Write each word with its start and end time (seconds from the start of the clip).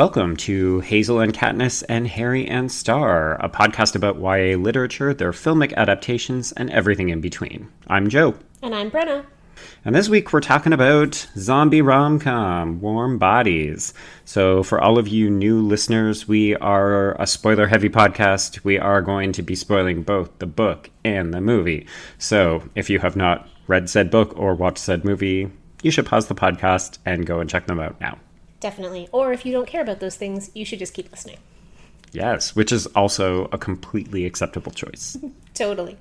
Welcome 0.00 0.38
to 0.38 0.80
Hazel 0.80 1.20
and 1.20 1.30
Katniss 1.30 1.84
and 1.86 2.08
Harry 2.08 2.48
and 2.48 2.72
Star, 2.72 3.34
a 3.34 3.50
podcast 3.50 3.94
about 3.94 4.18
YA 4.18 4.56
literature, 4.56 5.12
their 5.12 5.30
filmic 5.30 5.74
adaptations, 5.74 6.52
and 6.52 6.70
everything 6.70 7.10
in 7.10 7.20
between. 7.20 7.68
I'm 7.86 8.08
Joe. 8.08 8.34
And 8.62 8.74
I'm 8.74 8.90
Brenna. 8.90 9.26
And 9.84 9.94
this 9.94 10.08
week 10.08 10.32
we're 10.32 10.40
talking 10.40 10.72
about 10.72 11.28
zombie 11.36 11.82
rom 11.82 12.18
com, 12.18 12.80
Warm 12.80 13.18
Bodies. 13.18 13.92
So, 14.24 14.62
for 14.62 14.80
all 14.80 14.98
of 14.98 15.06
you 15.06 15.28
new 15.28 15.60
listeners, 15.60 16.26
we 16.26 16.56
are 16.56 17.12
a 17.20 17.26
spoiler 17.26 17.66
heavy 17.66 17.90
podcast. 17.90 18.64
We 18.64 18.78
are 18.78 19.02
going 19.02 19.32
to 19.32 19.42
be 19.42 19.54
spoiling 19.54 20.02
both 20.02 20.30
the 20.38 20.46
book 20.46 20.88
and 21.04 21.34
the 21.34 21.42
movie. 21.42 21.86
So, 22.16 22.62
if 22.74 22.88
you 22.88 23.00
have 23.00 23.16
not 23.16 23.46
read 23.66 23.90
said 23.90 24.10
book 24.10 24.32
or 24.34 24.54
watched 24.54 24.78
said 24.78 25.04
movie, 25.04 25.50
you 25.82 25.90
should 25.90 26.06
pause 26.06 26.28
the 26.28 26.34
podcast 26.34 26.96
and 27.04 27.26
go 27.26 27.38
and 27.38 27.50
check 27.50 27.66
them 27.66 27.80
out 27.80 28.00
now. 28.00 28.16
Definitely. 28.60 29.08
Or 29.10 29.32
if 29.32 29.44
you 29.44 29.52
don't 29.52 29.66
care 29.66 29.80
about 29.80 30.00
those 30.00 30.16
things, 30.16 30.50
you 30.54 30.64
should 30.64 30.78
just 30.78 30.94
keep 30.94 31.10
listening. 31.10 31.38
Yes, 32.12 32.54
which 32.54 32.72
is 32.72 32.86
also 32.88 33.48
a 33.52 33.58
completely 33.58 34.26
acceptable 34.26 34.72
choice. 34.72 35.16
totally. 35.54 35.96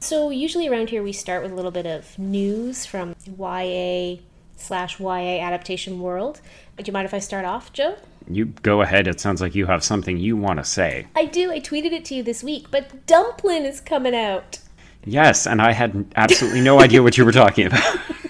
So, 0.00 0.30
usually 0.30 0.68
around 0.68 0.90
here, 0.90 1.02
we 1.02 1.12
start 1.12 1.42
with 1.42 1.52
a 1.52 1.54
little 1.54 1.70
bit 1.70 1.86
of 1.86 2.18
news 2.18 2.86
from 2.86 3.16
YA 3.26 4.16
slash 4.56 5.00
YA 5.00 5.40
adaptation 5.40 6.00
world. 6.00 6.40
Do 6.76 6.84
you 6.86 6.92
mind 6.92 7.06
if 7.06 7.14
I 7.14 7.18
start 7.18 7.44
off, 7.44 7.72
Joe? 7.72 7.96
You 8.30 8.46
go 8.46 8.82
ahead. 8.82 9.08
It 9.08 9.20
sounds 9.20 9.40
like 9.40 9.54
you 9.54 9.66
have 9.66 9.82
something 9.82 10.16
you 10.16 10.36
want 10.36 10.58
to 10.58 10.64
say. 10.64 11.06
I 11.16 11.24
do. 11.24 11.50
I 11.50 11.60
tweeted 11.60 11.92
it 11.92 12.04
to 12.06 12.14
you 12.14 12.22
this 12.22 12.44
week, 12.44 12.70
but 12.70 13.06
Dumplin 13.06 13.64
is 13.64 13.80
coming 13.80 14.14
out. 14.14 14.58
Yes, 15.04 15.46
and 15.46 15.62
I 15.62 15.72
had 15.72 16.06
absolutely 16.16 16.60
no 16.60 16.80
idea 16.80 17.02
what 17.02 17.16
you 17.16 17.24
were 17.24 17.32
talking 17.32 17.66
about. 17.66 17.98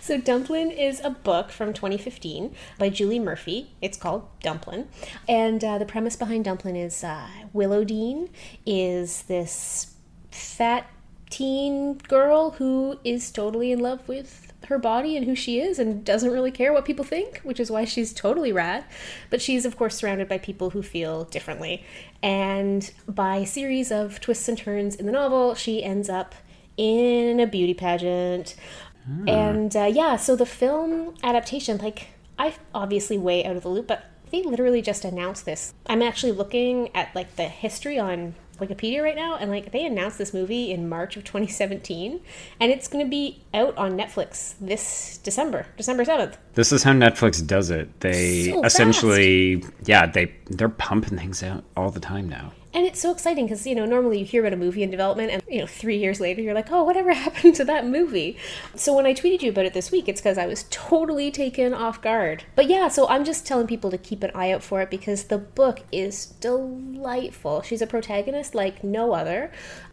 So, 0.00 0.18
Dumplin 0.18 0.70
is 0.70 1.00
a 1.02 1.10
book 1.10 1.50
from 1.50 1.72
2015 1.72 2.54
by 2.78 2.88
Julie 2.88 3.18
Murphy. 3.18 3.70
It's 3.80 3.96
called 3.96 4.28
Dumplin. 4.40 4.88
And 5.28 5.62
uh, 5.62 5.78
the 5.78 5.86
premise 5.86 6.16
behind 6.16 6.44
Dumplin 6.44 6.76
is 6.76 7.02
uh, 7.02 7.28
Willowdean 7.54 8.28
is 8.64 9.22
this 9.22 9.94
fat 10.30 10.86
teen 11.30 11.98
girl 11.98 12.52
who 12.52 12.98
is 13.04 13.30
totally 13.30 13.72
in 13.72 13.80
love 13.80 14.06
with 14.08 14.52
her 14.68 14.78
body 14.78 15.16
and 15.16 15.26
who 15.26 15.34
she 15.34 15.60
is 15.60 15.78
and 15.78 16.04
doesn't 16.04 16.30
really 16.30 16.50
care 16.50 16.72
what 16.72 16.84
people 16.84 17.04
think, 17.04 17.38
which 17.42 17.60
is 17.60 17.70
why 17.70 17.84
she's 17.84 18.12
totally 18.12 18.52
rad. 18.52 18.84
But 19.30 19.40
she's, 19.40 19.64
of 19.64 19.76
course, 19.76 19.96
surrounded 19.96 20.28
by 20.28 20.38
people 20.38 20.70
who 20.70 20.82
feel 20.82 21.24
differently. 21.24 21.84
And 22.22 22.90
by 23.08 23.36
a 23.38 23.46
series 23.46 23.90
of 23.92 24.20
twists 24.20 24.48
and 24.48 24.58
turns 24.58 24.96
in 24.96 25.06
the 25.06 25.12
novel, 25.12 25.54
she 25.54 25.82
ends 25.82 26.08
up 26.08 26.34
in 26.76 27.40
a 27.40 27.46
beauty 27.46 27.74
pageant 27.74 28.54
Hmm. 29.06 29.28
And 29.28 29.76
uh, 29.76 29.90
yeah, 29.92 30.16
so 30.16 30.36
the 30.36 30.46
film 30.46 31.14
adaptation, 31.22 31.78
like, 31.78 32.08
I 32.38 32.54
obviously 32.74 33.18
way 33.18 33.44
out 33.44 33.56
of 33.56 33.62
the 33.62 33.68
loop, 33.68 33.86
but 33.86 34.04
they 34.30 34.42
literally 34.42 34.82
just 34.82 35.04
announced 35.04 35.44
this. 35.44 35.74
I'm 35.86 36.02
actually 36.02 36.32
looking 36.32 36.94
at 36.94 37.14
like 37.14 37.36
the 37.36 37.44
history 37.44 37.98
on 37.98 38.34
Wikipedia 38.58 39.02
right 39.02 39.14
now, 39.14 39.36
and 39.36 39.50
like 39.50 39.70
they 39.72 39.84
announced 39.84 40.18
this 40.18 40.34
movie 40.34 40.72
in 40.72 40.88
March 40.88 41.16
of 41.16 41.24
2017, 41.24 42.20
and 42.60 42.72
it's 42.72 42.88
going 42.88 43.04
to 43.04 43.08
be 43.08 43.42
out 43.54 43.76
on 43.76 43.96
Netflix 43.96 44.54
this 44.60 45.18
December, 45.18 45.66
December 45.76 46.04
7th. 46.04 46.34
This 46.54 46.72
is 46.72 46.82
how 46.82 46.92
Netflix 46.92 47.46
does 47.46 47.70
it. 47.70 48.00
They 48.00 48.50
so 48.50 48.64
essentially, 48.64 49.64
yeah, 49.84 50.06
they 50.06 50.34
they're 50.46 50.68
pumping 50.68 51.18
things 51.18 51.42
out 51.42 51.64
all 51.76 51.90
the 51.90 52.00
time 52.00 52.28
now 52.28 52.52
and 52.76 52.84
it's 52.84 53.00
so 53.00 53.10
exciting 53.10 53.46
because 53.46 53.66
you 53.66 53.74
know 53.74 53.86
normally 53.86 54.18
you 54.18 54.24
hear 54.24 54.42
about 54.42 54.52
a 54.52 54.56
movie 54.56 54.82
in 54.82 54.90
development 54.90 55.32
and 55.32 55.42
you 55.48 55.58
know 55.58 55.66
three 55.66 55.96
years 55.96 56.20
later 56.20 56.42
you're 56.42 56.54
like 56.54 56.70
oh 56.70 56.84
whatever 56.84 57.12
happened 57.24 57.54
to 57.54 57.64
that 57.64 57.86
movie 57.86 58.36
so 58.76 58.94
when 58.94 59.06
i 59.06 59.14
tweeted 59.14 59.42
you 59.42 59.50
about 59.50 59.64
it 59.64 59.72
this 59.72 59.90
week 59.90 60.08
it's 60.08 60.20
because 60.20 60.38
i 60.38 60.46
was 60.46 60.66
totally 60.70 61.30
taken 61.30 61.72
off 61.74 62.00
guard 62.00 62.44
but 62.54 62.68
yeah 62.68 62.86
so 62.86 63.08
i'm 63.08 63.24
just 63.24 63.46
telling 63.46 63.66
people 63.66 63.90
to 63.90 63.98
keep 63.98 64.22
an 64.22 64.30
eye 64.34 64.52
out 64.52 64.62
for 64.62 64.82
it 64.82 64.90
because 64.90 65.24
the 65.24 65.38
book 65.38 65.82
is 65.90 66.26
delightful 66.40 67.62
she's 67.62 67.82
a 67.82 67.86
protagonist 67.86 68.54
like 68.54 68.84
no 68.84 69.12
other 69.12 69.50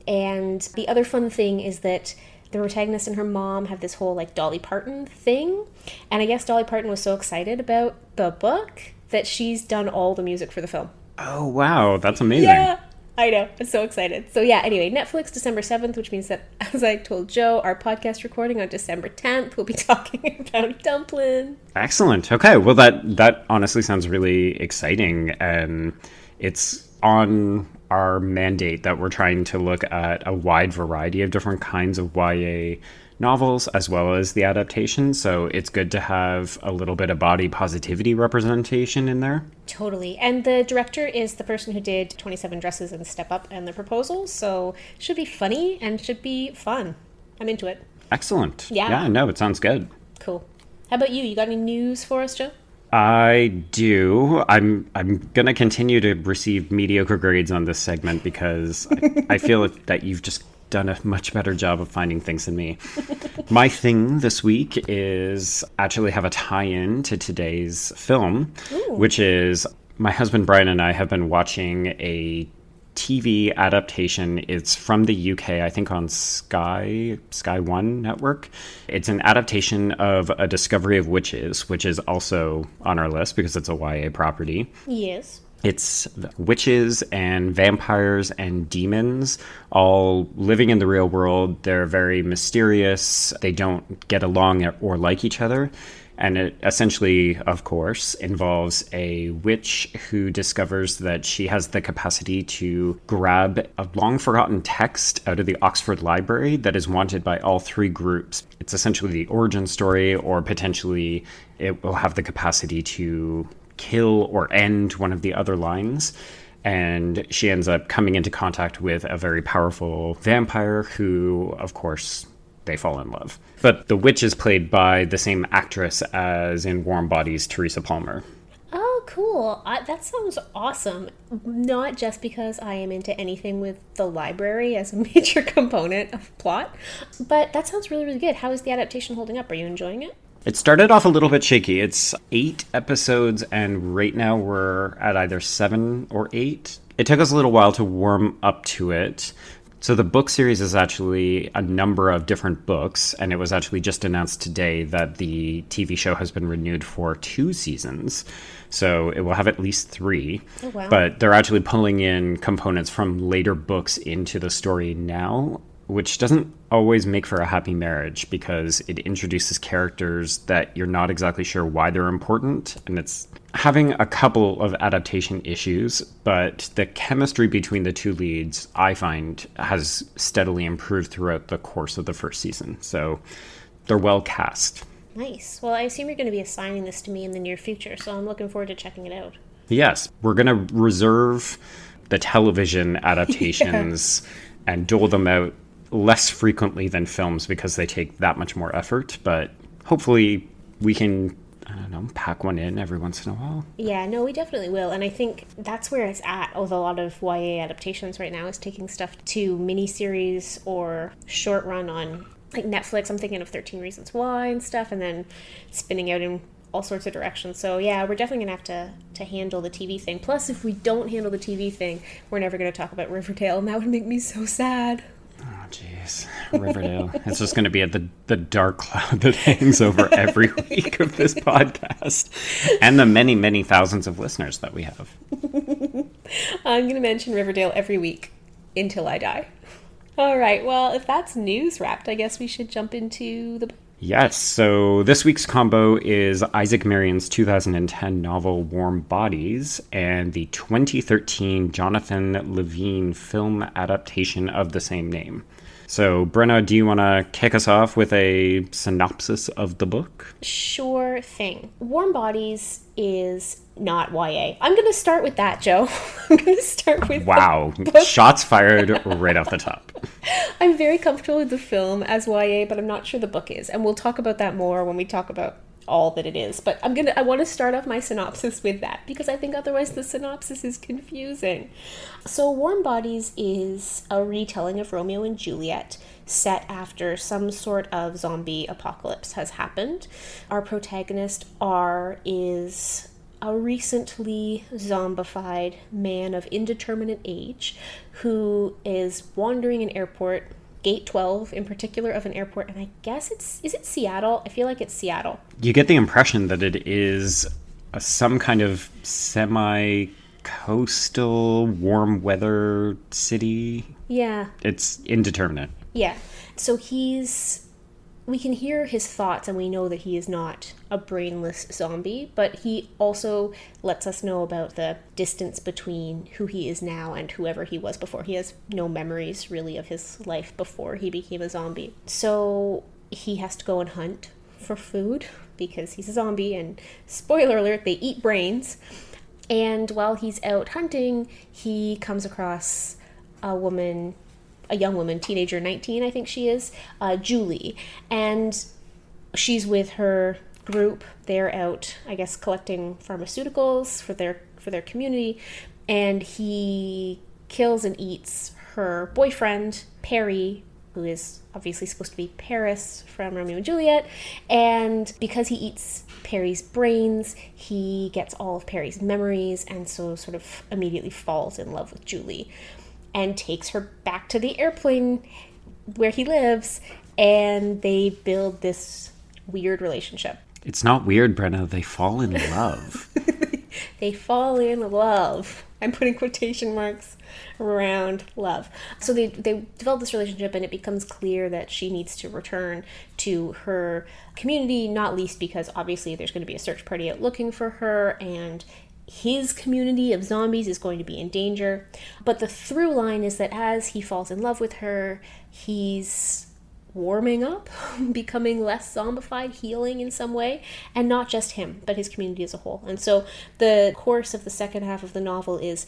and 0.08 0.62
the 0.75 0.88
other 0.88 1.06
fun 1.06 1.29
thing 1.29 1.62
is 1.62 1.79
that 1.79 2.13
the 2.52 2.59
protagonist 2.59 3.08
and 3.08 3.16
her 3.16 3.24
mom 3.24 3.66
have 3.66 3.79
this 3.79 3.96
whole 3.96 4.13
like 4.13 4.35
Dolly 4.35 4.59
Parton 4.59 5.08
thing. 5.08 5.66
And 6.12 6.22
I 6.22 6.28
guess 6.28 6.46
Dolly 6.46 6.63
Parton 6.63 6.88
was 6.88 7.02
so 7.02 7.16
excited 7.16 7.59
about 7.59 7.96
the 8.16 8.29
book 8.29 8.94
that 9.09 9.25
she's 9.25 9.63
done 9.63 9.90
all 9.90 10.13
the 10.13 10.22
music 10.22 10.52
for 10.52 10.62
the 10.62 10.68
film. 10.68 10.91
Oh 11.18 11.47
wow, 11.47 11.97
that's 11.97 12.22
amazing. 12.22 12.50
Yeah. 12.50 12.79
I 13.16 13.29
know. 13.29 13.47
I'm 13.59 13.66
so 13.68 13.84
excited. 13.84 14.34
So 14.34 14.41
yeah, 14.41 14.62
anyway, 14.63 14.90
Netflix 14.90 15.31
December 15.31 15.62
7th, 15.62 15.97
which 15.97 16.12
means 16.12 16.29
that 16.29 16.47
as 16.74 16.84
I 16.84 16.96
told 16.96 17.29
Joe, 17.29 17.62
our 17.63 17.75
podcast 17.75 18.24
recording 18.24 18.59
on 18.59 18.69
December 18.69 19.09
10th, 19.09 19.56
we'll 19.56 19.66
be 19.66 19.73
talking 19.73 20.47
about 20.47 20.81
Dumplin. 20.81 21.57
Excellent. 21.75 22.31
Okay. 22.31 22.57
Well 22.57 22.75
that 22.75 23.18
that 23.18 23.46
honestly 23.50 23.81
sounds 23.81 24.07
really 24.07 24.59
exciting 24.59 25.31
and 25.40 25.94
it's 26.40 26.90
on 27.03 27.68
our 27.91 28.19
mandate 28.19 28.84
that 28.84 28.97
we're 28.97 29.09
trying 29.09 29.44
to 29.44 29.59
look 29.59 29.84
at 29.91 30.25
a 30.25 30.34
wide 30.34 30.73
variety 30.73 31.22
of 31.22 31.29
different 31.29 31.62
kinds 31.62 32.00
of 32.00 32.16
YA 32.16 32.78
novels 33.19 33.68
as 33.69 33.90
well 33.90 34.13
as 34.13 34.34
the 34.34 34.44
adaptation. 34.44 35.13
So 35.13 35.46
it's 35.47 35.69
good 35.69 35.91
to 35.91 36.00
have 36.00 36.57
a 36.63 36.72
little 36.72 36.96
bit 36.96 37.09
of 37.09 37.19
body 37.19 37.50
positivity 37.50 38.13
representation 38.13 39.07
in 39.07 39.19
there. 39.19 39.46
Totally. 39.68 40.18
And 40.18 40.44
the 40.44 40.63
director 40.63 41.06
is 41.07 41.35
the 41.35 41.44
person 41.44 41.73
who 41.73 41.79
did 41.79 42.12
27 42.12 42.59
Dresses 42.59 42.91
and 42.91 43.06
Step 43.06 43.31
Up 43.31 43.47
and 43.52 43.68
the 43.68 43.73
Proposal. 43.73 44.28
So 44.28 44.75
should 44.97 45.16
be 45.16 45.25
funny 45.25 45.78
and 45.81 46.00
should 46.00 46.22
be 46.22 46.52
fun. 46.52 46.96
I'm 47.40 47.50
into 47.50 47.68
it. 47.68 47.84
Excellent. 48.12 48.68
Yeah. 48.69 48.90
Yeah, 48.90 49.07
no, 49.07 49.29
it 49.29 49.38
sounds 49.38 49.59
good. 49.59 49.88
Cool. 50.19 50.46
How 50.90 50.97
about 50.97 51.09
you? 51.09 51.23
You 51.23 51.35
got 51.35 51.47
any 51.47 51.56
news 51.56 52.03
for 52.03 52.22
us, 52.22 52.35
Joe? 52.35 52.52
I 52.94 53.63
do. 53.72 54.44
I'm 54.47 54.88
I'm 54.94 55.18
gonna 55.34 55.56
continue 55.56 56.00
to 56.02 56.13
receive 56.13 56.72
mediocre 56.72 57.18
grades 57.18 57.52
on 57.52 57.66
this 57.66 57.79
segment 57.79 58.23
because 58.23 58.88
I, 58.91 59.25
I 59.31 59.38
feel 59.40 59.68
that 59.88 60.03
you've 60.03 60.22
just 60.22 60.44
done 60.73 60.89
a 60.89 60.97
much 61.03 61.31
better 61.34 61.53
job 61.53 61.79
of 61.79 61.88
finding 61.88 62.19
things 62.19 62.45
than 62.45 62.56
me. 62.56 62.78
My 63.50 63.69
thing 63.69 64.19
this 64.19 64.44
week 64.44 64.84
is 64.89 65.63
actually 65.78 66.11
have 66.11 66.25
a 66.25 66.31
tie 66.31 66.63
in 66.63 67.03
to 67.03 67.16
today's 67.16 67.94
film, 67.95 68.51
Ooh. 68.72 68.95
which 68.95 69.19
is 69.19 69.67
my 70.00 70.11
husband 70.11 70.47
Brian 70.47 70.67
and 70.67 70.81
I 70.81 70.91
have 70.91 71.07
been 71.07 71.29
watching 71.29 71.88
a 72.00 72.50
TV 72.95 73.56
adaptation. 73.56 74.44
It's 74.47 74.73
from 74.73 75.03
the 75.03 75.31
UK, 75.34 75.50
I 75.50 75.69
think 75.69 75.91
on 75.91 76.09
Sky 76.09 77.19
Sky 77.29 77.59
One 77.59 78.01
network. 78.01 78.50
It's 78.88 79.09
an 79.09 79.22
adaptation 79.22 79.91
of 79.94 80.31
A 80.31 80.47
Discovery 80.47 80.97
of 80.97 81.07
Witches, 81.07 81.69
which 81.69 81.85
is 81.85 82.00
also 82.00 82.67
on 82.81 82.97
our 82.97 83.09
list 83.09 83.35
because 83.35 83.55
it's 83.55 83.69
a 83.69 83.75
YA 83.75 84.09
property. 84.09 84.72
Yes 84.88 85.43
it's 85.63 86.07
witches 86.38 87.01
and 87.03 87.56
vampires 87.56 88.31
and 88.31 88.69
demons 88.69 89.38
all 89.72 90.29
living 90.35 90.69
in 90.69 90.79
the 90.79 90.88
real 90.88 91.07
world. 91.07 91.63
They're 91.63 91.85
very 91.85 92.22
mysterious. 92.22 93.34
They 93.41 93.53
don't 93.53 94.07
get 94.09 94.23
along 94.23 94.66
or 94.81 94.97
like 94.97 95.23
each 95.23 95.40
other. 95.40 95.72
And 96.18 96.38
it 96.38 96.56
essentially, 96.62 97.38
of 97.38 97.63
course, 97.63 98.13
involves 98.16 98.88
a 98.94 99.31
witch 99.31 99.91
who 100.09 100.29
discovers 100.29 101.00
that 101.00 101.25
she 101.25 101.47
has 101.47 101.69
the 101.69 101.81
capacity 101.81 102.44
to 102.44 103.00
grab 103.07 103.68
a 103.79 103.88
long 103.96 104.19
forgotten 104.19 104.62
text 104.62 105.28
out 105.28 105.40
of 105.40 105.47
the 105.47 105.57
Oxford 105.62 106.03
Library 106.03 106.56
that 106.57 106.75
is 106.75 106.88
wanted 106.88 107.23
by 107.23 107.40
all 107.40 107.59
three 107.59 107.90
groups. 107.90 108.46
It's 108.59 108.75
essentially 108.75 109.12
the 109.12 109.25
origin 109.25 109.66
story, 109.66 110.13
or 110.13 110.41
potentially 110.44 111.25
it 111.57 111.84
will 111.84 111.96
have 111.96 112.13
the 112.13 112.23
capacity 112.23 112.84
to 112.84 113.47
kill 113.78 114.23
or 114.31 114.51
end 114.53 114.94
one 114.94 115.13
of 115.13 115.22
the 115.22 115.34
other 115.34 115.56
lines. 115.56 116.13
And 116.63 117.25
she 117.29 117.50
ends 117.50 117.67
up 117.67 117.89
coming 117.89 118.16
into 118.16 118.29
contact 118.29 118.81
with 118.81 119.03
a 119.06 119.17
very 119.17 119.41
powerful 119.41 120.13
vampire 120.16 120.84
who, 120.84 121.53
of 121.59 121.73
course, 121.73 122.25
they 122.66 122.78
fall 122.78 122.99
in 122.99 123.11
love. 123.11 123.40
But 123.61 123.87
the 123.87 123.97
witch 123.97 124.23
is 124.23 124.34
played 124.34 124.70
by 124.70 125.05
the 125.05 125.17
same 125.17 125.46
actress 125.52 126.02
as 126.14 126.66
in 126.66 126.85
Warm 126.85 127.08
Bodies, 127.08 127.47
Teresa 127.47 127.81
Palmer. 127.81 128.23
Oh, 128.72 129.03
cool. 129.05 129.61
I, 129.66 129.84
that 129.84 130.03
sounds 130.03 130.40
awesome. 130.55 131.09
Not 131.46 131.97
just 131.97 132.22
because 132.22 132.59
I 132.59 132.73
am 132.76 132.91
into 132.91 133.17
anything 133.19 133.61
with 133.61 133.78
the 133.96 134.05
library 134.05 134.76
as 134.76 134.93
a 134.93 134.96
major 135.16 135.41
component 135.41 136.14
of 136.14 136.35
plot, 136.37 136.76
but 137.19 137.53
that 137.53 137.67
sounds 137.67 137.91
really, 137.91 138.05
really 138.05 138.19
good. 138.19 138.35
How 138.35 138.52
is 138.52 138.61
the 138.61 138.72
adaptation 138.72 139.16
holding 139.16 139.37
up? 139.37 139.52
Are 139.52 139.55
you 139.55 139.66
enjoying 139.66 140.02
it? 140.02 140.16
It 140.45 140.57
started 140.57 140.91
off 140.91 141.05
a 141.05 141.09
little 141.09 141.29
bit 141.29 141.41
shaky. 141.41 141.79
It's 141.79 142.13
eight 142.34 142.66
episodes, 142.73 143.43
and 143.43 143.95
right 143.95 144.13
now 144.13 144.35
we're 144.35 144.97
at 144.97 145.16
either 145.16 145.40
seven 145.40 146.05
or 146.09 146.29
eight. 146.34 146.79
It 146.97 147.07
took 147.07 147.22
us 147.22 147.31
a 147.31 147.35
little 147.35 147.53
while 147.53 147.72
to 147.73 147.84
warm 147.85 148.37
up 148.43 148.66
to 148.66 148.91
it. 148.91 149.31
So, 149.79 149.95
the 149.95 150.03
book 150.03 150.29
series 150.29 150.59
is 150.59 150.75
actually 150.75 151.49
a 151.55 151.61
number 151.61 152.09
of 152.09 152.25
different 152.25 152.66
books, 152.66 153.13
and 153.13 153.31
it 153.31 153.37
was 153.37 153.53
actually 153.53 153.79
just 153.79 154.03
announced 154.03 154.41
today 154.41 154.84
that 154.84 155.16
the 155.16 155.63
TV 155.69 155.97
show 155.97 156.13
has 156.13 156.29
been 156.29 156.47
renewed 156.47 156.84
for 156.84 157.16
two 157.16 157.53
seasons. 157.53 158.25
So, 158.69 159.11
it 159.11 159.22
will 159.22 159.34
have 159.35 159.47
at 159.47 159.59
least 159.59 159.90
three. 159.90 160.41
Oh, 160.61 160.69
wow. 160.69 160.90
But 160.90 161.22
they're 161.22 161.34
actually 161.34 161.61
pulling 161.61 162.01
in 162.01 162.35
components 162.35 162.90
from 162.90 163.29
later 163.29 163.55
books 163.55 163.97
into 163.97 164.40
the 164.40 164.49
story 164.49 164.93
now 164.93 165.61
which 165.87 166.17
doesn't 166.17 166.63
always 166.73 167.05
make 167.05 167.25
for 167.25 167.37
a 167.37 167.46
happy 167.46 167.75
marriage 167.75 168.28
because 168.31 168.81
it 168.87 168.97
introduces 168.99 169.59
characters 169.59 170.40
that 170.40 170.75
you're 170.75 170.87
not 170.87 171.11
exactly 171.11 171.43
sure 171.43 171.64
why 171.64 171.91
they're 171.91 172.08
important. 172.08 172.75
And 172.87 172.97
it's 172.97 173.28
having 173.53 173.93
a 173.93 174.08
couple 174.08 174.59
of 174.59 174.73
adaptation 174.79 175.40
issues, 175.46 176.02
but 176.23 176.72
the 176.73 176.87
chemistry 176.87 177.47
between 177.47 177.84
the 177.84 177.93
two 177.93 178.14
leads, 178.14 178.67
I 178.75 178.96
find, 178.96 179.46
has 179.58 180.03
steadily 180.16 180.66
improved 180.66 181.11
throughout 181.11 181.49
the 181.49 181.59
course 181.59 181.99
of 181.99 182.08
the 182.08 182.14
first 182.14 182.41
season. 182.41 182.81
So 182.81 183.19
they're 183.85 183.97
well 183.99 184.22
cast. 184.22 184.84
Nice. 185.16 185.61
Well, 185.61 185.73
I 185.73 185.81
assume 185.81 186.08
you're 186.08 186.16
going 186.16 186.26
to 186.26 186.31
be 186.31 186.41
assigning 186.41 186.85
this 186.85 187.03
to 187.03 187.11
me 187.11 187.23
in 187.23 187.34
the 187.34 187.40
near 187.40 187.55
future, 187.55 187.96
so 187.97 188.17
I'm 188.17 188.26
looking 188.26 188.49
forward 188.49 188.69
to 188.69 188.76
checking 188.76 189.05
it 189.05 189.14
out. 189.14 189.35
Yes, 189.69 190.09
we're 190.23 190.34
going 190.34 190.47
to 190.47 190.73
reserve 190.73 191.59
the 192.09 192.17
television 192.17 192.97
adaptations 193.03 194.23
yeah. 194.26 194.73
and 194.73 194.87
dole 194.87 195.08
them 195.08 195.28
out 195.28 195.53
less 195.93 196.29
frequently 196.29 196.87
than 196.87 197.05
films 197.05 197.47
because 197.47 197.75
they 197.75 197.85
take 197.85 198.17
that 198.17 198.37
much 198.37 198.55
more 198.55 198.75
effort. 198.75 199.17
But 199.23 199.51
hopefully, 199.85 200.49
we 200.81 200.93
can 200.93 201.37
I 201.66 201.75
don't 201.75 201.91
know, 201.91 202.07
pack 202.13 202.43
one 202.43 202.59
in 202.59 202.78
every 202.78 202.97
once 202.97 203.25
in 203.25 203.31
a 203.31 203.35
while. 203.35 203.66
Yeah, 203.78 204.05
no, 204.05 204.23
we 204.23 204.34
definitely 204.34 204.69
will. 204.69 204.91
And 204.91 205.03
I 205.03 205.09
think 205.09 205.45
that's 205.57 205.90
where 205.90 206.05
it's 206.05 206.22
at 206.25 206.59
with 206.59 206.72
a 206.72 206.78
lot 206.78 206.99
of 206.99 207.22
YA 207.22 207.61
adaptations 207.61 208.19
right 208.19 208.31
now 208.31 208.47
is 208.47 208.57
taking 208.57 208.87
stuff 208.87 209.16
to 209.25 209.57
miniseries 209.57 210.59
or 210.66 211.13
short 211.25 211.66
run 211.66 211.90
on 211.90 212.25
like 212.53 212.66
Netflix. 212.66 213.09
I'm 213.09 213.17
thinking 213.17 213.41
of 213.41 213.49
13 213.49 213.79
Reasons 213.79 214.13
Why 214.13 214.47
and 214.47 214.61
stuff, 214.61 214.91
and 214.91 215.01
then 215.01 215.25
spinning 215.72 216.11
out 216.11 216.22
in 216.22 216.41
all 216.73 216.84
sorts 216.84 217.05
of 217.05 217.13
directions. 217.13 217.59
So 217.59 217.78
yeah, 217.78 218.03
we're 218.03 218.16
definitely 218.16 218.45
gonna 218.45 218.57
have 218.57 218.66
to 218.66 218.91
to 219.16 219.23
handle 219.23 219.61
the 219.61 219.69
TV 219.69 220.01
thing. 220.01 220.19
Plus, 220.19 220.49
if 220.49 220.63
we 220.63 220.73
don't 220.73 221.09
handle 221.09 221.31
the 221.31 221.37
TV 221.37 221.72
thing, 221.72 222.01
we're 222.29 222.40
never 222.40 222.57
gonna 222.57 222.72
talk 222.72 222.91
about 222.91 223.09
Riverdale, 223.09 223.59
and 223.59 223.67
that 223.67 223.79
would 223.79 223.87
make 223.87 224.05
me 224.05 224.19
so 224.19 224.45
sad. 224.45 225.03
Oh 225.41 225.66
jeez, 225.70 226.28
Riverdale. 226.52 227.12
it's 227.26 227.40
just 227.40 227.56
going 227.56 227.64
to 227.64 227.70
be 227.70 227.82
at 227.82 227.91
the 227.91 228.08
the 228.28 228.38
dark 228.38 228.78
cloud 228.78 229.22
that 229.22 229.35
hangs 229.35 229.82
over 229.82 230.14
every 230.14 230.52
week 230.70 231.00
of 231.00 231.18
this 231.18 231.34
podcast, 231.34 232.30
and 232.82 233.00
the 233.00 233.06
many 233.06 233.35
many 233.35 233.64
thousands 233.64 234.08
of 234.08 234.20
listeners 234.20 234.59
that 234.59 234.74
we 234.74 234.84
have. 234.84 235.09
I'm 236.66 236.84
going 236.84 236.96
to 236.96 237.00
mention 237.00 237.34
Riverdale 237.34 237.72
every 237.76 237.97
week 237.97 238.32
until 238.76 239.08
I 239.08 239.18
die. 239.18 239.47
All 240.18 240.38
right. 240.38 240.64
Well, 240.64 240.94
if 240.94 241.08
that's 241.08 241.36
news 241.36 241.79
wrapped, 241.79 242.08
I 242.08 242.14
guess 242.14 242.38
we 242.40 242.47
should 242.47 242.70
jump 242.70 242.94
into 242.94 243.58
the 243.58 243.70
Yes, 244.05 244.35
so 244.35 245.02
this 245.03 245.23
week's 245.23 245.46
combo 245.46 245.96
is 245.96 246.44
Isaac 246.53 246.84
Marion's 246.84 247.29
2010 247.29 248.22
novel 248.22 248.64
Warm 248.64 249.00
Bodies 249.00 249.79
and 249.94 250.34
the 250.34 250.46
2013 250.47 251.72
Jonathan 251.72 252.53
Levine 252.53 253.14
film 253.14 253.64
adaptation 253.78 254.50
of 254.50 254.73
the 254.73 254.82
same 254.82 255.09
name. 255.09 255.46
So, 255.88 256.25
Brenna, 256.25 256.65
do 256.65 256.75
you 256.75 256.86
want 256.86 257.00
to 257.00 257.25
kick 257.32 257.55
us 257.55 257.70
off 257.70 257.96
with 257.96 258.12
a 258.12 258.65
synopsis 258.72 259.48
of 259.48 259.77
the 259.77 259.86
book? 259.86 260.36
Sure 260.41 261.22
thing. 261.22 261.72
Warm 261.79 262.12
Bodies 262.12 262.82
is 262.98 263.62
not 263.77 264.12
YA. 264.12 264.55
I'm 264.62 264.75
going 264.75 264.88
to 264.88 264.93
start 264.93 265.24
with 265.24 265.36
that, 265.38 265.62
Joe. 265.62 265.88
I'm 266.29 266.38
going 266.38 266.58
to 266.58 266.63
start 266.63 267.10
with. 267.10 267.25
Wow. 267.25 267.74
Shots 268.03 268.43
fired 268.43 269.01
right 269.05 269.38
off 269.38 269.50
the 269.50 269.58
top. 269.58 269.91
I'm 270.62 270.77
very 270.77 270.98
comfortable 270.98 271.39
with 271.39 271.50
the 271.50 271.58
film 271.58 272.03
as 272.03 272.27
YA, 272.27 272.65
but 272.65 272.77
I'm 272.77 272.88
not 272.88 273.05
sure 273.05 273.20
the 273.20 273.27
book 273.27 273.50
is. 273.51 273.70
And 273.70 273.84
we'll 273.84 273.96
talk 273.96 274.20
about 274.20 274.38
that 274.38 274.55
more 274.55 274.84
when 274.84 274.96
we 274.96 275.05
talk 275.05 275.29
about 275.29 275.58
all 275.88 276.12
that 276.12 276.25
it 276.25 276.36
is. 276.36 276.60
But 276.60 276.79
I'm 276.84 276.93
going 276.93 277.08
to 277.08 277.17
I 277.17 277.22
want 277.22 277.41
to 277.41 277.46
start 277.46 277.74
off 277.74 277.86
my 277.86 278.00
synopsis 278.00 278.63
with 278.63 278.81
that 278.81 279.01
because 279.05 279.27
I 279.27 279.36
think 279.36 279.55
otherwise 279.55 279.91
the 279.91 280.03
synopsis 280.03 280.63
is 280.63 280.77
confusing. 280.77 281.69
So 282.25 282.50
Warm 282.51 282.84
Bodies 282.84 283.34
is 283.36 284.05
a 284.10 284.24
retelling 284.24 284.79
of 284.79 284.93
Romeo 284.93 285.24
and 285.24 285.38
Juliet 285.38 285.98
set 286.25 286.65
after 286.69 287.17
some 287.17 287.51
sort 287.51 287.88
of 287.88 288.17
zombie 288.17 288.65
apocalypse 288.67 289.34
has 289.34 289.51
happened. 289.51 290.08
Our 290.50 290.62
protagonist 290.62 291.46
R 291.60 292.19
is 292.24 293.10
a 293.43 293.53
recently 293.53 294.63
zombified 294.74 295.75
man 295.91 296.34
of 296.34 296.45
indeterminate 296.48 297.19
age 297.25 297.75
who 298.22 298.74
is 298.86 299.24
wandering 299.36 299.84
an 299.84 299.89
airport, 299.89 300.48
gate 300.81 301.05
12 301.05 301.53
in 301.53 301.65
particular 301.65 302.10
of 302.10 302.25
an 302.25 302.31
airport, 302.34 302.69
and 302.69 302.79
I 302.79 302.88
guess 303.01 303.29
it's 303.29 303.60
is 303.62 303.74
it 303.74 303.86
Seattle? 303.86 304.41
I 304.45 304.50
feel 304.50 304.65
like 304.65 304.79
it's 304.79 304.93
Seattle. 304.93 305.41
You 305.62 305.74
get 305.74 305.89
the 305.89 305.98
impression 305.98 306.48
that 306.48 306.63
it 306.63 306.88
is 306.88 307.45
a, 307.91 308.00
some 308.00 308.39
kind 308.39 308.62
of 308.62 308.89
semi 309.03 310.05
coastal 310.43 311.67
warm 311.67 312.24
weather 312.24 312.98
city. 313.12 313.86
Yeah. 314.07 314.48
It's 314.62 315.01
indeterminate. 315.01 315.69
Yeah. 315.91 316.15
So 316.55 316.77
he's 316.77 317.62
we 318.25 318.39
can 318.39 318.53
hear 318.53 318.86
his 318.86 319.05
thoughts 319.05 319.48
and 319.48 319.58
we 319.58 319.70
know 319.70 319.89
that 319.89 320.01
he 320.01 320.15
is 320.15 320.29
not 320.29 320.74
a 320.89 320.98
brainless 320.98 321.67
zombie, 321.72 322.31
but 322.36 322.60
he 322.60 322.89
also 322.98 323.53
lets 323.81 324.08
us 324.08 324.24
know 324.24 324.43
about 324.43 324.75
the 324.75 324.98
distance 325.15 325.60
between 325.60 326.27
who 326.38 326.46
he 326.46 326.70
is 326.70 326.81
now 326.81 327.13
and 327.13 327.31
whoever 327.31 327.65
he 327.65 327.77
was 327.77 327.98
before. 327.98 328.24
He 328.24 328.36
has 328.36 328.53
no 328.70 328.88
memories 328.88 329.51
really 329.51 329.77
of 329.77 329.88
his 329.88 330.25
life 330.25 330.55
before 330.55 330.96
he 330.96 331.10
became 331.10 331.41
a 331.41 331.50
zombie. 331.50 331.93
So 332.05 332.84
he 333.12 333.38
has 333.38 333.55
to 333.58 333.65
go 333.65 333.81
and 333.81 333.89
hunt 333.89 334.31
for 334.58 334.75
food 334.75 335.25
because 335.58 335.93
he's 335.93 336.10
a 336.10 336.13
zombie, 336.13 336.55
and 336.55 336.81
spoiler 337.05 337.58
alert, 337.58 337.86
they 337.86 337.93
eat 337.93 338.22
brains. 338.22 338.77
And 339.50 339.91
while 339.91 340.15
he's 340.15 340.41
out 340.43 340.69
hunting, 340.69 341.27
he 341.51 341.98
comes 341.98 342.25
across 342.25 342.96
a 343.43 343.55
woman 343.55 344.15
a 344.74 344.75
young 344.75 344.96
woman, 344.96 345.20
teenager, 345.20 345.60
19, 345.60 346.03
I 346.03 346.10
think 346.10 346.27
she 346.27 346.50
is, 346.50 346.72
uh, 347.00 347.15
Julie. 347.15 347.77
And 348.10 348.65
she's 349.36 349.65
with 349.67 349.91
her 349.91 350.38
group. 350.65 351.03
They're 351.27 351.53
out, 351.53 351.98
I 352.08 352.15
guess, 352.15 352.36
collecting 352.36 352.96
pharmaceuticals 352.96 354.01
for 354.01 354.13
their 354.13 354.41
for 354.58 354.72
their 354.72 354.81
community, 354.81 355.39
and 355.89 356.24
he 356.24 357.20
kills 357.50 357.84
and 357.84 358.00
eats 358.00 358.53
her 358.75 359.12
boyfriend 359.13 359.84
Perry, 360.01 360.63
who 360.93 361.03
is 361.03 361.41
obviously 361.53 361.86
supposed 361.86 362.12
to 362.12 362.17
be 362.17 362.31
Paris 362.38 363.03
from 363.13 363.36
Romeo 363.36 363.58
and 363.58 363.65
Juliet. 363.65 364.08
And 364.50 365.12
because 365.19 365.50
he 365.50 365.55
eats 365.55 366.05
Perry's 366.24 366.62
brains, 366.62 367.36
he 367.53 368.10
gets 368.13 368.34
all 368.36 368.55
of 368.55 368.65
Perry's 368.65 369.01
memories, 369.01 369.65
and 369.65 369.88
so 369.88 370.15
sort 370.15 370.36
of 370.36 370.63
immediately 370.72 371.10
falls 371.10 371.60
in 371.60 371.74
love 371.74 371.91
with 371.91 372.05
Julie 372.05 372.50
and 373.13 373.38
takes 373.38 373.70
her 373.70 373.82
back 374.04 374.30
to 374.30 374.39
the 374.39 374.60
airplane 374.60 375.24
where 375.96 376.12
he 376.12 376.25
lives 376.25 376.82
and 377.17 377.82
they 377.82 378.10
build 378.10 378.62
this 378.62 379.12
weird 379.48 379.82
relationship. 379.82 380.38
It's 380.65 380.84
not 380.84 381.05
weird, 381.05 381.36
Brenna. 381.36 381.70
They 381.70 381.82
fall 381.82 382.22
in 382.22 382.32
love. 382.32 383.10
they 384.00 384.13
fall 384.13 384.60
in 384.60 384.79
love. 384.91 385.63
I'm 385.82 385.91
putting 385.91 386.15
quotation 386.15 386.74
marks 386.74 387.17
around 387.60 388.24
love. 388.38 388.70
So 389.01 389.13
they, 389.13 389.27
they 389.27 389.65
develop 389.77 390.00
this 390.00 390.13
relationship, 390.13 390.55
and 390.55 390.63
it 390.63 390.72
becomes 390.72 391.03
clear 391.03 391.50
that 391.50 391.70
she 391.70 391.89
needs 391.91 392.15
to 392.17 392.29
return 392.29 392.86
to 393.17 393.51
her 393.63 394.08
community, 394.36 394.88
not 394.88 395.17
least 395.17 395.39
because 395.39 395.70
obviously 395.75 396.15
there's 396.15 396.32
going 396.32 396.41
to 396.41 396.48
be 396.48 396.55
a 396.55 396.60
search 396.60 396.86
party 396.86 397.12
out 397.12 397.22
looking 397.22 397.51
for 397.51 397.70
her, 397.70 398.17
and 398.22 398.63
his 399.07 399.53
community 399.53 400.13
of 400.13 400.24
zombies 400.24 400.67
is 400.67 400.77
going 400.77 400.98
to 400.98 401.03
be 401.03 401.19
in 401.19 401.29
danger. 401.29 401.88
But 402.24 402.39
the 402.39 402.48
through 402.48 402.93
line 402.93 403.24
is 403.24 403.38
that 403.38 403.51
as 403.53 403.88
he 403.88 404.01
falls 404.01 404.31
in 404.31 404.41
love 404.41 404.60
with 404.60 404.74
her, 404.74 405.22
he's 405.50 406.48
warming 406.93 407.43
up, 407.43 407.69
becoming 408.12 408.63
less 408.63 408.95
zombified, 408.95 409.55
healing 409.55 410.00
in 410.00 410.12
some 410.12 410.33
way, 410.33 410.62
and 410.93 411.10
not 411.10 411.27
just 411.27 411.51
him, 411.53 411.81
but 411.86 411.98
his 411.98 412.07
community 412.07 412.43
as 412.43 412.53
a 412.53 412.57
whole. 412.57 412.83
And 412.88 413.00
so 413.00 413.25
the 413.57 413.93
course 413.95 414.33
of 414.33 414.43
the 414.43 414.50
second 414.50 414.83
half 414.83 415.03
of 415.03 415.13
the 415.13 415.22
novel 415.22 415.57
is 415.57 415.86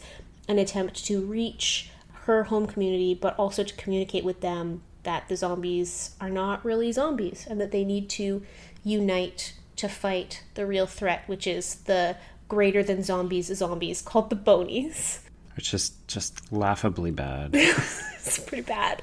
an 0.48 0.58
attempt 0.58 1.04
to 1.06 1.20
reach 1.20 1.90
her 2.24 2.44
home 2.44 2.66
community, 2.66 3.14
but 3.14 3.36
also 3.38 3.62
to 3.62 3.74
communicate 3.74 4.24
with 4.24 4.40
them 4.40 4.82
that 5.04 5.28
the 5.28 5.36
zombies 5.36 6.16
are 6.20 6.30
not 6.30 6.64
really 6.64 6.90
zombies 6.90 7.46
and 7.48 7.60
that 7.60 7.70
they 7.70 7.84
need 7.84 8.08
to 8.10 8.42
unite 8.82 9.54
to 9.76 9.88
fight 9.88 10.42
the 10.54 10.66
real 10.66 10.86
threat, 10.86 11.22
which 11.26 11.46
is 11.46 11.76
the 11.84 12.16
greater 12.48 12.82
than 12.82 13.02
zombies 13.02 13.54
zombies 13.54 14.02
called 14.02 14.30
the 14.30 14.36
Bonies. 14.36 15.20
Which 15.56 15.72
is 15.72 15.92
just 16.06 16.52
laughably 16.52 17.10
bad. 17.10 17.50
it's 17.54 18.38
pretty 18.40 18.62
bad. 18.62 19.02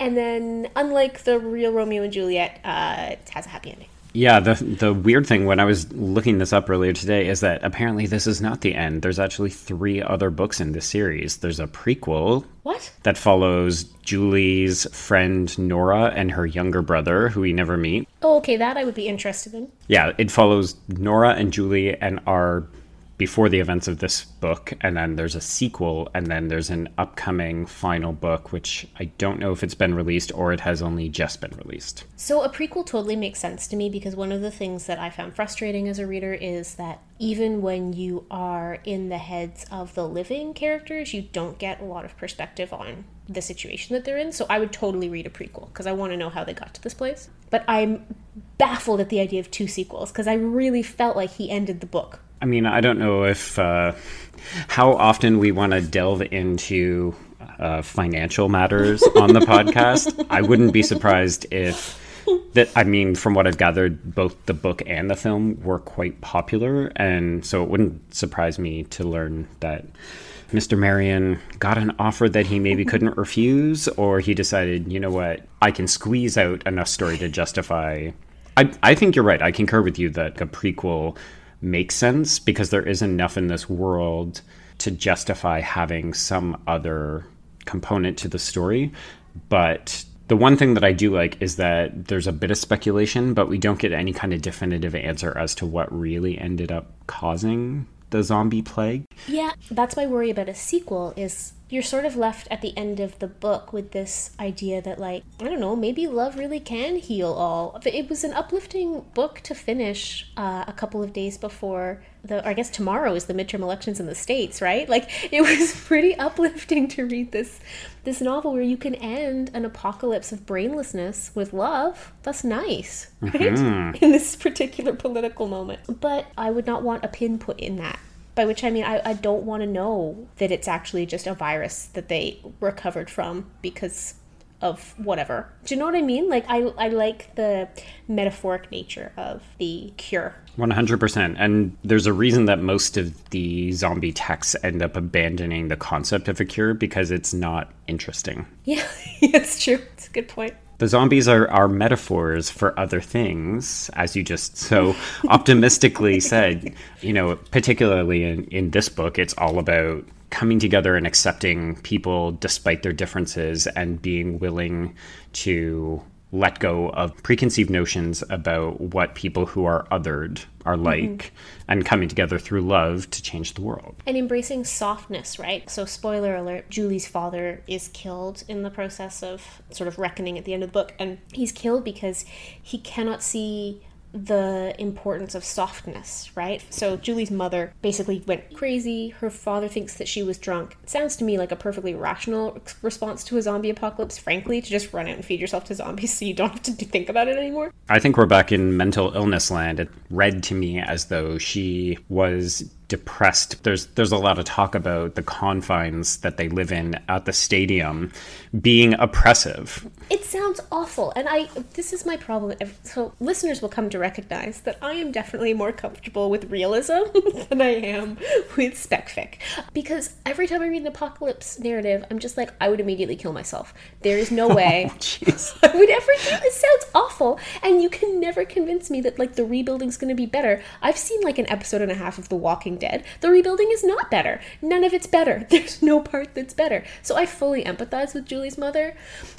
And 0.00 0.16
then, 0.16 0.68
unlike 0.74 1.22
the 1.22 1.38
real 1.38 1.72
Romeo 1.72 2.02
and 2.02 2.12
Juliet, 2.12 2.60
uh, 2.64 3.10
it 3.12 3.28
has 3.30 3.46
a 3.46 3.50
happy 3.50 3.70
ending. 3.70 3.88
Yeah, 4.14 4.40
the 4.40 4.54
the 4.54 4.92
weird 4.92 5.26
thing 5.26 5.46
when 5.46 5.58
I 5.58 5.64
was 5.64 5.90
looking 5.92 6.38
this 6.38 6.52
up 6.52 6.68
earlier 6.68 6.92
today 6.92 7.28
is 7.28 7.40
that 7.40 7.64
apparently 7.64 8.06
this 8.06 8.26
is 8.26 8.40
not 8.40 8.60
the 8.60 8.74
end. 8.74 9.00
There's 9.00 9.18
actually 9.18 9.50
three 9.50 10.02
other 10.02 10.28
books 10.30 10.60
in 10.60 10.72
this 10.72 10.86
series. 10.86 11.38
There's 11.38 11.60
a 11.60 11.66
prequel. 11.66 12.44
What? 12.62 12.92
That 13.04 13.16
follows 13.16 13.84
Julie's 14.02 14.86
friend 14.94 15.56
Nora 15.58 16.12
and 16.14 16.30
her 16.32 16.44
younger 16.44 16.82
brother, 16.82 17.30
who 17.30 17.40
we 17.40 17.52
never 17.52 17.76
meet. 17.76 18.06
Oh, 18.20 18.36
okay, 18.38 18.56
that 18.56 18.76
I 18.76 18.84
would 18.84 18.94
be 18.94 19.08
interested 19.08 19.54
in. 19.54 19.72
Yeah, 19.88 20.12
it 20.18 20.30
follows 20.30 20.76
Nora 20.88 21.30
and 21.30 21.52
Julie 21.52 21.96
and 21.98 22.20
are 22.26 22.64
before 23.18 23.48
the 23.48 23.60
events 23.60 23.88
of 23.88 23.98
this 23.98 24.24
book, 24.24 24.72
and 24.80 24.96
then 24.96 25.16
there's 25.16 25.34
a 25.34 25.40
sequel, 25.40 26.08
and 26.14 26.26
then 26.26 26.48
there's 26.48 26.70
an 26.70 26.88
upcoming 26.98 27.66
final 27.66 28.12
book, 28.12 28.52
which 28.52 28.86
I 28.98 29.04
don't 29.18 29.38
know 29.38 29.52
if 29.52 29.62
it's 29.62 29.74
been 29.74 29.94
released 29.94 30.32
or 30.34 30.52
it 30.52 30.60
has 30.60 30.82
only 30.82 31.08
just 31.08 31.40
been 31.40 31.52
released. 31.52 32.04
So 32.16 32.42
a 32.42 32.48
prequel 32.48 32.86
totally 32.86 33.16
makes 33.16 33.38
sense 33.38 33.66
to 33.68 33.76
me 33.76 33.88
because 33.90 34.16
one 34.16 34.32
of 34.32 34.40
the 34.40 34.50
things 34.50 34.86
that 34.86 34.98
I 34.98 35.10
found 35.10 35.34
frustrating 35.34 35.88
as 35.88 35.98
a 35.98 36.06
reader 36.06 36.34
is 36.34 36.74
that 36.76 37.00
even 37.18 37.62
when 37.62 37.92
you 37.92 38.26
are 38.30 38.78
in 38.84 39.08
the 39.08 39.18
heads 39.18 39.64
of 39.70 39.94
the 39.94 40.08
living 40.08 40.54
characters, 40.54 41.14
you 41.14 41.22
don't 41.22 41.58
get 41.58 41.80
a 41.80 41.84
lot 41.84 42.04
of 42.04 42.16
perspective 42.16 42.72
on 42.72 43.04
the 43.28 43.42
situation 43.42 43.94
that 43.94 44.04
they're 44.04 44.18
in. 44.18 44.32
So 44.32 44.46
I 44.50 44.58
would 44.58 44.72
totally 44.72 45.08
read 45.08 45.26
a 45.26 45.30
prequel 45.30 45.68
because 45.68 45.86
I 45.86 45.92
want 45.92 46.12
to 46.12 46.16
know 46.16 46.30
how 46.30 46.42
they 46.44 46.54
got 46.54 46.74
to 46.74 46.82
this 46.82 46.94
place. 46.94 47.28
But 47.50 47.64
I'm 47.68 48.16
baffled 48.58 49.00
at 49.00 49.08
the 49.08 49.20
idea 49.20 49.40
of 49.40 49.50
two 49.50 49.68
sequels 49.68 50.10
because 50.10 50.26
I 50.26 50.34
really 50.34 50.82
felt 50.82 51.16
like 51.16 51.30
he 51.30 51.50
ended 51.50 51.80
the 51.80 51.86
book 51.86 52.20
I 52.42 52.44
mean, 52.44 52.66
I 52.66 52.80
don't 52.80 52.98
know 52.98 53.22
if 53.22 53.56
uh, 53.56 53.92
how 54.66 54.94
often 54.94 55.38
we 55.38 55.52
want 55.52 55.72
to 55.72 55.80
delve 55.80 56.22
into 56.22 57.14
uh, 57.60 57.82
financial 57.82 58.48
matters 58.48 59.00
on 59.16 59.32
the 59.32 59.40
podcast. 59.40 60.26
I 60.28 60.42
wouldn't 60.42 60.72
be 60.72 60.82
surprised 60.82 61.46
if 61.52 62.00
that. 62.54 62.68
I 62.74 62.82
mean, 62.82 63.14
from 63.14 63.34
what 63.34 63.46
I've 63.46 63.58
gathered, 63.58 64.12
both 64.12 64.34
the 64.46 64.54
book 64.54 64.82
and 64.86 65.08
the 65.08 65.14
film 65.14 65.62
were 65.62 65.78
quite 65.78 66.20
popular, 66.20 66.90
and 66.96 67.46
so 67.46 67.62
it 67.62 67.68
wouldn't 67.68 68.12
surprise 68.12 68.58
me 68.58 68.82
to 68.84 69.04
learn 69.04 69.46
that. 69.60 69.86
Mr. 70.50 70.76
Marion 70.76 71.38
got 71.60 71.78
an 71.78 71.94
offer 71.98 72.28
that 72.28 72.44
he 72.44 72.58
maybe 72.58 72.84
couldn't 72.84 73.16
refuse, 73.16 73.86
or 73.88 74.18
he 74.18 74.34
decided, 74.34 74.92
you 74.92 74.98
know 74.98 75.10
what, 75.10 75.46
I 75.62 75.70
can 75.70 75.86
squeeze 75.86 76.36
out 76.36 76.66
enough 76.66 76.88
story 76.88 77.18
to 77.18 77.28
justify. 77.28 78.10
I, 78.56 78.70
I 78.82 78.94
think 78.96 79.14
you're 79.14 79.24
right. 79.24 79.40
I 79.40 79.52
concur 79.52 79.80
with 79.80 79.98
you 79.98 80.10
that 80.10 80.40
a 80.40 80.46
prequel 80.46 81.16
makes 81.62 81.94
sense 81.94 82.38
because 82.38 82.70
there 82.70 82.86
is 82.86 83.02
enough 83.02 83.36
in 83.36 83.46
this 83.46 83.68
world 83.68 84.42
to 84.78 84.90
justify 84.90 85.60
having 85.60 86.12
some 86.12 86.60
other 86.66 87.24
component 87.64 88.18
to 88.18 88.28
the 88.28 88.38
story. 88.38 88.92
But 89.48 90.04
the 90.28 90.36
one 90.36 90.56
thing 90.56 90.74
that 90.74 90.84
I 90.84 90.92
do 90.92 91.14
like 91.14 91.40
is 91.40 91.56
that 91.56 92.06
there's 92.06 92.26
a 92.26 92.32
bit 92.32 92.50
of 92.50 92.58
speculation, 92.58 93.34
but 93.34 93.48
we 93.48 93.58
don't 93.58 93.78
get 93.78 93.92
any 93.92 94.12
kind 94.12 94.32
of 94.32 94.42
definitive 94.42 94.94
answer 94.94 95.36
as 95.36 95.54
to 95.56 95.66
what 95.66 95.92
really 95.92 96.38
ended 96.38 96.72
up 96.72 96.92
causing 97.06 97.86
the 98.10 98.22
zombie 98.22 98.62
plague. 98.62 99.04
Yeah, 99.26 99.52
that's 99.70 99.96
my 99.96 100.06
worry 100.06 100.30
about 100.30 100.48
a 100.48 100.54
sequel 100.54 101.14
is 101.16 101.52
you're 101.72 101.82
sort 101.82 102.04
of 102.04 102.16
left 102.16 102.46
at 102.50 102.60
the 102.60 102.76
end 102.76 103.00
of 103.00 103.18
the 103.18 103.26
book 103.26 103.72
with 103.72 103.92
this 103.92 104.30
idea 104.38 104.82
that 104.82 104.98
like 104.98 105.24
i 105.40 105.44
don't 105.44 105.58
know 105.58 105.74
maybe 105.74 106.06
love 106.06 106.36
really 106.36 106.60
can 106.60 106.96
heal 106.96 107.32
all. 107.32 107.80
It 107.86 108.10
was 108.10 108.24
an 108.24 108.34
uplifting 108.34 109.00
book 109.14 109.40
to 109.44 109.54
finish 109.54 110.30
uh, 110.36 110.64
a 110.66 110.72
couple 110.74 111.02
of 111.02 111.14
days 111.14 111.38
before 111.38 112.02
the 112.24 112.46
i 112.46 112.52
guess 112.52 112.68
tomorrow 112.68 113.14
is 113.14 113.24
the 113.24 113.32
midterm 113.32 113.60
elections 113.60 113.98
in 113.98 114.06
the 114.06 114.14
states 114.14 114.60
right? 114.60 114.86
Like 114.86 115.08
it 115.32 115.40
was 115.40 115.74
pretty 115.86 116.14
uplifting 116.14 116.88
to 116.88 117.06
read 117.06 117.32
this 117.32 117.58
this 118.04 118.20
novel 118.20 118.52
where 118.52 118.62
you 118.62 118.76
can 118.76 118.94
end 118.96 119.50
an 119.54 119.64
apocalypse 119.64 120.30
of 120.30 120.44
brainlessness 120.44 121.34
with 121.34 121.54
love. 121.54 122.12
That's 122.22 122.44
nice 122.44 123.10
right? 123.22 123.32
Mm-hmm. 123.34 123.96
in 124.04 124.12
this 124.12 124.36
particular 124.36 124.92
political 124.92 125.48
moment. 125.48 125.80
But 126.00 126.26
i 126.36 126.50
would 126.50 126.66
not 126.66 126.82
want 126.82 127.02
a 127.02 127.08
pin 127.08 127.38
put 127.38 127.58
in 127.58 127.76
that 127.76 127.98
by 128.34 128.44
which 128.44 128.64
I 128.64 128.70
mean 128.70 128.84
I, 128.84 129.00
I 129.04 129.12
don't 129.14 129.44
want 129.44 129.62
to 129.62 129.66
know 129.66 130.26
that 130.36 130.50
it's 130.50 130.68
actually 130.68 131.06
just 131.06 131.26
a 131.26 131.34
virus 131.34 131.86
that 131.94 132.08
they 132.08 132.40
recovered 132.60 133.10
from 133.10 133.50
because 133.60 134.14
of 134.60 134.94
whatever. 134.96 135.52
Do 135.64 135.74
you 135.74 135.78
know 135.78 135.86
what 135.86 135.96
I 135.96 136.02
mean? 136.02 136.28
Like 136.28 136.44
I 136.48 136.62
I 136.78 136.88
like 136.88 137.34
the 137.34 137.68
metaphoric 138.08 138.70
nature 138.70 139.12
of 139.16 139.42
the 139.58 139.92
cure. 139.96 140.36
100%. 140.58 141.34
And 141.38 141.76
there's 141.82 142.06
a 142.06 142.12
reason 142.12 142.44
that 142.44 142.60
most 142.60 142.98
of 142.98 143.30
the 143.30 143.72
zombie 143.72 144.12
texts 144.12 144.54
end 144.62 144.82
up 144.82 144.96
abandoning 144.96 145.68
the 145.68 145.76
concept 145.76 146.28
of 146.28 146.40
a 146.40 146.44
cure 146.44 146.74
because 146.74 147.10
it's 147.10 147.32
not 147.32 147.70
interesting. 147.86 148.46
Yeah, 148.64 148.86
it's 149.20 149.64
true. 149.64 149.80
It's 149.94 150.08
a 150.08 150.10
good 150.10 150.28
point 150.28 150.54
the 150.82 150.88
zombies 150.88 151.28
are, 151.28 151.48
are 151.48 151.68
metaphors 151.68 152.50
for 152.50 152.76
other 152.76 153.00
things, 153.00 153.88
as 153.92 154.16
you 154.16 154.24
just 154.24 154.56
so 154.56 154.96
optimistically 155.28 156.18
said. 156.32 156.74
You 157.00 157.12
know, 157.12 157.36
particularly 157.52 158.24
in, 158.24 158.46
in 158.46 158.70
this 158.72 158.88
book, 158.88 159.16
it's 159.16 159.32
all 159.38 159.60
about 159.60 160.04
coming 160.30 160.58
together 160.58 160.96
and 160.96 161.06
accepting 161.06 161.76
people 161.82 162.32
despite 162.32 162.82
their 162.82 162.92
differences 162.92 163.68
and 163.68 164.02
being 164.02 164.40
willing 164.40 164.96
to 165.34 166.02
let 166.32 166.58
go 166.58 166.88
of 166.90 167.14
preconceived 167.22 167.68
notions 167.68 168.24
about 168.30 168.80
what 168.80 169.14
people 169.14 169.44
who 169.44 169.66
are 169.66 169.86
othered 169.92 170.44
are 170.64 170.74
mm-hmm. 170.74 170.84
like 170.84 171.02
mm-hmm. 171.02 171.34
and 171.68 171.84
coming 171.84 172.08
together 172.08 172.38
through 172.38 172.62
love 172.62 173.08
to 173.10 173.22
change 173.22 173.52
the 173.52 173.60
world. 173.60 173.94
And 174.06 174.16
embracing 174.16 174.64
softness, 174.64 175.38
right? 175.38 175.68
So, 175.68 175.84
spoiler 175.84 176.34
alert 176.34 176.70
Julie's 176.70 177.06
father 177.06 177.62
is 177.66 177.88
killed 177.88 178.44
in 178.48 178.62
the 178.62 178.70
process 178.70 179.22
of 179.22 179.62
sort 179.70 179.88
of 179.88 179.98
reckoning 179.98 180.38
at 180.38 180.44
the 180.46 180.54
end 180.54 180.62
of 180.62 180.70
the 180.70 180.72
book. 180.72 180.94
And 180.98 181.18
he's 181.32 181.52
killed 181.52 181.84
because 181.84 182.24
he 182.62 182.78
cannot 182.78 183.22
see 183.22 183.82
the 184.12 184.74
importance 184.78 185.34
of 185.34 185.44
softness, 185.44 186.30
right? 186.34 186.62
So 186.70 186.96
Julie's 186.96 187.30
mother 187.30 187.72
basically 187.82 188.22
went 188.26 188.54
crazy. 188.54 189.10
Her 189.10 189.30
father 189.30 189.68
thinks 189.68 189.94
that 189.94 190.08
she 190.08 190.22
was 190.22 190.38
drunk. 190.38 190.76
It 190.82 190.90
sounds 190.90 191.16
to 191.16 191.24
me 191.24 191.38
like 191.38 191.52
a 191.52 191.56
perfectly 191.56 191.94
rational 191.94 192.58
response 192.82 193.24
to 193.24 193.38
a 193.38 193.42
zombie 193.42 193.70
apocalypse, 193.70 194.18
frankly, 194.18 194.60
to 194.60 194.70
just 194.70 194.92
run 194.92 195.08
out 195.08 195.14
and 195.14 195.24
feed 195.24 195.40
yourself 195.40 195.64
to 195.64 195.74
zombies 195.74 196.12
so 196.18 196.24
you 196.24 196.34
don't 196.34 196.52
have 196.52 196.62
to 196.62 196.72
think 196.72 197.08
about 197.08 197.28
it 197.28 197.36
anymore. 197.36 197.72
I 197.88 197.98
think 197.98 198.16
we're 198.16 198.26
back 198.26 198.52
in 198.52 198.76
mental 198.76 199.14
illness 199.14 199.50
land. 199.50 199.80
It 199.80 199.88
read 200.10 200.42
to 200.44 200.54
me 200.54 200.78
as 200.78 201.06
though 201.06 201.38
she 201.38 201.98
was 202.08 202.70
depressed. 202.92 203.64
There's 203.64 203.86
there's 203.86 204.12
a 204.12 204.18
lot 204.18 204.38
of 204.38 204.44
talk 204.44 204.74
about 204.74 205.14
the 205.14 205.22
confines 205.22 206.18
that 206.18 206.36
they 206.36 206.50
live 206.50 206.70
in 206.70 207.00
at 207.08 207.24
the 207.24 207.32
stadium 207.32 208.12
being 208.60 208.92
oppressive. 208.92 209.88
It 210.10 210.24
sounds 210.26 210.60
awful, 210.70 211.10
and 211.16 211.26
I 211.26 211.48
this 211.72 211.94
is 211.94 212.04
my 212.04 212.18
problem. 212.18 212.58
So 212.82 213.14
listeners 213.18 213.62
will 213.62 213.70
come 213.70 213.88
to 213.88 213.98
recognize 213.98 214.60
that 214.60 214.76
I 214.82 214.92
am 214.92 215.10
definitely 215.10 215.54
more 215.54 215.72
comfortable 215.72 216.28
with 216.28 216.50
realism 216.50 217.04
than 217.48 217.62
I 217.62 217.76
am 217.76 218.18
with 218.58 218.74
specfic, 218.74 219.36
because 219.72 220.12
every 220.26 220.46
time 220.46 220.60
I 220.60 220.68
read 220.68 220.82
an 220.82 220.88
apocalypse 220.88 221.58
narrative, 221.58 222.04
I'm 222.10 222.18
just 222.18 222.36
like 222.36 222.50
I 222.60 222.68
would 222.68 222.78
immediately 222.78 223.16
kill 223.16 223.32
myself. 223.32 223.72
There 224.02 224.18
is 224.18 224.30
no 224.30 224.48
oh, 224.50 224.54
way 224.54 224.90
oh, 224.92 224.96
I 225.62 225.74
would 225.74 225.88
ever 225.88 226.12
do. 226.24 226.46
It 226.46 226.52
sounds 226.52 226.90
awful, 226.94 227.40
and 227.62 227.80
you 227.80 227.88
can 227.88 228.20
never 228.20 228.44
convince 228.44 228.90
me 228.90 229.00
that 229.00 229.18
like 229.18 229.36
the 229.36 229.46
rebuilding's 229.46 229.96
going 229.96 230.10
to 230.10 230.14
be 230.14 230.26
better. 230.26 230.62
I've 230.82 230.98
seen 230.98 231.22
like 231.22 231.38
an 231.38 231.48
episode 231.48 231.80
and 231.80 231.90
a 231.90 231.94
half 231.94 232.18
of 232.18 232.28
The 232.28 232.36
Walking 232.36 232.76
dead. 232.82 233.04
The 233.20 233.30
rebuilding 233.30 233.70
is 233.70 233.84
not 233.84 234.10
better. 234.10 234.40
None 234.60 234.84
of 234.84 234.92
it's 234.92 235.06
better. 235.06 235.46
There's 235.50 235.80
no 235.80 236.00
part 236.00 236.34
that's 236.34 236.52
better. 236.52 236.84
So 237.00 237.16
I 237.16 237.24
fully 237.24 237.64
empathize 237.64 238.12
with 238.12 238.26
Julie's 238.26 238.58
mother. 238.58 238.96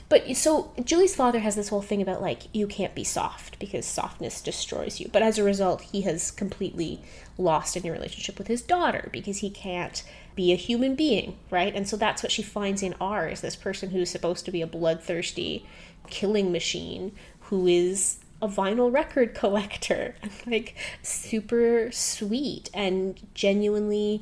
But 0.10 0.36
so 0.38 0.72
Julie's 0.84 1.16
father 1.16 1.40
has 1.40 1.56
this 1.56 1.68
whole 1.70 1.82
thing 1.82 2.02
about 2.02 2.22
like, 2.22 2.44
you 2.54 2.66
can't 2.66 2.96
be 2.96 3.04
soft 3.04 3.60
because 3.60 3.86
softness 3.86 4.42
destroys 4.42 5.00
you. 5.00 5.10
But 5.12 5.22
as 5.22 5.38
a 5.38 5.44
result, 5.44 5.82
he 5.82 6.02
has 6.02 6.32
completely 6.32 7.02
lost 7.38 7.76
any 7.76 7.92
relationship 7.92 8.38
with 8.38 8.48
his 8.48 8.62
daughter 8.62 9.10
because 9.12 9.40
he 9.40 9.50
can't 9.50 10.04
be 10.36 10.52
a 10.52 10.56
human 10.56 10.96
being, 10.96 11.38
right? 11.52 11.76
And 11.76 11.88
so 11.88 11.98
that's 11.98 12.24
what 12.24 12.32
she 12.32 12.42
finds 12.42 12.82
in 12.82 12.96
R 13.02 13.28
is 13.28 13.42
this 13.42 13.56
person 13.56 13.90
who's 13.90 14.10
supposed 14.10 14.46
to 14.46 14.52
be 14.52 14.62
a 14.62 14.68
bloodthirsty 14.68 15.66
killing 16.10 16.52
machine 16.52 17.12
who 17.42 17.68
is 17.68 18.20
a 18.44 18.48
vinyl 18.48 18.94
record 18.94 19.34
collector 19.42 20.16
like 20.46 20.76
super 21.02 21.90
sweet 21.92 22.70
and 22.74 23.20
genuinely 23.34 24.22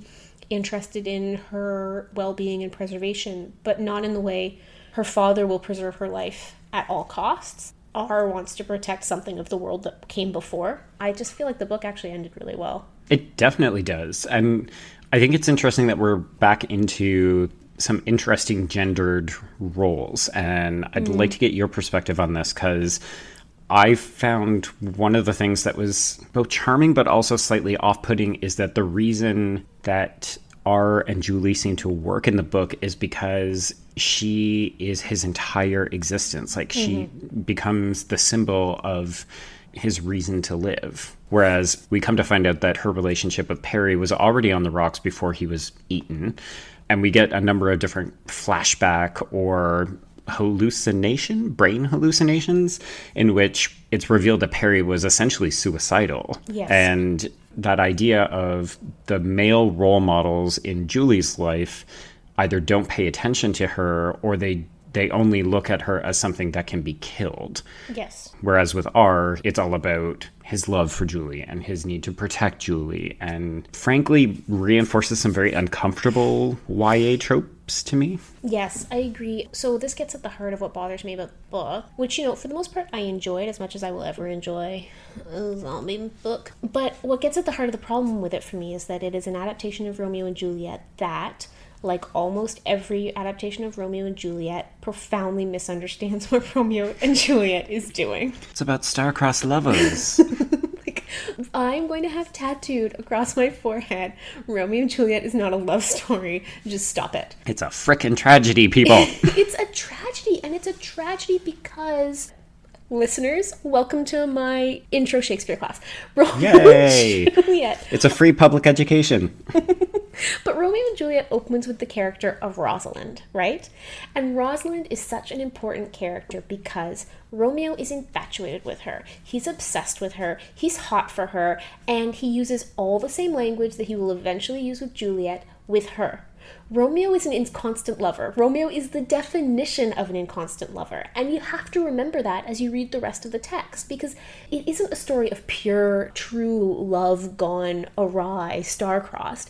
interested 0.50 1.08
in 1.08 1.36
her 1.36 2.10
well-being 2.14 2.64
and 2.64 2.72
preservation 2.72 3.52
but 3.64 3.82
not 3.82 4.06
in 4.06 4.14
the 4.14 4.22
way 4.22 4.60
her 4.94 5.04
father 5.04 5.46
will 5.48 5.60
preserve 5.60 5.96
her 5.96 6.08
life 6.08 6.56
at 6.72 6.90
all 6.90 7.04
costs 7.04 7.74
R 7.94 8.28
wants 8.28 8.56
to 8.56 8.64
protect 8.64 9.04
something 9.04 9.38
of 9.38 9.50
the 9.50 9.58
world 9.58 9.84
that 9.84 10.08
came 10.08 10.32
before. 10.32 10.82
I 11.00 11.12
just 11.12 11.34
feel 11.34 11.46
like 11.46 11.58
the 11.58 11.66
book 11.66 11.84
actually 11.84 12.12
ended 12.12 12.32
really 12.40 12.56
well. 12.56 12.86
It 13.10 13.36
definitely 13.36 13.84
does. 13.84 14.26
And 14.28 14.72
I 15.12 15.20
think 15.20 15.34
it's 15.34 15.50
interesting 15.50 15.88
that 15.88 15.98
we're 15.98 16.16
back 16.16 16.64
into 16.66 17.50
some 17.78 18.02
interesting 18.06 18.68
gendered 18.68 19.34
roles. 19.60 20.30
And 20.30 20.86
I'd 20.94 21.06
mm. 21.06 21.18
like 21.18 21.32
to 21.32 21.40
get 21.40 21.54
your 21.54 21.68
perspective 21.68 22.20
on 22.20 22.34
this 22.34 22.54
because 22.54 23.00
I 23.72 23.96
found 23.96 24.66
one 24.82 25.16
of 25.16 25.24
the 25.24 25.34
things 25.34 25.64
that 25.64 25.78
was 25.78 26.20
both 26.34 26.50
charming 26.50 26.94
but 26.94 27.08
also 27.08 27.38
slightly 27.38 27.78
off 27.78 28.02
putting 28.02 28.36
is 28.36 28.58
that 28.58 28.76
the 28.76 28.84
reason 28.84 29.66
that 29.84 30.38
R 30.66 31.02
and 31.08 31.24
Julie 31.24 31.54
seem 31.54 31.78
to 31.78 31.88
work 31.88 32.28
in 32.28 32.36
the 32.36 32.44
book 32.44 32.76
is 32.82 32.96
because 32.96 33.74
she 33.96 34.76
is 34.78 35.00
his 35.00 35.24
entire 35.24 35.86
existence. 35.88 36.58
Like 36.58 36.70
mm-hmm. 36.70 36.86
she 36.86 37.06
becomes 37.46 38.06
the 38.06 38.18
symbol 38.18 38.82
of 38.84 39.26
his 39.72 40.02
reason 40.02 40.42
to 40.44 40.58
live. 40.58 41.16
Whereas 41.30 41.88
we 41.90 42.02
come 42.02 42.18
to 42.18 42.26
find 42.26 42.46
out 42.46 42.60
that 42.60 42.76
her 42.76 42.92
relationship 42.92 43.48
with 43.48 43.62
Perry 43.62 43.96
was 43.96 44.12
already 44.12 44.52
on 44.52 44.64
the 44.64 44.72
rocks 44.72 45.00
before 45.00 45.32
he 45.32 45.48
was 45.48 45.72
eaten. 45.88 46.38
And 46.90 47.02
we 47.02 47.10
get 47.10 47.32
a 47.32 47.40
number 47.40 47.72
of 47.72 47.80
different 47.80 48.28
flashback 48.28 49.26
or 49.32 49.98
hallucination, 50.28 51.50
brain 51.50 51.86
hallucinations, 51.86 52.80
in 53.16 53.34
which 53.34 53.76
it's 53.92 54.10
revealed 54.10 54.40
that 54.42 54.52
Perry 54.52 54.82
was 54.82 55.04
essentially 55.04 55.52
suicidal. 55.52 56.38
Yes. 56.48 56.70
And 56.70 57.28
that 57.58 57.80
idea 57.80 58.24
of 58.24 58.78
the 59.08 59.20
male 59.20 59.72
role 59.72 60.00
models 60.00 60.58
in 60.60 60.88
Julie's 60.88 61.38
life 61.38 61.86
either 62.38 62.60
don't 62.60 62.88
pay 62.88 63.08
attention 63.08 63.54
to 63.54 63.68
her 63.68 64.18
or 64.22 64.38
they 64.38 64.66
they 64.94 65.10
only 65.12 65.44
look 65.44 65.70
at 65.70 65.82
her 65.82 66.02
as 66.02 66.18
something 66.18 66.52
that 66.52 66.68
can 66.68 66.82
be 66.82 66.96
killed. 66.96 67.62
Yes. 67.94 68.34
Whereas 68.42 68.74
with 68.74 68.88
R, 68.94 69.38
it's 69.44 69.60
all 69.60 69.74
about 69.74 70.28
his 70.44 70.68
love 70.68 70.92
for 70.92 71.06
Julie 71.06 71.44
and 71.44 71.64
his 71.64 71.86
need 71.86 72.04
to 72.04 72.12
protect 72.12 72.60
Julie, 72.60 73.18
and 73.22 73.68
frankly, 73.74 74.44
reinforces 74.50 75.20
some 75.20 75.32
very 75.32 75.54
uncomfortable 75.54 76.58
YA 76.68 77.16
tropes 77.72 77.84
to 77.84 77.96
me. 77.96 78.20
Yes, 78.44 78.86
I 78.92 78.98
agree. 78.98 79.48
So 79.52 79.78
this 79.78 79.94
gets 79.94 80.16
at 80.16 80.24
the 80.24 80.30
heart 80.30 80.54
of 80.54 80.62
what 80.62 80.74
bothers 80.74 81.04
me 81.04 81.14
about 81.14 81.30
the 81.30 81.50
book, 81.50 81.86
which, 81.96 82.18
you 82.18 82.26
know, 82.26 82.36
for 82.36 82.48
the 82.48 82.54
most 82.54 82.74
part, 82.74 82.88
I 82.92 83.00
enjoyed 83.00 83.48
as 83.48 83.60
much 83.60 83.76
as 83.76 83.84
I 83.84 83.92
will 83.92 84.04
ever 84.04 84.28
enjoy 84.28 84.88
a 85.30 85.58
zombie 85.58 86.12
book. 86.24 86.52
But 86.62 86.96
what 87.02 87.22
gets 87.22 87.38
at 87.38 87.46
the 87.46 87.54
heart 87.54 87.70
of 87.70 87.74
the 87.74 87.78
problem 87.78 88.22
with 88.22 88.34
it 88.34 88.44
for 88.44 88.58
me 88.58 88.74
is 88.74 88.86
that 88.86 89.04
it 89.04 89.16
is 89.16 89.28
an 89.28 89.36
adaptation 89.36 89.88
of 89.88 90.00
Romeo 90.00 90.26
and 90.26 90.36
Juliet 90.36 90.86
that 90.98 91.48
like 91.84 92.14
almost 92.14 92.62
every 92.64 93.16
adaptation 93.16 93.64
of 93.64 93.76
Romeo 93.76 94.06
and 94.06 94.16
Juliet, 94.16 94.80
profoundly 94.82 95.46
misunderstands 95.46 96.32
what 96.32 96.54
Romeo 96.54 96.94
and 97.02 97.16
Juliet 97.16 97.70
is 97.72 97.90
doing. 97.90 98.34
It's 98.52 98.62
about 98.62 98.86
star-crossed 98.86 99.46
lovers. 99.46 100.20
I'm 101.54 101.88
going 101.88 102.04
to 102.04 102.10
have 102.10 102.32
tattooed 102.34 102.96
across 103.00 103.36
my 103.36 103.50
forehead 103.50 104.14
Romeo 104.48 104.82
and 104.82 104.90
Juliet 104.90 105.24
is 105.24 105.34
not 105.34 105.54
a 105.54 105.58
love 105.58 105.84
story. 105.84 106.44
Just 106.66 106.88
stop 106.88 107.16
it. 107.16 107.36
It's 107.46 107.62
a 107.62 107.68
frickin' 107.68 108.16
tragedy, 108.16 108.68
people. 108.68 108.98
it's 109.24 109.56
a 109.56 109.66
tragedy, 109.74 110.44
and 110.44 110.54
it's 110.56 110.68
a 110.68 110.74
tragedy 110.74 111.40
because 111.40 112.32
listeners, 112.92 113.54
welcome 113.64 114.04
to 114.04 114.28
my 114.28 114.82
intro 114.92 115.22
Shakespeare 115.22 115.56
class. 115.56 115.80
Romeo 116.16 116.58
Yay! 116.58 117.26
Juliet. 117.26 117.88
It's 117.90 118.04
a 118.04 118.10
free 118.10 118.34
public 118.34 118.68
education. 118.68 119.34
but 120.44 120.58
Romeo 120.58 120.86
and 120.88 120.98
Juliet 120.98 121.28
opens 121.32 121.68
with 121.68 121.80
the 121.80 121.86
character 121.86 122.38
of 122.42 122.58
Rosalind, 122.58 123.24
right? 123.32 123.70
And 124.14 124.36
Rosalind 124.36 124.88
is 124.90 125.00
such 125.00 125.32
an 125.32 125.40
important 125.40 125.94
character 125.94 126.44
because 126.50 127.06
Romeo 127.32 127.76
is 127.76 127.92
infatuated 127.92 128.66
with 128.66 128.82
her. 128.82 129.06
He's 129.24 129.48
obsessed 129.48 130.02
with 130.02 130.14
her. 130.14 130.38
He's 130.54 130.76
hot 130.76 131.10
for 131.10 131.28
her. 131.28 131.62
And 131.88 132.14
he 132.14 132.28
uses 132.28 132.74
all 132.76 133.00
the 133.00 133.08
same 133.08 133.34
language 133.34 133.78
that 133.78 133.88
he 133.88 133.96
will 133.96 134.12
eventually 134.12 134.60
use 134.60 134.82
with 134.82 134.94
Juliet 134.94 135.46
with 135.66 135.92
her. 135.92 136.26
Romeo 136.70 137.14
is 137.14 137.26
an 137.26 137.34
inconstant 137.34 138.00
lover. 138.00 138.34
Romeo 138.38 138.70
is 138.70 138.90
the 138.90 139.02
definition 139.02 139.94
of 139.94 140.10
an 140.10 140.16
inconstant 140.16 140.74
lover. 140.74 141.06
And 141.16 141.34
you 141.34 141.40
have 141.40 141.70
to 141.72 141.84
remember 141.84 142.22
that 142.22 142.46
as 142.46 142.62
you 142.62 142.72
read 142.72 142.92
the 142.92 143.00
rest 143.00 143.26
of 143.26 143.32
the 143.32 143.40
text 143.40 143.90
because 143.90 144.16
it 144.50 144.68
isn't 144.68 144.94
a 144.94 144.96
story 144.96 145.32
of 145.32 145.48
pure, 145.48 146.12
true 146.14 146.74
love 146.82 147.38
gone 147.38 147.88
awry, 147.98 148.62
star-crossed. 148.62 149.50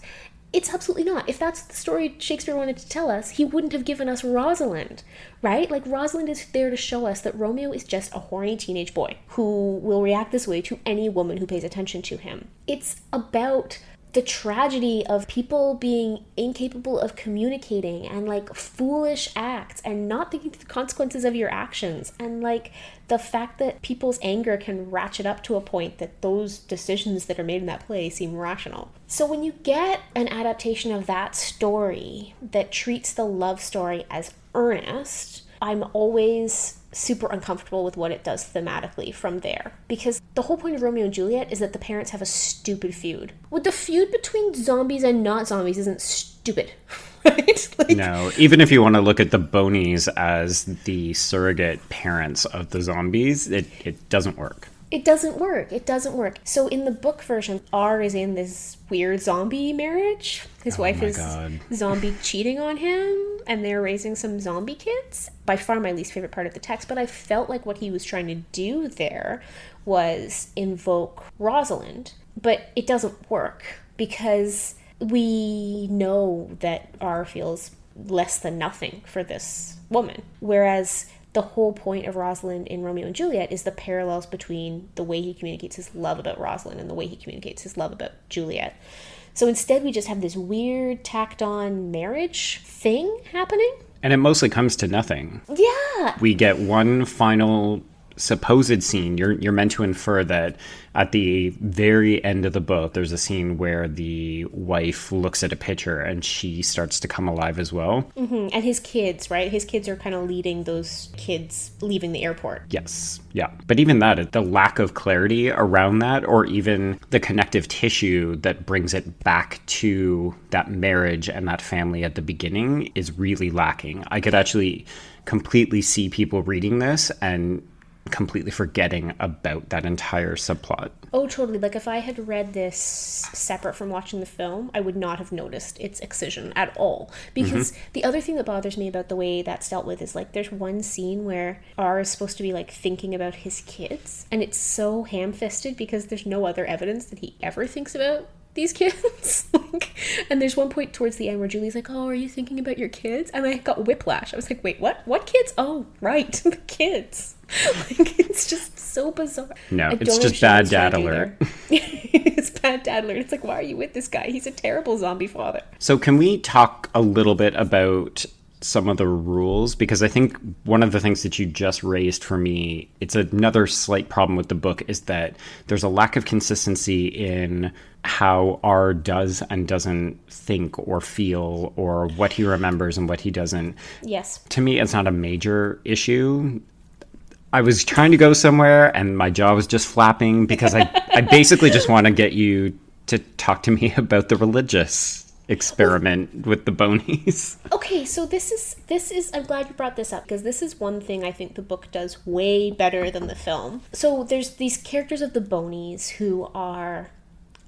It's 0.54 0.74
absolutely 0.74 1.06
not. 1.06 1.30
If 1.30 1.40
that's 1.40 1.62
the 1.62 1.76
story 1.76 2.16
Shakespeare 2.20 2.58
wanted 2.58 2.76
to 2.78 2.90
tell 2.90 3.10
us, 3.10 3.30
he 3.30 3.46
wouldn't 3.46 3.72
have 3.72 3.86
given 3.86 4.10
us 4.10 4.22
Rosalind, 4.22 5.04
right? 5.42 5.72
Like, 5.72 5.86
Rosalind 5.86 6.28
is 6.28 6.46
there 6.48 6.70
to 6.70 6.76
show 6.76 7.06
us 7.06 7.22
that 7.22 7.40
Romeo 7.40 7.72
is 7.72 7.86
just 7.86 8.14
a 8.14 8.20
horny 8.20 8.58
teenage 8.58 8.94
boy 8.94 9.16
who 9.28 9.78
will 9.82 10.02
react 10.02 10.34
this 10.34 10.50
way 10.50 10.62
to 10.64 10.78
any 10.86 11.08
woman 11.08 11.38
who 11.38 11.48
pays 11.48 11.64
attention 11.64 12.02
to 12.02 12.18
him. 12.18 12.50
It's 12.68 13.00
about 13.14 13.80
the 14.14 14.22
tragedy 14.22 15.06
of 15.08 15.28
people 15.28 15.74
being 15.74 16.26
incapable 16.36 17.00
of 17.00 17.16
communicating 17.16 18.06
and 18.06 18.28
like 18.28 18.54
foolish 18.54 19.30
acts 19.36 19.82
and 19.86 20.08
not 20.08 20.32
thinking 20.32 20.52
the 20.52 20.66
consequences 20.66 21.24
of 21.24 21.34
your 21.34 21.50
actions 21.50 22.12
and 22.20 22.42
like 22.42 22.72
the 23.08 23.18
fact 23.18 23.58
that 23.60 23.82
people's 23.82 24.20
anger 24.22 24.58
can 24.58 24.90
ratchet 24.92 25.26
up 25.26 25.42
to 25.44 25.56
a 25.56 25.62
point 25.62 25.98
that 26.00 26.22
those 26.22 26.60
decisions 26.60 27.26
that 27.26 27.40
are 27.40 27.44
made 27.44 27.62
in 27.62 27.68
that 27.68 27.86
play 27.86 28.10
seem 28.10 28.36
rational. 28.36 28.92
So 29.08 29.26
when 29.26 29.44
you 29.44 29.54
get 29.64 30.02
an 30.14 30.28
adaptation 30.28 30.92
of 30.92 31.06
that 31.08 31.36
story 31.36 32.36
that 32.42 32.72
treats 32.72 33.14
the 33.14 33.26
love 33.26 33.62
story 33.62 34.06
as 34.10 34.34
earnest, 34.54 35.44
I'm 35.62 35.86
always 35.94 36.81
super 36.92 37.28
uncomfortable 37.28 37.84
with 37.84 37.98
what 37.98 38.12
it 38.12 38.24
does 38.24 38.44
thematically 38.46 39.14
from 39.14 39.40
there. 39.40 39.74
Because 39.88 40.22
the 40.36 40.44
whole 40.44 40.58
point 40.58 40.76
of 40.76 40.82
Romeo 40.82 41.06
and 41.06 41.14
Juliet 41.14 41.52
is 41.52 41.60
that 41.60 41.74
the 41.74 41.80
parents 41.80 42.12
have 42.12 42.22
a 42.22 42.26
stupid 42.26 42.94
feud. 42.94 43.34
Well, 43.50 43.62
the 43.62 43.72
feud 43.72 44.12
between 44.12 44.54
zombies 44.54 45.04
and 45.04 45.24
not 45.24 45.48
zombies 45.48 45.78
isn't 45.78 46.02
stupid. 46.02 46.72
Right? 47.24 47.70
Like, 47.78 47.96
no, 47.96 48.32
even 48.36 48.62
if 48.62 48.72
you 48.72 48.82
want 48.82 48.96
to 48.96 49.02
look 49.02 49.20
at 49.20 49.30
the 49.30 49.38
Bonies 49.38 50.08
as 50.08 50.66
the 50.66 51.14
surrogate 51.14 51.88
parents 51.90 52.46
of 52.46 52.72
the 52.72 52.82
zombies, 52.82 53.48
it, 53.48 53.68
it 53.86 54.10
doesn't 54.10 54.40
work. 54.40 54.68
It 54.92 55.06
doesn't 55.06 55.38
work. 55.38 55.72
It 55.72 55.86
doesn't 55.86 56.14
work. 56.14 56.40
So 56.44 56.68
in 56.68 56.84
the 56.84 56.92
book 56.92 57.24
version, 57.24 57.62
R 57.72 58.02
is 58.02 58.14
in 58.14 58.36
this 58.36 58.76
weird 58.90 59.22
zombie 59.22 59.72
marriage. 59.72 60.46
His 60.66 60.78
oh 60.78 60.82
wife 60.82 61.02
is 61.02 61.16
God. 61.16 61.62
zombie 61.74 62.14
cheating 62.22 62.60
on 62.60 62.76
him, 62.76 63.40
and 63.48 63.64
they're 63.64 63.82
raising 63.82 64.16
some 64.16 64.42
zombie 64.42 64.76
kids. 64.76 65.32
By 65.46 65.56
far 65.56 65.80
my 65.80 65.94
least 65.94 66.12
favorite 66.12 66.34
part 66.34 66.46
of 66.46 66.54
the 66.54 66.60
text, 66.60 66.90
but 66.90 66.98
I 66.98 67.06
felt 67.06 67.50
like 67.50 67.66
what 67.66 67.78
he 67.78 67.90
was 67.90 68.04
trying 68.04 68.28
to 68.28 68.36
do 68.36 68.90
there 68.90 69.42
was 69.86 70.52
invoke 70.58 71.24
Rosalind, 71.40 72.14
but 72.40 72.70
it 72.76 72.86
doesn't 72.86 73.30
work 73.32 73.64
because 73.96 74.76
we 75.00 75.88
know 75.88 76.50
that 76.60 76.94
R 77.00 77.24
feels 77.24 77.72
less 77.96 78.38
than 78.38 78.58
nothing 78.58 79.04
for 79.06 79.24
this 79.24 79.78
woman. 79.90 80.22
Whereas 80.40 81.08
the 81.34 81.42
whole 81.42 81.74
point 81.74 82.06
of 82.08 82.16
Rosalind 82.16 82.68
in 82.68 82.82
Romeo 82.82 83.08
and 83.08 83.16
Juliet 83.16 83.52
is 83.52 83.64
the 83.64 83.72
parallels 83.72 84.26
between 84.26 84.90
the 84.96 85.04
way 85.04 85.22
he 85.22 85.34
communicates 85.34 85.78
his 85.78 85.94
love 85.96 86.20
about 86.20 86.40
Rosalind 86.40 86.80
and 86.80 86.90
the 86.90 86.94
way 86.94 87.08
he 87.08 87.16
communicates 87.16 87.62
his 87.62 87.78
love 87.78 87.92
about 87.92 88.12
Juliet. 88.30 88.76
So 89.34 89.48
instead, 89.48 89.84
we 89.84 89.92
just 89.92 90.10
have 90.10 90.22
this 90.22 90.36
weird 90.36 91.06
tacked 91.06 91.42
on 91.42 91.90
marriage 91.90 92.60
thing 92.64 93.22
happening. 93.32 93.74
And 94.04 94.12
it 94.12 94.18
mostly 94.18 94.50
comes 94.50 94.76
to 94.78 94.88
nothing. 94.88 95.42
Yeah. 95.48 96.18
We 96.20 96.34
get 96.34 96.60
one 96.60 97.06
final 97.06 97.82
supposed 98.18 98.84
scene, 98.84 99.18
you're 99.18 99.34
you're 99.34 99.52
meant 99.52 99.72
to 99.72 99.84
infer 99.84 100.24
that 100.24 100.58
at 100.94 101.14
the 101.14 101.50
very 101.62 102.24
end 102.24 102.46
of 102.46 102.54
the 102.54 102.60
book, 102.60 102.94
there's 102.94 103.12
a 103.12 103.18
scene 103.18 103.58
where 103.58 103.88
the 103.88 104.46
wife 104.52 105.12
looks 105.12 105.42
at 105.42 105.54
a 105.54 105.56
picture 105.56 106.02
and 106.02 106.26
she 106.26 106.62
starts 106.62 107.00
to 107.00 107.08
come 107.08 107.28
alive 107.28 107.60
as 107.60 107.72
well. 107.72 108.04
Mm-hmm. 108.18 108.50
And 108.54 108.64
his 108.64 108.80
kids, 108.82 109.32
right? 109.32 109.50
His 109.50 109.64
kids 109.64 109.88
are 109.88 109.96
kind 109.96 110.14
of 110.14 110.28
leading 110.28 110.66
those 110.66 111.10
kids 111.16 111.72
leaving 111.80 112.12
the 112.12 112.24
airport. 112.24 112.64
Yes, 112.70 113.22
yeah. 113.32 113.52
But 113.68 113.80
even 113.80 114.00
that, 114.00 114.34
the 114.34 114.42
lack 114.42 114.80
of 114.80 114.94
clarity 114.94 115.50
around 115.50 116.00
that, 116.00 116.26
or 116.26 116.46
even 116.46 117.00
the 117.10 117.20
connective 117.20 117.68
tissue 117.70 118.36
that 118.38 118.66
brings 118.66 118.94
it 118.94 119.24
back 119.24 119.66
to 119.68 120.36
that 120.50 120.70
marriage 120.70 121.30
and 121.30 121.48
that 121.48 121.62
family 121.62 122.04
at 122.04 122.16
the 122.16 122.22
beginning, 122.22 122.92
is 122.96 123.18
really 123.18 123.50
lacking. 123.50 124.04
I 124.12 124.20
could 124.20 124.36
actually 124.36 124.86
completely 125.24 125.82
see 125.82 126.10
people 126.10 126.42
reading 126.42 126.80
this 126.80 127.12
and 127.22 127.66
completely 128.10 128.52
forgetting 128.52 129.14
about 129.20 129.70
that 129.70 129.86
entire 129.86 130.36
subplot. 130.36 130.92
Oh, 131.14 131.28
totally. 131.28 131.60
Like 131.60 131.76
if 131.76 131.88
I 131.88 131.98
had 131.98 132.28
read 132.28 132.54
this 132.54 132.78
separate 133.34 133.76
from 133.76 133.90
watching 133.90 134.20
the 134.20 134.26
film, 134.26 134.72
I 134.74 134.80
would 134.80 134.96
not 134.96 135.20
have 135.20 135.32
noticed 135.32 135.80
its 135.80 136.00
excision 136.00 136.54
at 136.56 136.76
all. 136.78 137.12
Because 137.34 137.72
mm-hmm. 137.72 137.82
the 137.94 138.04
other 138.04 138.22
thing 138.22 138.36
that 138.36 138.46
bothers 138.46 138.78
me 138.78 138.88
about 138.88 139.10
the 139.10 139.16
way 139.16 139.42
that's 139.42 139.70
dealt 139.70 139.86
with 139.86 140.02
is 140.02 140.16
like 140.16 140.32
there's 140.32 140.52
one 140.52 140.82
scene 140.82 141.26
where 141.26 141.62
R 141.78 142.00
is 142.00 142.10
supposed 142.10 142.38
to 142.38 142.44
be 142.44 142.54
like 142.54 142.72
thinking 142.72 143.14
about 143.14 143.36
his 143.36 143.62
kids, 143.62 144.26
and 144.32 144.42
it's 144.42 144.58
so 144.58 145.04
ham 145.04 145.34
fisted 145.34 145.78
because 145.78 146.08
there's 146.08 146.26
no 146.26 146.46
other 146.46 146.66
evidence 146.66 147.06
that 147.06 147.20
he 147.20 147.36
ever 147.42 147.68
thinks 147.68 147.94
about 147.96 148.28
these 148.54 148.74
kids. 148.74 149.48
like, 149.54 149.92
and 150.30 150.42
there's 150.42 150.58
one 150.58 150.70
point 150.70 150.94
towards 150.94 151.18
the 151.18 151.30
end 151.30 151.40
where 151.40 151.48
Julie's 151.48 151.76
like, 151.76 151.90
"Oh, 151.90 152.08
are 152.08 152.14
you 152.14 152.30
thinking 152.30 152.60
about 152.60 152.78
your 152.78 152.90
kids?" 152.90 153.32
And 153.32 153.46
I 153.46 153.58
got 153.58 153.86
whiplash. 153.86 154.34
I 154.34 154.36
was 154.36 154.50
like, 154.50 154.64
"Wait, 154.64 154.80
what? 154.80 155.02
What 155.06 155.26
kids? 155.26 155.54
Oh, 155.58 155.86
right, 156.00 156.32
the 156.44 156.58
kids." 156.68 157.36
like 158.00 158.20
it's 158.20 158.50
just 158.50 158.78
so 158.78 159.12
bizarre. 159.12 159.54
No, 159.70 159.90
it's 160.00 160.18
just 160.18 160.42
bad 160.42 160.70
dad 160.70 160.94
alert. 160.94 161.36
it's 161.70 162.50
bad 162.50 162.84
dad 162.84 163.06
alert. 163.06 163.18
It's 163.18 163.32
like, 163.32 163.44
why 163.44 163.56
are 163.56 163.62
you 163.62 163.78
with 163.78 163.94
this 163.94 164.08
guy? 164.08 164.28
He's 164.28 164.48
a 164.48 164.52
terrible 164.52 164.98
zombie 164.98 165.28
father. 165.28 165.62
So, 165.80 165.98
can 165.98 166.18
we 166.18 166.38
talk 166.40 166.90
a 166.94 167.02
little 167.02 167.36
bit 167.36 167.56
about 167.56 168.26
some 168.62 168.88
of 168.88 168.98
the 168.98 169.08
rules 169.08 169.74
because 169.74 170.04
I 170.04 170.08
think 170.08 170.38
one 170.66 170.84
of 170.84 170.92
the 170.92 171.00
things 171.00 171.24
that 171.24 171.40
you 171.40 171.48
just 171.48 171.84
raised 171.84 172.24
for 172.24 172.38
me, 172.38 172.90
it's 173.00 173.16
another 173.16 173.66
slight 173.66 174.08
problem 174.08 174.36
with 174.36 174.50
the 174.50 174.56
book 174.56 174.84
is 174.88 175.02
that 175.02 175.36
there's 175.68 175.84
a 175.84 175.90
lack 175.90 176.16
of 176.16 176.26
consistency 176.26 177.08
in 177.08 177.74
how 178.06 178.60
R 178.64 178.94
does 178.94 179.42
and 179.50 179.68
doesn't 179.68 180.20
think 180.30 180.78
or 180.78 181.02
feel 181.02 181.74
or 181.76 182.08
what 182.10 182.34
he 182.34 182.44
remembers 182.44 182.98
and 182.98 183.10
what 183.10 183.22
he 183.22 183.32
doesn't. 183.32 183.76
Yes. 184.04 184.40
To 184.50 184.62
me, 184.62 184.80
it's 184.80 184.94
not 184.94 185.08
a 185.08 185.12
major 185.12 185.82
issue. 185.84 186.62
I 187.54 187.62
was 187.62 187.84
trying 187.84 188.12
to 188.12 188.18
go 188.18 188.34
somewhere 188.34 188.96
and 188.96 189.18
my 189.18 189.30
jaw 189.30 189.54
was 189.54 189.68
just 189.68 189.88
flapping 189.88 190.46
because 190.46 190.74
I, 190.74 190.90
I 191.14 191.22
basically 191.22 191.70
just 191.70 191.90
want 191.90 192.08
to 192.08 192.12
get 192.12 192.34
you 192.34 192.78
to 193.08 193.20
talk 193.20 193.64
to 193.64 193.72
me 193.72 193.94
about 193.98 194.30
the 194.30 194.38
religious 194.38 195.32
experiment 195.48 196.48
with 196.48 196.64
the 196.64 196.72
bonies. 196.72 197.58
Okay, 197.74 198.06
so 198.06 198.26
this 198.26 198.52
is 198.52 198.76
this 198.88 199.12
is 199.12 199.32
I'm 199.34 199.44
glad 199.44 199.68
you 199.68 199.74
brought 199.74 199.98
this 199.98 200.14
up 200.14 200.24
because 200.24 200.44
this 200.44 200.62
is 200.62 200.80
one 200.80 201.02
thing 201.02 201.26
I 201.26 201.32
think 201.32 201.56
the 201.56 201.62
book 201.62 201.88
does 201.92 202.26
way 202.26 202.72
better 202.72 203.12
than 203.12 203.28
the 203.28 203.36
film. 203.36 203.82
So 203.92 204.24
there's 204.24 204.56
these 204.56 204.78
characters 204.78 205.22
of 205.22 205.34
the 205.34 205.42
bonies 205.42 206.10
who 206.10 206.50
are 206.56 207.12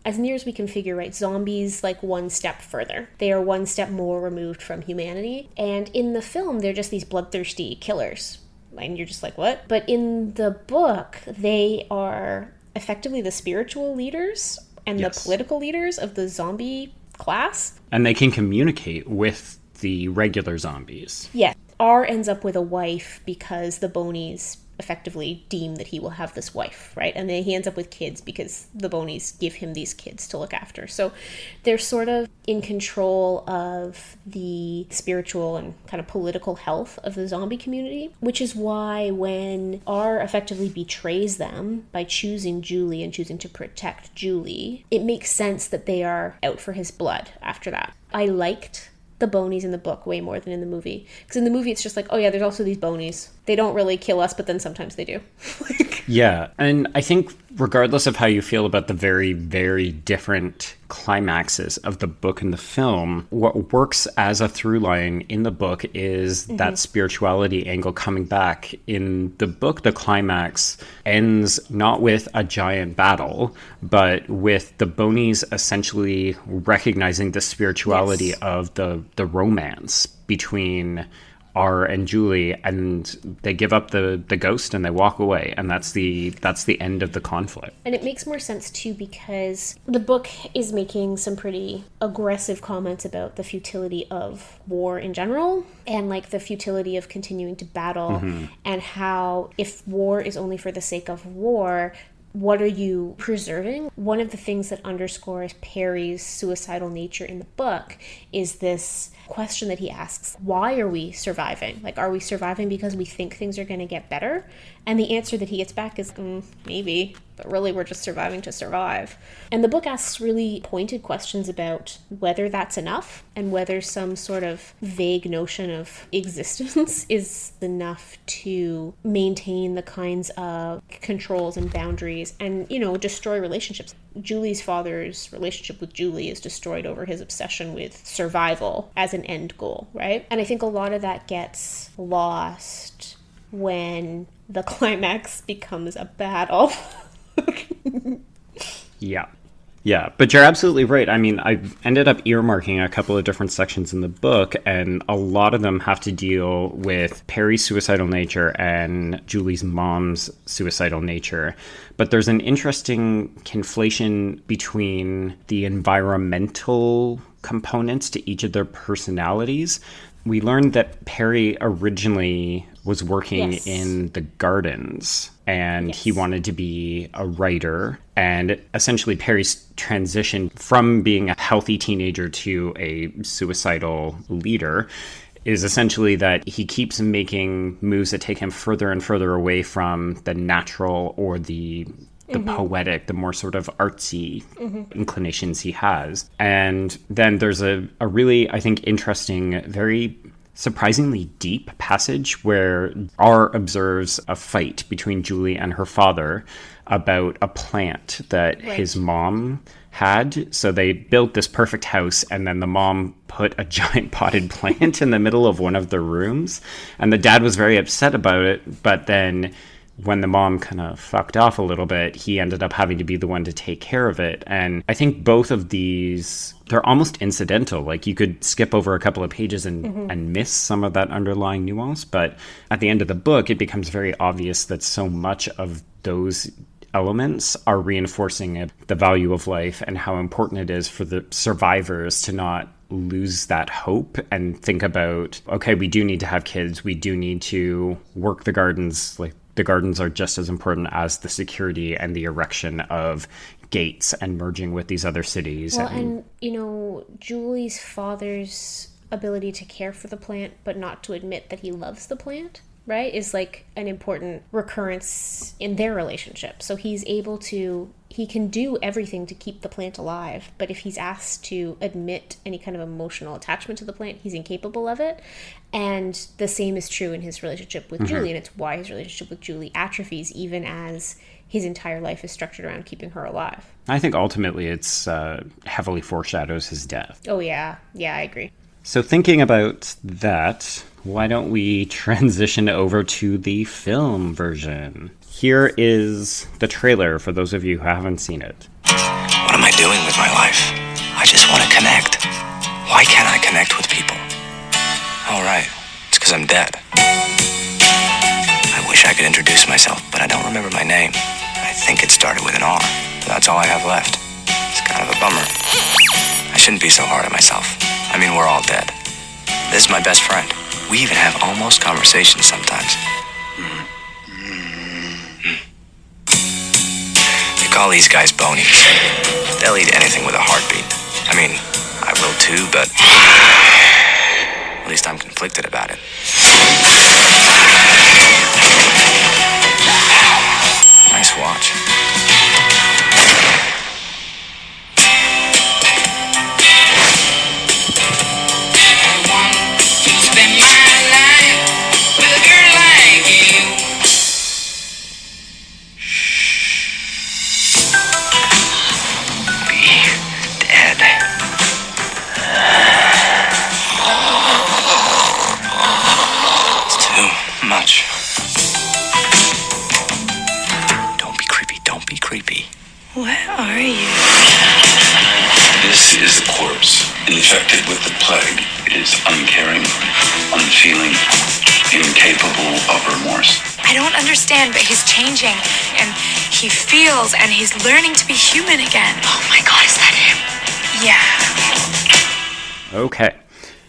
as 0.06 0.18
near 0.18 0.36
as 0.36 0.46
we 0.46 0.52
can 0.52 0.68
figure, 0.68 0.96
right, 0.96 1.16
zombies 1.16 1.84
like 1.84 2.04
one 2.04 2.30
step 2.30 2.62
further. 2.62 3.10
They 3.20 3.32
are 3.32 3.42
one 3.42 3.66
step 3.66 3.90
more 3.90 4.22
removed 4.22 4.62
from 4.62 4.82
humanity. 4.82 5.50
And 5.58 5.90
in 5.90 6.14
the 6.14 6.22
film, 6.22 6.60
they're 6.60 6.74
just 6.74 6.92
these 6.92 7.06
bloodthirsty 7.06 7.76
killers. 7.76 8.40
And 8.78 8.98
you're 8.98 9.08
just 9.08 9.24
like, 9.24 9.38
what? 9.38 9.68
But 9.68 9.88
in 9.88 10.34
the 10.34 10.52
book, 10.52 11.18
they 11.28 11.88
are 11.92 12.54
effectively 12.76 13.22
the 13.22 13.32
spiritual 13.32 13.96
leaders 13.96 14.60
and 14.86 15.00
Yes. 15.00 15.16
the 15.16 15.24
political 15.24 15.60
leaders 15.60 15.98
of 15.98 16.16
the 16.16 16.28
zombie 16.28 16.94
class. 17.18 17.80
And 17.92 18.06
they 18.06 18.14
can 18.14 18.32
communicate 18.32 19.08
with 19.08 19.60
the 19.80 20.08
regular 20.10 20.58
zombies. 20.58 21.30
Yeah. 21.34 21.54
R 21.80 22.06
ends 22.06 22.28
up 22.30 22.44
with 22.44 22.56
a 22.56 22.62
wife 22.62 23.22
because 23.26 23.80
the 23.80 23.90
Bonies 23.90 24.58
effectively 24.84 25.46
deem 25.48 25.76
that 25.76 25.88
he 25.88 26.00
will 26.00 26.12
have 26.12 26.34
this 26.34 26.54
wife, 26.54 26.92
right? 26.96 27.14
And 27.16 27.30
then 27.30 27.44
he 27.44 27.56
ends 27.56 27.68
up 27.68 27.78
with 27.78 27.90
kids 27.90 28.20
because 28.20 28.68
the 28.76 28.90
Bonies 28.90 29.32
give 29.32 29.56
him 29.56 29.74
these 29.74 29.94
kids 29.94 30.28
to 30.28 30.38
look 30.38 30.54
after. 30.54 30.88
So 30.88 31.14
they're 31.64 31.78
sort 31.78 32.10
of 32.10 32.28
in 32.46 32.62
control 32.62 33.50
of 33.50 34.18
the 34.26 34.86
spiritual 34.90 35.56
and 35.56 35.74
kind 35.88 36.02
of 36.02 36.08
political 36.08 36.56
health 36.56 37.00
of 37.00 37.16
the 37.16 37.28
zombie 37.28 37.58
community, 37.58 38.14
which 38.20 38.42
is 38.42 38.54
why 38.54 39.10
when 39.12 39.82
R 39.88 40.20
effectively 40.20 40.68
betrays 40.68 41.38
them 41.38 41.88
by 41.94 42.04
choosing 42.04 42.62
Julie 42.62 43.04
and 43.04 43.14
choosing 43.14 43.38
to 43.38 43.50
protect 43.50 44.14
Julie, 44.14 44.86
it 44.92 45.04
makes 45.04 45.32
sense 45.32 45.68
that 45.68 45.86
they 45.86 46.04
are 46.04 46.38
out 46.44 46.60
for 46.60 46.74
his 46.74 46.92
blood 46.92 47.32
after 47.42 47.72
that. 47.72 47.94
I 48.14 48.26
liked 48.26 48.90
the 49.20 49.28
bonies 49.28 49.64
in 49.64 49.72
the 49.72 49.78
book 49.78 50.06
way 50.06 50.20
more 50.20 50.38
than 50.40 50.52
in 50.52 50.60
the 50.60 50.66
movie. 50.66 51.08
Because 51.22 51.38
in 51.38 51.46
the 51.46 51.50
movie, 51.50 51.72
it's 51.72 51.82
just 51.82 51.96
like, 51.96 52.08
oh 52.10 52.18
yeah, 52.18 52.30
there's 52.30 52.44
also 52.44 52.62
these 52.62 52.78
bonies. 52.78 53.30
They 53.46 53.56
don't 53.56 53.74
really 53.74 53.98
kill 53.98 54.20
us, 54.22 54.34
but 54.34 54.48
then 54.48 54.60
sometimes 54.60 54.96
they 54.96 55.06
do. 55.06 55.20
like, 55.62 56.04
Yeah, 56.08 56.50
and 56.58 56.88
I 56.96 57.02
think 57.02 57.34
regardless 57.56 58.08
of 58.08 58.16
how 58.16 58.26
you 58.26 58.42
feel 58.42 58.66
about 58.66 58.88
the 58.88 58.94
very, 58.94 59.34
very 59.34 59.92
different 59.92 60.76
climaxes 60.88 61.78
of 61.78 62.00
the 62.00 62.08
book 62.08 62.42
and 62.42 62.52
the 62.52 62.58
film, 62.58 63.28
what 63.30 63.72
works 63.72 64.06
as 64.18 64.42
a 64.42 64.50
through 64.50 64.80
line 64.80 65.26
in 65.30 65.44
the 65.44 65.52
book 65.52 65.86
is 65.94 66.46
mm-hmm. 66.46 66.58
that 66.58 66.78
spirituality 66.78 67.66
angle 67.68 67.94
coming 67.94 68.26
back. 68.26 68.76
In 68.88 69.34
the 69.38 69.48
book, 69.48 69.84
the 69.84 69.92
climax 69.92 70.78
ends 71.06 71.60
not 71.70 72.02
with 72.02 72.28
a 72.34 72.44
giant 72.44 72.96
battle, 72.96 73.56
but 73.82 74.28
with 74.30 74.78
the 74.78 74.86
Bonies 74.86 75.44
essentially 75.52 76.36
recognizing 76.46 77.32
the 77.32 77.42
spirituality 77.42 78.28
Yes. 78.28 78.40
of 78.42 78.74
the 78.76 79.04
the 79.16 79.26
romance 79.26 80.06
between 80.06 81.06
R 81.56 81.86
and 81.86 82.08
Julie, 82.08 82.54
and 82.64 83.06
they 83.44 83.54
give 83.54 83.74
up 83.74 83.92
the 83.92 84.22
the 84.28 84.38
ghost 84.38 84.74
and 84.74 84.84
they 84.84 84.90
walk 84.90 85.20
away, 85.20 85.54
and 85.58 85.70
that's 85.70 85.92
the 85.92 86.32
that's 86.42 86.64
the 86.64 86.80
end 86.82 87.04
of 87.04 87.14
the 87.14 87.22
conflict. 87.22 87.76
and 87.86 87.94
it 87.94 88.04
makes 88.04 88.26
more 88.26 88.40
sense 88.40 88.70
too 88.70 88.94
because 88.94 89.78
the 89.86 90.00
book 90.00 90.28
is 90.54 90.74
making 90.74 91.18
some 91.18 91.36
pretty 91.36 91.84
aggressive 92.02 92.62
comments 92.62 93.06
about 93.06 93.36
the 93.36 93.44
futility 93.44 94.08
of 94.10 94.60
war 94.68 94.98
in 95.00 95.14
general 95.14 95.66
and 95.86 96.10
like 96.10 96.30
the 96.30 96.40
futility 96.40 96.98
of 96.98 97.10
continuing 97.10 97.56
to 97.56 97.66
battle 97.66 98.12
mm-hmm. 98.12 98.46
and 98.66 98.82
how 98.82 99.50
if 99.58 99.86
war 99.88 100.22
is 100.22 100.38
only 100.38 100.58
for 100.58 100.72
the 100.72 100.82
sake 100.82 101.10
of 101.10 101.26
war 101.26 101.94
what 102.34 102.62
are 102.62 102.68
you 102.68 103.14
preserving? 103.20 103.92
One 103.96 104.20
of 104.20 104.32
the 104.32 104.38
things 104.38 104.70
that 104.70 104.84
underscores 104.84 105.54
Perry's 105.62 106.26
suicidal 106.26 106.90
nature 106.90 107.26
in 107.26 107.38
the 107.38 107.46
book 107.46 107.98
is 108.32 108.56
this 108.56 109.12
question 109.28 109.68
that 109.70 109.80
he 109.80 109.90
asks 109.90 110.36
why 110.42 110.80
are 110.80 110.88
we 110.88 111.12
surviving? 111.12 111.80
Like, 111.84 111.98
are 111.98 112.12
we 112.12 112.20
surviving 112.20 112.70
because 112.70 112.96
we 112.96 113.06
think 113.06 113.36
things 113.36 113.58
are 113.60 113.64
going 113.64 113.80
to 113.80 113.86
get 113.86 114.10
better? 114.10 114.46
And 114.86 115.00
the 115.00 115.16
answer 115.16 115.38
that 115.38 115.50
he 115.50 115.58
gets 115.58 115.72
back 115.72 116.00
is 116.00 116.12
mm, 116.12 116.44
maybe, 116.66 117.16
but 117.36 117.50
really 117.52 117.72
we're 117.72 117.84
just 117.84 118.02
surviving 118.02 118.42
to 118.42 118.52
survive. 118.52 119.18
And 119.52 119.64
the 119.64 119.68
book 119.68 119.86
asks 119.86 120.20
really 120.20 120.62
pointed 120.64 121.04
questions 121.04 121.50
about 121.50 121.98
whether 122.20 122.50
that's 122.50 122.78
enough 122.78 123.24
and 123.36 123.52
whether 123.52 123.82
some 123.82 124.16
sort 124.16 124.44
of 124.44 124.74
vague 124.82 125.30
notion 125.30 125.70
of 125.70 126.08
existence 126.12 127.06
is 127.10 127.54
enough 127.62 128.18
to 128.26 128.94
maintain 129.04 129.76
the 129.76 129.82
kinds 129.82 130.30
of 130.32 130.82
controls 130.90 131.58
and 131.58 131.72
boundaries 131.72 132.34
and, 132.40 132.70
you 132.70 132.80
know, 132.80 132.98
destroy 132.98 133.40
relationships. 133.40 133.96
Julie's 134.22 134.62
father's 134.62 135.32
relationship 135.34 135.82
with 135.82 135.94
Julie 135.94 136.30
is 136.30 136.40
destroyed 136.40 136.86
over 136.86 137.06
his 137.06 137.22
obsession 137.22 137.74
with 137.74 138.06
survival 138.06 138.92
as 138.96 139.14
an 139.14 139.26
end 139.26 139.58
goal, 139.58 139.88
right? 139.94 140.26
And 140.30 140.40
I 140.40 140.44
think 140.44 140.62
a 140.62 140.68
lot 140.68 140.94
of 140.94 141.02
that 141.02 141.28
gets 141.28 141.90
lost 141.98 143.18
when 143.52 144.28
the 144.50 144.64
climax 144.64 145.42
becomes 145.42 145.96
a 145.96 146.06
battle. 146.06 146.72
Yeah. 149.00 149.26
Yeah, 149.86 150.14
but 150.18 150.32
you're 150.32 150.46
absolutely 150.46 150.86
right. 150.86 151.10
I 151.10 151.18
mean, 151.18 151.42
I 151.42 151.60
ended 151.84 152.08
up 152.08 152.20
earmarking 152.24 152.82
a 152.82 152.88
couple 152.88 153.18
of 153.18 153.26
different 153.26 153.52
sections 153.52 153.92
in 153.92 154.00
the 154.00 154.08
book, 154.08 154.56
and 154.66 155.04
a 155.10 155.16
lot 155.18 155.54
of 155.54 155.62
them 155.62 155.82
have 155.82 156.00
to 156.02 156.12
deal 156.14 156.70
with 156.70 157.22
Perry's 157.28 157.66
suicidal 157.66 158.08
nature 158.08 158.56
and 158.58 159.22
Julie's 159.28 159.62
mom's 159.62 160.30
suicidal 160.46 161.02
nature. 161.02 161.54
But 161.98 162.12
there's 162.12 162.30
an 162.30 162.40
interesting 162.40 163.28
conflation 163.44 164.40
between 164.48 165.36
the 165.48 165.66
environmental 165.66 167.20
components 167.42 168.10
to 168.12 168.30
each 168.30 168.46
of 168.46 168.54
their 168.54 168.64
personalities. 168.64 169.82
We 170.26 170.40
learned 170.40 170.72
that 170.74 171.04
Perry 171.04 171.58
originally 171.60 172.66
was 172.86 173.04
working 173.04 173.52
Yes. 173.52 173.68
in 173.68 174.14
the 174.14 174.22
gardens 174.22 175.30
and 175.46 175.94
he 175.94 176.12
wanted 176.12 176.44
to 176.46 176.52
be 176.52 177.10
a 177.14 177.26
writer. 177.26 178.00
And 178.16 178.62
essentially, 178.74 179.16
Perry's 179.16 179.66
transition 179.76 180.50
from 180.52 181.02
being 181.02 181.30
a 181.30 181.40
healthy 181.40 181.78
teenager 181.78 182.30
to 182.30 182.74
a 182.78 183.12
suicidal 183.24 184.18
leader 184.30 184.88
is 185.46 185.64
essentially 185.64 186.16
that 186.16 186.48
he 186.48 186.66
keeps 186.66 187.02
making 187.02 187.78
moves 187.82 188.12
that 188.12 188.22
take 188.22 188.38
him 188.38 188.50
further 188.50 188.92
and 188.92 189.04
further 189.04 189.34
away 189.34 189.62
from 189.62 190.14
the 190.24 190.34
natural 190.34 191.14
or 191.18 191.38
the 191.38 191.86
the 192.28 192.40
mm-hmm. 192.40 192.56
poetic, 192.56 193.08
the 193.08 193.14
more 193.14 193.34
sort 193.34 193.54
of 193.54 193.70
artsy 193.78 194.44
mm-hmm. 194.56 194.84
inclinations 194.94 195.60
he 195.60 195.72
has. 195.72 196.30
And 196.40 196.98
then 197.10 197.40
there's 197.40 197.62
a, 197.62 197.88
a 198.00 198.08
really, 198.08 198.50
I 198.50 198.62
think, 198.62 198.86
interesting, 198.88 199.62
very 199.70 200.18
surprisingly 200.54 201.26
deep 201.40 201.76
passage 201.78 202.44
where 202.44 202.94
R 203.18 203.56
observes 203.56 204.20
a 204.28 204.36
fight 204.36 204.84
between 204.90 205.24
Julie 205.24 205.58
and 205.58 205.74
her 205.74 205.86
father 205.86 206.46
about 206.88 207.38
a 207.42 207.48
plant 207.48 208.22
that 208.30 208.62
Right. 208.64 208.74
his 208.74 208.96
mom 208.96 209.62
had. 209.90 210.54
So 210.54 210.72
they 210.72 210.92
built 210.94 211.34
this 211.34 211.48
perfect 211.48 211.86
house, 211.86 212.24
and 212.32 212.46
then 212.48 212.60
the 212.60 212.68
mom 212.68 213.16
put 213.28 213.56
a 213.58 213.64
giant 213.80 214.12
potted 214.12 214.50
plant 214.50 215.02
in 215.02 215.12
the 215.12 215.20
middle 215.20 215.46
of 215.48 215.60
one 215.60 215.76
of 215.76 215.90
the 215.90 216.00
rooms. 216.00 216.62
And 217.00 217.12
the 217.14 217.18
dad 217.18 217.42
was 217.44 217.56
very 217.56 217.78
upset 217.78 218.14
about 218.16 218.44
it, 218.44 218.84
but 218.84 219.08
then 219.08 219.54
when 220.04 220.22
the 220.22 220.28
mom 220.28 220.60
kind 220.60 220.82
of 220.82 221.00
fucked 221.00 221.38
off 221.38 221.60
a 221.60 221.62
little 221.62 221.86
bit, 221.86 222.16
he 222.16 222.40
ended 222.40 222.64
up 222.64 222.74
having 222.74 222.98
to 222.98 223.04
be 223.04 223.18
the 223.18 223.28
one 223.28 223.44
to 223.44 223.54
take 223.54 223.82
care 223.82 224.08
of 224.08 224.20
it. 224.20 224.44
And 224.48 224.84
I 224.88 224.94
think 224.94 225.24
both 225.24 225.52
of 225.52 225.70
these 225.70 226.54
they're 226.70 226.86
almost 226.86 227.18
incidental. 227.22 227.84
Like 227.84 228.08
you 228.08 228.16
could 228.16 228.44
skip 228.44 228.74
over 228.74 228.96
a 228.96 229.00
couple 229.00 229.24
of 229.24 229.30
pages 229.30 229.66
and, 229.66 229.86
mm-hmm. 229.86 230.10
and 230.10 230.34
miss 230.34 230.50
some 230.50 230.84
of 230.84 230.94
that 230.94 231.12
underlying 231.12 231.66
nuance, 231.66 232.06
but 232.06 232.38
at 232.72 232.80
the 232.80 232.90
end 232.90 233.02
of 233.02 233.08
the 233.08 233.16
book 233.16 233.50
it 233.50 233.58
becomes 233.58 233.90
very 233.90 234.18
obvious 234.20 234.66
that 234.66 234.82
so 234.82 235.10
much 235.10 235.50
of 235.50 235.84
those 236.04 236.50
elements 236.94 237.58
are 237.66 237.80
reinforcing 237.80 238.72
the 238.88 238.96
value 238.96 239.34
of 239.34 239.48
life 239.48 239.82
and 239.88 239.98
how 239.98 240.18
important 240.18 240.62
it 240.62 240.70
is 240.70 240.88
for 240.88 241.06
the 241.06 241.26
survivors 241.32 242.22
to 242.22 242.32
not 242.32 242.72
lose 242.90 243.48
that 243.48 243.70
hope 243.70 244.20
and 244.30 244.62
think 244.62 244.84
about 244.84 245.42
okay 245.50 245.74
we 245.74 245.88
do 245.88 246.04
need 246.04 246.20
to 246.20 246.28
have 246.28 246.44
kids 246.44 246.84
we 246.84 246.94
do 246.94 247.16
need 247.16 247.42
to 247.42 247.98
work 248.14 248.44
the 248.44 248.52
gardens 248.52 249.20
like 249.20 249.34
the 249.56 249.64
gardens 249.64 250.00
are 250.00 250.10
just 250.10 250.38
as 250.38 250.50
important 250.50 250.88
as 250.92 251.20
the 251.20 251.30
security 251.30 251.96
and 251.96 252.16
the 252.16 252.24
erection 252.24 252.82
of 252.82 253.28
gates 253.70 254.14
and 254.14 254.38
merging 254.38 254.74
with 254.74 254.88
these 254.88 255.06
other 255.06 255.24
cities 255.24 255.78
Well, 255.78 255.88
and, 255.88 256.00
and 256.00 256.24
you 256.42 256.52
know, 256.52 257.06
Julie's 257.20 257.82
father's 257.82 258.90
ability 259.12 259.52
to 259.52 259.66
care 259.66 259.94
for 259.94 260.08
the 260.08 260.18
plant 260.18 260.54
but 260.64 260.78
not 260.78 261.04
to 261.04 261.14
admit 261.14 261.50
that 261.50 261.60
he 261.60 261.72
loves 261.72 262.08
the 262.08 262.16
plant, 262.16 262.62
right, 262.86 263.14
is 263.14 263.34
like 263.34 263.66
an 263.76 263.88
important 263.88 264.44
recurrence 264.52 265.56
in 265.60 265.76
their 265.76 265.94
relationship. 265.94 266.62
So 266.64 266.76
he's 266.76 267.04
able 267.06 267.38
to 267.40 267.92
he 268.14 268.28
can 268.28 268.48
do 268.48 268.78
everything 268.80 269.26
to 269.26 269.34
keep 269.34 269.62
the 269.62 269.68
plant 269.70 269.98
alive, 269.98 270.52
but 270.60 270.70
if 270.70 270.78
he's 270.80 271.00
asked 271.00 271.44
to 271.46 271.76
admit 271.82 272.38
any 272.46 272.60
kind 272.60 272.78
of 272.78 272.84
emotional 272.84 273.34
attachment 273.34 273.80
to 273.80 273.86
the 273.86 273.92
plant, 273.92 274.20
he's 274.22 274.36
incapable 274.36 274.88
of 274.88 275.00
it. 275.00 275.20
And 275.74 276.14
the 276.38 276.48
same 276.48 276.78
is 276.78 276.88
true 276.88 277.12
in 277.12 277.22
his 277.22 277.42
relationship 277.42 277.90
with 277.90 278.06
Julie, 278.06 278.30
and 278.30 278.38
it's 278.38 278.56
why 278.56 278.78
his 278.78 278.92
relationship 278.92 279.32
with 279.32 279.42
Julie 279.42 279.72
atrophies 279.74 280.32
even 280.34 280.64
as 280.64 281.16
his 281.48 281.66
entire 281.66 282.00
life 282.00 282.24
is 282.24 282.32
structured 282.32 282.66
around 282.66 282.86
keeping 282.86 283.10
her 283.12 283.26
alive. 283.26 283.66
i 283.88 283.98
think 283.98 284.14
ultimately 284.14 284.68
it's 284.68 285.08
uh, 285.08 285.44
heavily 285.66 286.02
foreshadows 286.02 286.68
his 286.68 286.86
death 286.86 287.20
Oh 287.28 287.40
yeah, 287.40 287.78
yeah, 287.96 288.16
I 288.16 288.22
agree. 288.22 288.52
So, 288.84 289.02
thinking 289.02 289.42
about 289.42 289.96
that, 290.04 290.84
why 291.04 291.26
don't 291.26 291.50
we 291.50 291.86
transition 292.04 292.70
over 292.70 293.04
to 293.04 293.40
the 293.40 293.64
film 293.64 294.36
version? 294.36 295.10
Here 295.34 295.74
is 295.76 296.46
the 296.60 296.68
trailer 296.70 297.18
for 297.18 297.34
those 297.34 297.54
of 297.54 297.66
you 297.66 297.80
who 297.80 297.84
haven't 297.84 298.20
seen 298.20 298.42
it. 298.42 298.70
What 298.86 299.58
am 299.58 299.66
I 299.66 299.74
doing 299.76 300.00
with 300.06 300.16
my 300.16 300.30
life? 300.30 300.72
I 301.18 301.26
just 301.26 301.50
want 301.50 301.66
to 301.66 301.70
connect. 301.74 302.22
Why 302.88 303.04
can't 303.04 303.28
I 303.28 303.42
connect 303.42 303.76
with 303.76 303.90
people? 303.90 304.16
All 305.28 305.42
right, 305.44 305.68
it's 306.08 306.22
because 306.22 306.32
I'm 306.32 306.46
dead. 306.46 306.78
I 308.72 308.86
wish 308.88 309.04
I 309.04 309.12
could 309.18 309.26
introduce 309.26 309.68
myself, 309.68 310.00
but 310.14 310.22
I 310.22 310.28
don't 310.28 310.46
remember 310.46 310.70
my 310.70 310.84
name. 310.84 311.12
I 311.12 311.74
think 311.76 312.04
it 312.04 312.12
started 312.12 312.46
with 312.46 312.56
an 312.56 312.64
R. 312.64 312.80
That's 313.28 313.50
all 313.50 313.58
I 313.58 313.66
have 313.66 313.84
left. 313.90 314.22
It's 314.48 314.86
kind 314.86 315.02
of 315.04 315.10
a 315.12 315.18
bummer. 315.20 315.44
I 316.54 316.58
shouldn't 316.62 316.82
be 316.82 316.94
so 316.94 317.04
hard 317.04 317.26
on 317.26 317.34
myself. 317.34 317.68
I 318.14 318.22
mean, 318.22 318.38
we're 318.38 318.48
all 318.48 318.64
dead. 318.64 318.94
This 319.74 319.86
is 319.86 319.92
my 319.92 320.00
best 320.00 320.24
friend. 320.24 320.48
We 320.88 321.02
even 321.04 321.18
have 321.18 321.36
almost 321.42 321.82
conversations 321.82 322.46
sometimes. 322.46 322.96
They 323.58 323.93
call 327.74 327.90
these 327.90 328.08
guys 328.08 328.32
bonies. 328.32 328.86
They'll 329.60 329.78
eat 329.78 329.96
anything 329.96 330.28
with 330.28 330.36
a 330.36 330.46
heartbeat. 330.46 330.86
I 331.26 331.34
mean, 331.34 331.58
I 332.06 332.14
will 332.22 332.38
too, 332.38 332.70
but 332.70 332.86
at 334.86 334.88
least 334.88 335.10
I'm 335.10 335.18
conflicted 335.18 335.66
about 335.66 335.90
it. 335.90 335.98
He's 387.64 387.86
learning 387.86 388.14
to 388.16 388.28
be 388.28 388.34
human 388.34 388.74
again. 388.74 389.16
Oh 389.24 389.48
my 389.50 389.62
god, 389.66 389.86
is 389.86 389.96
that 389.96 390.14
him? 390.20 390.36
Yeah. 392.92 393.06
Okay. 393.06 393.38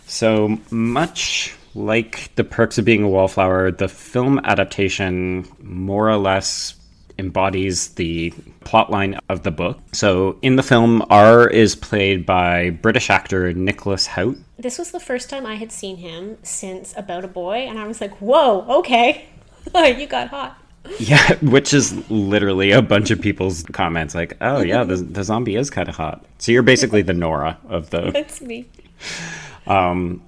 So 0.07 0.61
much 0.71 1.57
like 1.75 2.33
The 2.37 2.45
Perks 2.45 2.79
of 2.79 2.85
Being 2.85 3.03
a 3.03 3.09
Wallflower, 3.09 3.73
the 3.73 3.89
film 3.89 4.39
adaptation 4.45 5.45
more 5.61 6.09
or 6.09 6.19
less 6.19 6.77
embodies 7.19 7.89
the 7.95 8.31
plotline 8.61 9.19
of 9.29 9.43
the 9.43 9.51
book. 9.51 9.81
So 9.91 10.39
in 10.41 10.55
the 10.55 10.63
film, 10.63 11.03
R 11.11 11.49
is 11.49 11.75
played 11.75 12.25
by 12.25 12.71
British 12.71 13.11
actor 13.11 13.53
Nicholas 13.55 14.07
Hoult. 14.07 14.39
This 14.57 14.79
was 14.79 14.93
the 14.93 15.01
first 15.01 15.29
time 15.29 15.47
I 15.47 15.57
had 15.57 15.73
seen 15.73 15.97
him 15.97 16.39
since 16.45 16.95
About 16.97 17.25
a 17.25 17.29
Boy, 17.29 17.67
and 17.67 17.81
I 17.81 17.89
was 17.89 18.01
like, 18.01 18.13
whoa, 18.21 18.65
okay. 18.79 19.27
you 19.75 20.07
got 20.07 20.29
hot. 20.29 20.61
Yeah, 20.99 21.35
which 21.37 21.75
is 21.75 22.09
literally 22.11 22.71
a 22.71 22.81
bunch 22.83 23.11
of 23.11 23.21
people's 23.21 23.65
comments 23.73 24.15
like, 24.15 24.37
oh 24.41 24.61
yeah, 24.61 24.85
the, 24.85 24.97
the 24.97 25.25
zombie 25.25 25.57
is 25.57 25.69
kind 25.71 25.89
of 25.89 25.97
hot. 25.97 26.25
So 26.39 26.53
you're 26.53 26.63
basically 26.63 27.03
the 27.03 27.13
Nora 27.15 27.59
of 27.69 27.91
the 27.91 28.11
That's 28.11 28.41
me. 28.41 28.67
Um, 29.67 30.23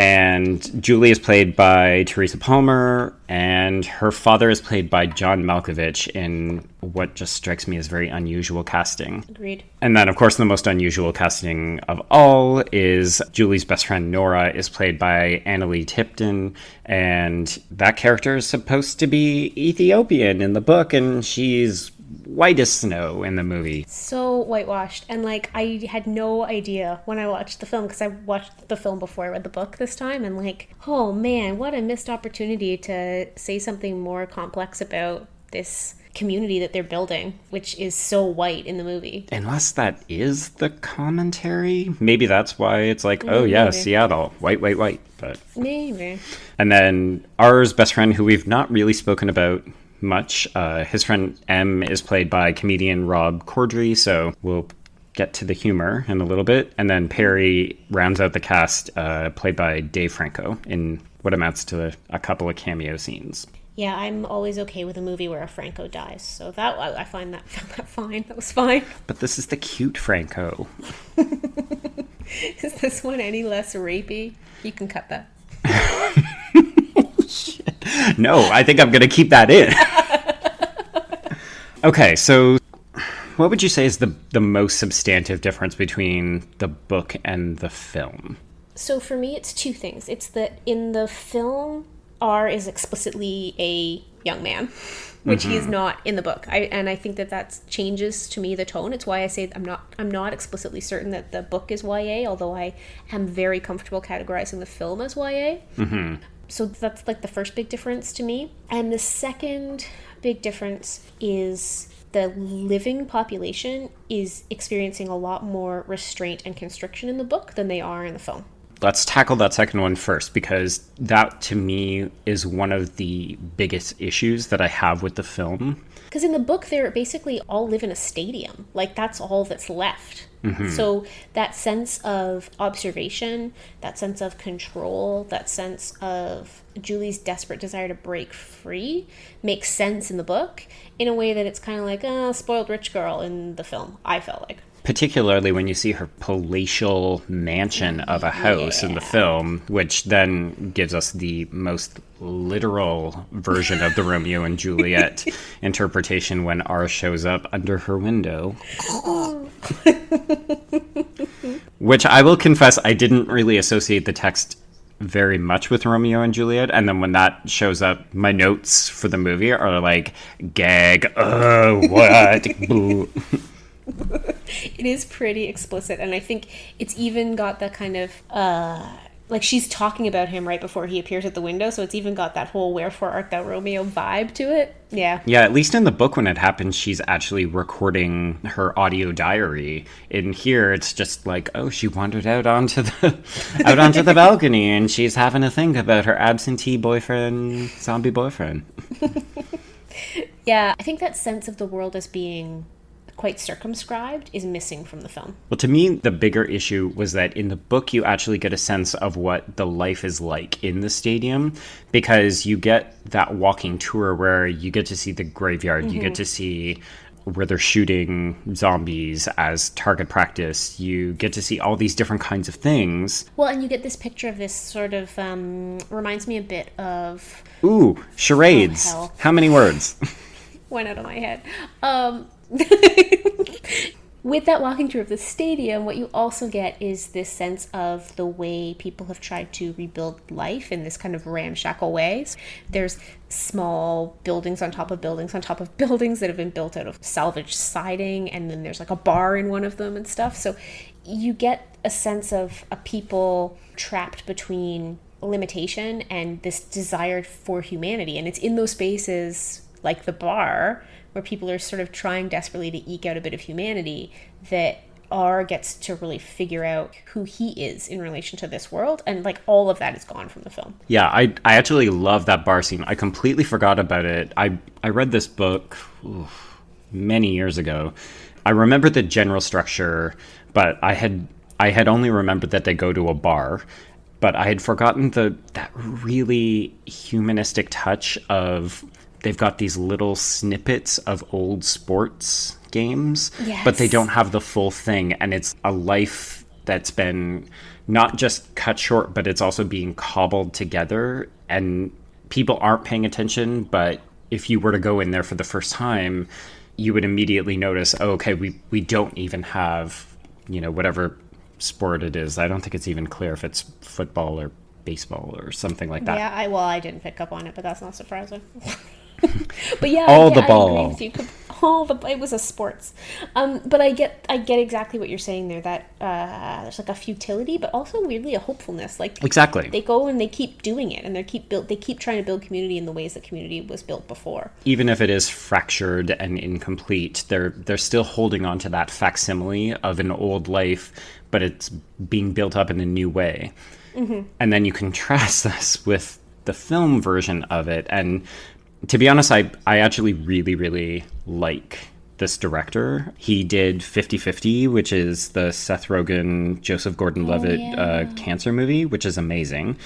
and 0.00 0.82
Julie 0.82 1.10
is 1.10 1.18
played 1.18 1.54
by 1.54 2.04
Teresa 2.04 2.38
Palmer, 2.38 3.14
and 3.28 3.84
her 3.84 4.10
father 4.10 4.48
is 4.48 4.60
played 4.62 4.88
by 4.88 5.04
John 5.04 5.44
Malkovich 5.44 6.08
in 6.08 6.66
what 6.80 7.14
just 7.14 7.34
strikes 7.34 7.68
me 7.68 7.76
as 7.76 7.86
very 7.86 8.08
unusual 8.08 8.64
casting. 8.64 9.26
Agreed. 9.28 9.62
And 9.82 9.94
then, 9.94 10.08
of 10.08 10.16
course, 10.16 10.36
the 10.36 10.46
most 10.46 10.66
unusual 10.66 11.12
casting 11.12 11.80
of 11.80 12.00
all 12.10 12.64
is 12.72 13.20
Julie's 13.32 13.66
best 13.66 13.86
friend 13.86 14.10
Nora 14.10 14.50
is 14.54 14.70
played 14.70 14.98
by 14.98 15.42
Analeigh 15.44 15.86
Tipton, 15.86 16.56
and 16.86 17.62
that 17.70 17.98
character 17.98 18.36
is 18.36 18.46
supposed 18.46 18.98
to 19.00 19.06
be 19.06 19.52
Ethiopian 19.54 20.40
in 20.40 20.54
the 20.54 20.62
book, 20.62 20.94
and 20.94 21.22
she's 21.22 21.92
white 22.24 22.58
as 22.58 22.72
snow 22.72 23.22
in 23.22 23.36
the 23.36 23.44
movie. 23.44 23.84
So 23.88 24.38
whitewashed. 24.38 25.04
And 25.08 25.22
like, 25.22 25.50
I 25.54 25.86
had 25.88 26.06
no 26.06 26.44
idea 26.44 27.00
when 27.04 27.18
I 27.18 27.28
watched 27.28 27.60
the 27.60 27.66
film 27.66 27.84
because 27.84 28.02
I 28.02 28.08
watched 28.08 28.68
the 28.68 28.76
film 28.76 28.98
before 28.98 29.26
I 29.26 29.28
read 29.28 29.44
the 29.44 29.48
book 29.48 29.76
this 29.76 29.94
time. 29.96 30.24
And 30.24 30.36
like, 30.36 30.74
oh 30.86 31.12
man, 31.12 31.58
what 31.58 31.74
a 31.74 31.80
missed 31.80 32.10
opportunity 32.10 32.76
to 32.78 33.26
say 33.36 33.58
something 33.58 34.00
more 34.00 34.26
complex 34.26 34.80
about 34.80 35.28
this 35.52 35.94
community 36.14 36.58
that 36.60 36.72
they're 36.72 36.82
building, 36.82 37.38
which 37.50 37.78
is 37.78 37.94
so 37.94 38.24
white 38.24 38.66
in 38.66 38.78
the 38.78 38.84
movie. 38.84 39.26
Unless 39.30 39.72
that 39.72 40.02
is 40.08 40.50
the 40.50 40.70
commentary. 40.70 41.94
Maybe 42.00 42.26
that's 42.26 42.58
why 42.58 42.80
it's 42.82 43.04
like, 43.04 43.24
oh 43.26 43.44
yeah, 43.44 43.64
Maybe. 43.64 43.76
Seattle, 43.76 44.34
white, 44.40 44.60
white, 44.60 44.78
white. 44.78 45.00
But 45.18 45.38
Maybe. 45.56 46.18
and 46.58 46.72
then 46.72 47.26
R's 47.38 47.72
best 47.72 47.94
friend, 47.94 48.12
who 48.14 48.24
we've 48.24 48.46
not 48.46 48.70
really 48.70 48.92
spoken 48.92 49.28
about 49.28 49.62
much, 50.02 50.48
uh, 50.54 50.84
his 50.84 51.04
friend 51.04 51.38
M 51.48 51.82
is 51.82 52.02
played 52.02 52.30
by 52.30 52.52
comedian 52.52 53.06
Rob 53.06 53.46
Corddry. 53.46 53.96
So 53.96 54.32
we'll 54.42 54.66
get 55.14 55.32
to 55.34 55.44
the 55.44 55.52
humor 55.52 56.04
in 56.08 56.20
a 56.20 56.24
little 56.24 56.44
bit, 56.44 56.72
and 56.78 56.88
then 56.88 57.08
Perry 57.08 57.78
rounds 57.90 58.20
out 58.20 58.32
the 58.32 58.40
cast, 58.40 58.90
uh, 58.96 59.30
played 59.30 59.56
by 59.56 59.80
Dave 59.80 60.12
Franco 60.12 60.58
in 60.66 61.00
what 61.22 61.34
amounts 61.34 61.64
to 61.66 61.88
a, 61.88 61.92
a 62.10 62.18
couple 62.18 62.48
of 62.48 62.56
cameo 62.56 62.96
scenes. 62.96 63.46
Yeah, 63.76 63.96
I'm 63.96 64.26
always 64.26 64.58
okay 64.58 64.84
with 64.84 64.96
a 64.98 65.00
movie 65.00 65.28
where 65.28 65.42
a 65.42 65.48
Franco 65.48 65.88
dies. 65.88 66.22
So 66.22 66.50
that 66.52 66.78
I 66.78 67.00
I 67.00 67.04
find 67.04 67.32
that 67.34 67.48
found 67.48 67.70
that 67.72 67.88
fine. 67.88 68.24
That 68.28 68.36
was 68.36 68.52
fine. 68.52 68.84
But 69.06 69.20
this 69.20 69.38
is 69.38 69.46
the 69.46 69.56
cute 69.56 69.96
Franco. 69.96 70.66
Is 72.62 72.74
this 72.74 73.02
one 73.02 73.20
any 73.20 73.42
less 73.42 73.74
rapey? 73.74 74.34
You 74.62 74.70
can 74.70 74.86
cut 74.86 75.08
that. 75.08 75.28
No, 78.18 78.48
I 78.50 78.62
think 78.62 78.80
I'm 78.80 78.90
going 78.90 79.02
to 79.02 79.08
keep 79.08 79.30
that 79.30 79.50
in. 79.50 79.72
okay, 81.84 82.16
so 82.16 82.58
what 83.36 83.48
would 83.48 83.62
you 83.62 83.68
say 83.68 83.86
is 83.86 83.98
the 83.98 84.14
the 84.32 84.40
most 84.40 84.78
substantive 84.78 85.40
difference 85.40 85.74
between 85.74 86.46
the 86.58 86.68
book 86.68 87.16
and 87.24 87.58
the 87.58 87.70
film? 87.70 88.36
So 88.74 89.00
for 89.00 89.16
me, 89.16 89.36
it's 89.36 89.52
two 89.52 89.72
things. 89.72 90.08
It's 90.08 90.28
that 90.28 90.60
in 90.66 90.92
the 90.92 91.08
film, 91.08 91.86
R 92.20 92.48
is 92.48 92.68
explicitly 92.68 93.54
a 93.58 94.04
young 94.24 94.42
man, 94.42 94.68
which 95.24 95.44
he 95.44 95.56
is 95.56 95.62
mm-hmm. 95.62 95.72
not 95.72 96.00
in 96.04 96.16
the 96.16 96.22
book. 96.22 96.46
I 96.48 96.68
and 96.70 96.88
I 96.88 96.96
think 96.96 97.16
that 97.16 97.30
that 97.30 97.58
changes 97.68 98.28
to 98.30 98.40
me 98.40 98.54
the 98.54 98.64
tone. 98.64 98.92
It's 98.92 99.06
why 99.06 99.22
I 99.22 99.26
say 99.26 99.50
I'm 99.54 99.64
not 99.64 99.94
I'm 99.98 100.10
not 100.10 100.32
explicitly 100.32 100.80
certain 100.80 101.10
that 101.10 101.32
the 101.32 101.42
book 101.42 101.72
is 101.72 101.82
YA, 101.82 102.28
although 102.28 102.54
I 102.54 102.74
am 103.10 103.26
very 103.26 103.60
comfortable 103.60 104.02
categorizing 104.02 104.60
the 104.60 104.66
film 104.66 105.00
as 105.00 105.16
YA. 105.16 105.60
Mm-hmm. 105.76 106.16
So 106.50 106.66
that's 106.66 107.06
like 107.06 107.22
the 107.22 107.28
first 107.28 107.54
big 107.54 107.68
difference 107.68 108.12
to 108.14 108.22
me. 108.22 108.52
And 108.68 108.92
the 108.92 108.98
second 108.98 109.86
big 110.20 110.42
difference 110.42 111.00
is 111.20 111.88
the 112.12 112.28
living 112.28 113.06
population 113.06 113.90
is 114.08 114.44
experiencing 114.50 115.08
a 115.08 115.16
lot 115.16 115.44
more 115.44 115.84
restraint 115.86 116.42
and 116.44 116.56
constriction 116.56 117.08
in 117.08 117.18
the 117.18 117.24
book 117.24 117.54
than 117.54 117.68
they 117.68 117.80
are 117.80 118.04
in 118.04 118.14
the 118.14 118.18
film. 118.18 118.44
Let's 118.82 119.04
tackle 119.04 119.36
that 119.36 119.52
second 119.52 119.82
one 119.82 119.94
first 119.94 120.32
because 120.32 120.78
that 120.98 121.42
to 121.42 121.54
me 121.54 122.10
is 122.24 122.46
one 122.46 122.72
of 122.72 122.96
the 122.96 123.36
biggest 123.56 124.00
issues 124.00 124.46
that 124.46 124.60
I 124.60 124.68
have 124.68 125.02
with 125.02 125.16
the 125.16 125.22
film. 125.22 125.84
Because 126.06 126.24
in 126.24 126.32
the 126.32 126.38
book, 126.38 126.66
they're 126.66 126.90
basically 126.90 127.40
all 127.42 127.68
live 127.68 127.82
in 127.82 127.90
a 127.90 127.96
stadium. 127.96 128.66
Like, 128.72 128.96
that's 128.96 129.20
all 129.20 129.44
that's 129.44 129.68
left. 129.68 130.26
So, 130.70 131.04
that 131.34 131.54
sense 131.54 131.98
of 132.02 132.50
observation, 132.58 133.52
that 133.82 133.98
sense 133.98 134.20
of 134.20 134.38
control, 134.38 135.24
that 135.24 135.50
sense 135.50 135.92
of 136.00 136.62
Julie's 136.80 137.18
desperate 137.18 137.60
desire 137.60 137.88
to 137.88 137.94
break 137.94 138.32
free 138.32 139.06
makes 139.42 139.68
sense 139.70 140.10
in 140.10 140.16
the 140.16 140.24
book 140.24 140.66
in 140.98 141.08
a 141.08 141.14
way 141.14 141.32
that 141.34 141.44
it's 141.44 141.58
kind 141.58 141.78
of 141.78 141.84
like, 141.84 142.04
uh, 142.04 142.32
spoiled 142.32 142.70
rich 142.70 142.92
girl 142.92 143.20
in 143.20 143.56
the 143.56 143.64
film, 143.64 143.98
I 144.04 144.20
felt 144.20 144.42
like. 144.48 144.58
Particularly 144.82 145.52
when 145.52 145.68
you 145.68 145.74
see 145.74 145.92
her 145.92 146.08
palatial 146.20 147.22
mansion 147.28 148.00
of 148.00 148.22
a 148.22 148.30
house 148.30 148.82
in 148.82 148.94
the 148.94 149.00
film, 149.00 149.62
which 149.68 150.04
then 150.04 150.70
gives 150.72 150.94
us 150.94 151.12
the 151.12 151.46
most 151.50 152.00
literal 152.20 153.26
version 153.32 153.82
of 153.82 153.94
the 153.94 154.02
Romeo 154.02 154.44
and 154.44 154.58
Juliet 154.58 155.26
interpretation 155.62 156.44
when 156.44 156.62
R 156.62 156.88
shows 156.88 157.24
up 157.24 157.46
under 157.52 157.78
her 157.78 157.98
window. 157.98 158.56
Which 161.78 162.04
I 162.04 162.22
will 162.22 162.36
confess, 162.36 162.78
I 162.84 162.92
didn't 162.92 163.28
really 163.28 163.56
associate 163.56 164.04
the 164.04 164.12
text 164.12 164.58
very 165.00 165.38
much 165.38 165.70
with 165.70 165.86
Romeo 165.86 166.20
and 166.20 166.34
Juliet. 166.34 166.70
And 166.70 166.88
then 166.88 167.00
when 167.00 167.12
that 167.12 167.48
shows 167.48 167.80
up, 167.82 168.12
my 168.14 168.32
notes 168.32 168.88
for 168.88 169.08
the 169.08 169.16
movie 169.16 169.52
are 169.52 169.80
like, 169.80 170.12
gag, 170.54 171.10
uh, 171.16 171.74
what? 171.88 172.46
It 174.76 174.84
is 174.84 175.04
pretty 175.04 175.44
explicit 175.44 176.00
and 176.00 176.12
i 176.12 176.18
think 176.18 176.48
it's 176.78 176.98
even 176.98 177.36
got 177.36 177.60
that 177.60 177.72
kind 177.72 177.96
of 177.96 178.10
uh 178.30 178.84
like 179.28 179.44
she's 179.44 179.68
talking 179.68 180.08
about 180.08 180.28
him 180.28 180.46
right 180.48 180.60
before 180.60 180.86
he 180.88 180.98
appears 180.98 181.24
at 181.24 181.34
the 181.36 181.40
window 181.40 181.70
so 181.70 181.82
it's 181.84 181.94
even 181.94 182.14
got 182.14 182.34
that 182.34 182.48
whole 182.48 182.74
wherefore 182.74 183.10
art 183.10 183.30
thou 183.30 183.42
romeo 183.44 183.84
vibe 183.84 184.34
to 184.34 184.42
it 184.42 184.74
yeah 184.90 185.20
Yeah, 185.24 185.42
at 185.42 185.52
least 185.52 185.74
in 185.76 185.84
the 185.84 185.92
book 185.92 186.16
when 186.16 186.26
it 186.26 186.36
happens, 186.36 186.74
she's 186.74 187.00
actually 187.06 187.46
recording 187.46 188.40
her 188.44 188.76
audio 188.76 189.12
diary. 189.12 189.84
In 190.10 190.32
here, 190.32 190.72
it's 190.72 190.92
just 190.92 191.28
like, 191.28 191.48
oh, 191.54 191.70
she 191.70 191.86
wandered 191.86 192.26
out 192.26 192.44
onto 192.44 192.82
the 192.82 193.16
out 193.64 193.78
onto 193.78 194.02
the 194.02 194.14
balcony 194.14 194.68
and 194.70 194.90
she's 194.90 195.14
having 195.14 195.44
a 195.44 195.50
think 195.50 195.76
about 195.76 196.06
her 196.06 196.16
absentee 196.18 196.76
boyfriend, 196.76 197.70
zombie 197.78 198.10
boyfriend. 198.10 198.64
yeah 200.46 200.74
i 200.78 200.82
think 200.82 200.98
that 201.00 201.16
sense 201.16 201.48
of 201.48 201.56
the 201.58 201.66
world 201.66 201.94
as 201.94 202.06
being 202.06 202.64
quite 203.20 203.38
circumscribed 203.38 204.30
is 204.32 204.46
missing 204.46 204.82
from 204.82 205.02
the 205.02 205.08
film 205.08 205.36
Well, 205.50 205.58
to 205.58 205.68
me, 205.68 205.96
the 205.96 206.10
bigger 206.10 206.42
issue 206.42 206.90
was 206.96 207.12
that 207.12 207.36
in 207.36 207.48
the 207.48 207.56
book, 207.56 207.92
you 207.92 208.02
actually 208.02 208.38
get 208.38 208.54
a 208.54 208.56
sense 208.56 208.94
of 208.94 209.16
what 209.16 209.58
the 209.58 209.66
life 209.66 210.04
is 210.04 210.22
like 210.22 210.64
in 210.64 210.80
the 210.80 210.88
stadium 210.88 211.52
because 211.92 212.46
you 212.46 212.56
get 212.56 212.96
that 213.10 213.34
walking 213.34 213.76
tour 213.76 214.14
where 214.14 214.46
you 214.46 214.70
get 214.70 214.86
to 214.86 214.96
see 214.96 215.12
the 215.12 215.22
graveyard, 215.22 215.92
you 215.92 216.00
get 216.00 216.14
to 216.14 216.24
see 216.24 216.82
where 217.24 217.44
they're 217.44 217.58
shooting 217.58 218.54
zombies 218.54 219.28
as 219.36 219.68
target 219.70 220.08
practice, 220.08 220.80
you 220.80 221.12
get 221.12 221.34
to 221.34 221.42
see 221.42 221.60
all 221.60 221.76
these 221.76 221.94
different 221.94 222.22
kinds 222.22 222.48
of 222.48 222.54
things. 222.54 223.26
well 223.36 223.48
and 223.48 223.62
you 223.62 223.68
get 223.68 223.82
this 223.82 223.96
picture 223.96 224.28
of 224.28 224.38
this 224.38 224.54
sort 224.54 224.94
of 224.94 225.18
um 225.18 225.78
reminds 225.90 226.26
me 226.26 226.38
a 226.38 226.42
bit 226.42 226.70
of 226.78 227.44
Ooh, 227.62 228.02
charades. 228.16 228.86
Oh. 228.94 229.12
How 229.18 229.30
many 229.30 229.50
words? 229.50 230.00
went 230.70 230.88
out 230.88 230.96
of 230.96 231.04
my 231.04 231.18
head. 231.18 231.42
Um, 231.82 232.26
with 234.22 234.44
that 234.44 234.60
walking 234.60 234.88
tour 234.88 235.00
of 235.00 235.08
the 235.08 235.16
stadium, 235.16 235.84
what 235.84 235.96
you 235.96 236.10
also 236.12 236.48
get 236.48 236.80
is 236.80 237.08
this 237.08 237.28
sense 237.30 237.68
of 237.72 238.14
the 238.16 238.26
way 238.26 238.74
people 238.74 239.06
have 239.06 239.20
tried 239.20 239.52
to 239.54 239.74
rebuild 239.78 240.20
life 240.30 240.70
in 240.70 240.84
this 240.84 240.96
kind 240.96 241.14
of 241.14 241.26
ramshackle 241.26 241.90
way. 241.90 242.26
There's 242.68 242.98
small 243.28 244.18
buildings 244.24 244.60
on 244.60 244.70
top 244.70 244.90
of 244.90 245.00
buildings 245.00 245.34
on 245.34 245.40
top 245.40 245.60
of 245.60 245.76
buildings 245.78 246.20
that 246.20 246.28
have 246.28 246.36
been 246.36 246.50
built 246.50 246.76
out 246.76 246.86
of 246.86 246.98
salvaged 247.00 247.54
siding, 247.54 248.30
and 248.30 248.50
then 248.50 248.62
there's 248.62 248.80
like 248.80 248.90
a 248.90 248.96
bar 248.96 249.36
in 249.36 249.48
one 249.48 249.64
of 249.64 249.76
them 249.76 249.96
and 249.96 250.06
stuff. 250.06 250.36
So 250.36 250.56
you 251.04 251.32
get 251.32 251.76
a 251.84 251.90
sense 251.90 252.32
of 252.32 252.64
a 252.70 252.76
people 252.76 253.58
trapped 253.76 254.26
between 254.26 254.98
limitation 255.22 256.02
and 256.02 256.42
this 256.42 256.60
desire 256.60 257.22
for 257.22 257.60
humanity. 257.60 258.18
And 258.18 258.26
it's 258.28 258.38
in 258.38 258.56
those 258.56 258.72
spaces 258.72 259.62
like 259.82 260.04
the 260.04 260.12
bar 260.12 260.84
where 261.12 261.22
people 261.22 261.50
are 261.50 261.58
sort 261.58 261.80
of 261.80 261.92
trying 261.92 262.28
desperately 262.28 262.70
to 262.70 262.90
eke 262.90 263.06
out 263.06 263.16
a 263.16 263.20
bit 263.20 263.34
of 263.34 263.40
humanity 263.40 264.12
that 264.50 264.82
R 265.10 265.42
gets 265.42 265.74
to 265.74 265.96
really 265.96 266.18
figure 266.18 266.64
out 266.64 266.94
who 267.12 267.24
he 267.24 267.50
is 267.62 267.88
in 267.88 268.00
relation 268.00 268.38
to 268.38 268.46
this 268.46 268.70
world 268.70 269.02
and 269.06 269.24
like 269.24 269.40
all 269.46 269.68
of 269.68 269.78
that 269.80 269.96
is 269.96 270.04
gone 270.04 270.28
from 270.28 270.42
the 270.42 270.50
film. 270.50 270.74
Yeah, 270.86 271.08
I 271.08 271.34
I 271.44 271.54
actually 271.54 271.90
love 271.90 272.26
that 272.26 272.44
bar 272.44 272.62
scene. 272.62 272.84
I 272.86 272.94
completely 272.94 273.44
forgot 273.44 273.78
about 273.78 274.04
it. 274.04 274.32
I 274.36 274.58
I 274.82 274.90
read 274.90 275.10
this 275.10 275.26
book 275.26 275.76
oof, 276.04 276.60
many 276.92 277.32
years 277.32 277.58
ago. 277.58 277.92
I 278.46 278.50
remember 278.50 278.88
the 278.88 279.02
general 279.02 279.40
structure, 279.40 280.14
but 280.52 280.78
I 280.82 280.94
had 280.94 281.26
I 281.58 281.70
had 281.70 281.88
only 281.88 282.10
remembered 282.10 282.50
that 282.50 282.64
they 282.64 282.74
go 282.74 282.92
to 282.92 283.08
a 283.08 283.14
bar, 283.14 283.62
but 284.20 284.36
I 284.36 284.44
had 284.44 284.62
forgotten 284.62 285.10
the 285.10 285.36
that 285.54 285.70
really 285.74 286.74
humanistic 286.86 287.66
touch 287.70 288.16
of 288.28 288.84
they've 289.22 289.36
got 289.36 289.58
these 289.58 289.76
little 289.76 290.16
snippets 290.16 290.98
of 290.98 291.24
old 291.32 291.64
sports 291.64 292.56
games, 292.70 293.30
but 293.64 293.76
they 293.76 293.88
don't 293.88 294.08
have 294.08 294.32
the 294.32 294.40
full 294.40 294.70
thing. 294.70 295.14
And 295.14 295.34
it's 295.34 295.56
a 295.64 295.72
life 295.72 296.44
that's 296.64 296.90
been 296.90 297.48
not 297.88 298.16
just 298.16 298.54
cut 298.54 298.78
short 298.78 299.12
but 299.12 299.26
it's 299.26 299.40
also 299.40 299.64
being 299.64 299.94
cobbled 299.94 300.54
together. 300.54 301.28
And 301.48 301.92
people 302.28 302.58
aren't 302.60 302.84
paying 302.84 303.04
attention 303.04 303.64
but 303.64 304.00
if 304.30 304.48
you 304.48 304.60
were 304.60 304.70
to 304.70 304.78
go 304.78 305.00
in 305.00 305.10
there 305.10 305.24
for 305.24 305.34
the 305.34 305.42
first 305.42 305.72
time 305.72 306.28
you 306.76 306.94
would 306.94 307.04
immediately 307.04 307.56
notice 307.56 307.92
oh, 307.98 308.10
okay 308.10 308.34
we 308.34 308.54
we 308.70 308.80
don't 308.80 309.18
even 309.18 309.42
have 309.42 310.06
you 310.48 310.60
know 310.60 310.70
whatever 310.70 311.16
sport 311.62 312.02
it 312.02 312.16
is. 312.16 312.38
I 312.38 312.48
don't 312.48 312.60
think 312.60 312.74
it's 312.74 312.88
even 312.88 313.06
clear 313.06 313.32
if 313.32 313.44
it's 313.44 313.62
football 313.80 314.40
or 314.40 314.50
baseball 314.84 315.34
or 315.38 315.52
something 315.52 315.88
like 315.88 316.04
that. 316.06 316.18
Yeah, 316.18 316.30
I 316.34 316.48
well, 316.48 316.64
I 316.64 316.80
didn't 316.80 317.02
pick 317.02 317.20
up 317.20 317.32
on 317.32 317.46
it, 317.46 317.54
but 317.54 317.62
that's 317.62 317.80
not 317.80 317.94
surprising. 317.94 318.42
but 319.80 319.90
yeah, 319.90 320.06
All 320.06 320.30
the 320.30 320.42
I 320.42 320.46
ball. 320.46 320.92
agree 320.92 321.08
with 321.08 321.18
you. 321.20 321.26
All 321.62 321.84
the 321.84 321.94
it 322.08 322.18
was 322.18 322.32
a 322.32 322.38
sports, 322.38 322.94
um, 323.36 323.60
but 323.66 323.82
I 323.82 323.90
get 323.92 324.24
I 324.30 324.38
get 324.38 324.58
exactly 324.58 324.98
what 324.98 325.10
you're 325.10 325.18
saying 325.18 325.48
there. 325.48 325.60
That 325.60 325.90
uh, 326.00 326.62
there's 326.62 326.78
like 326.78 326.88
a 326.88 326.94
futility, 326.94 327.58
but 327.58 327.68
also 327.74 328.00
weirdly 328.00 328.34
a 328.34 328.38
hopefulness. 328.38 328.98
Like 328.98 329.22
exactly 329.22 329.68
they 329.68 329.82
go 329.82 330.06
and 330.06 330.18
they 330.18 330.26
keep 330.26 330.62
doing 330.62 330.90
it, 330.90 331.04
and 331.04 331.14
they 331.14 331.22
keep 331.22 331.50
build 331.50 331.68
they 331.68 331.76
keep 331.76 331.98
trying 332.00 332.16
to 332.16 332.22
build 332.24 332.40
community 332.40 332.78
in 332.78 332.86
the 332.86 332.92
ways 332.92 333.12
that 333.12 333.24
community 333.24 333.60
was 333.60 333.82
built 333.82 334.08
before. 334.08 334.50
even 334.64 334.88
if 334.88 335.02
it 335.02 335.10
is 335.10 335.28
fractured 335.28 336.10
and 336.12 336.38
incomplete, 336.38 337.24
they're 337.28 337.50
they're 337.50 337.76
still 337.76 338.04
holding 338.04 338.46
on 338.46 338.58
to 338.60 338.70
that 338.70 338.90
facsimile 338.90 339.74
of 339.82 340.00
an 340.00 340.10
old 340.10 340.48
life, 340.48 340.92
but 341.30 341.42
it's 341.42 341.68
being 341.68 342.32
built 342.32 342.56
up 342.56 342.70
in 342.70 342.80
a 342.80 342.86
new 342.86 343.10
way. 343.10 343.52
And 343.94 344.50
then 344.52 344.64
you 344.64 344.72
contrast 344.72 345.44
this 345.44 345.84
with 345.84 346.18
the 346.46 346.54
film 346.54 347.02
version 347.02 347.44
of 347.44 347.68
it, 347.68 347.86
and 347.90 348.22
to 348.88 348.98
be 348.98 349.08
honest, 349.08 349.30
I 349.32 349.50
I 349.66 349.78
actually 349.78 350.12
really 350.12 350.54
really 350.54 351.04
like 351.26 351.78
this 352.18 352.36
director. 352.36 353.12
He 353.16 353.42
did 353.42 353.80
50-50, 353.80 354.68
which 354.68 354.92
is 354.92 355.30
the 355.30 355.52
Seth 355.52 355.88
Rogen, 355.88 356.60
Joseph 356.60 356.94
Gordon-Levitt 356.94 357.78
uh, 357.78 358.04
cancer 358.14 358.52
movie, 358.52 358.84
which 358.84 359.06
is 359.06 359.16
amazing. 359.16 359.78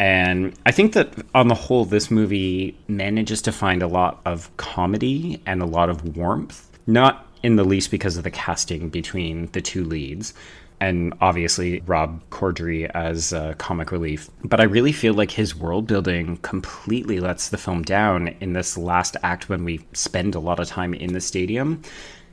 And 0.00 0.54
I 0.66 0.72
think 0.72 0.92
that 0.92 1.12
on 1.34 1.48
the 1.48 1.54
whole, 1.54 1.84
this 1.84 2.10
movie 2.10 2.76
manages 2.88 3.40
to 3.42 3.52
find 3.52 3.82
a 3.82 3.86
lot 3.86 4.20
of 4.24 4.54
comedy 4.56 5.40
and 5.46 5.62
a 5.62 5.66
lot 5.66 5.88
of 5.88 6.16
warmth, 6.16 6.68
not 6.86 7.26
in 7.42 7.56
the 7.56 7.64
least 7.64 7.90
because 7.90 8.16
of 8.16 8.24
the 8.24 8.30
casting 8.30 8.88
between 8.88 9.46
the 9.52 9.60
two 9.60 9.84
leads. 9.84 10.34
And 10.80 11.12
obviously, 11.20 11.80
Rob 11.86 12.22
Corddry 12.30 12.88
as 12.94 13.32
uh, 13.32 13.54
comic 13.58 13.90
relief. 13.90 14.30
But 14.44 14.60
I 14.60 14.64
really 14.64 14.92
feel 14.92 15.14
like 15.14 15.32
his 15.32 15.56
world 15.56 15.86
building 15.86 16.36
completely 16.38 17.18
lets 17.18 17.48
the 17.48 17.58
film 17.58 17.82
down 17.82 18.28
in 18.40 18.52
this 18.52 18.78
last 18.78 19.16
act 19.22 19.48
when 19.48 19.64
we 19.64 19.80
spend 19.92 20.34
a 20.34 20.40
lot 20.40 20.60
of 20.60 20.68
time 20.68 20.94
in 20.94 21.12
the 21.12 21.20
stadium. 21.20 21.82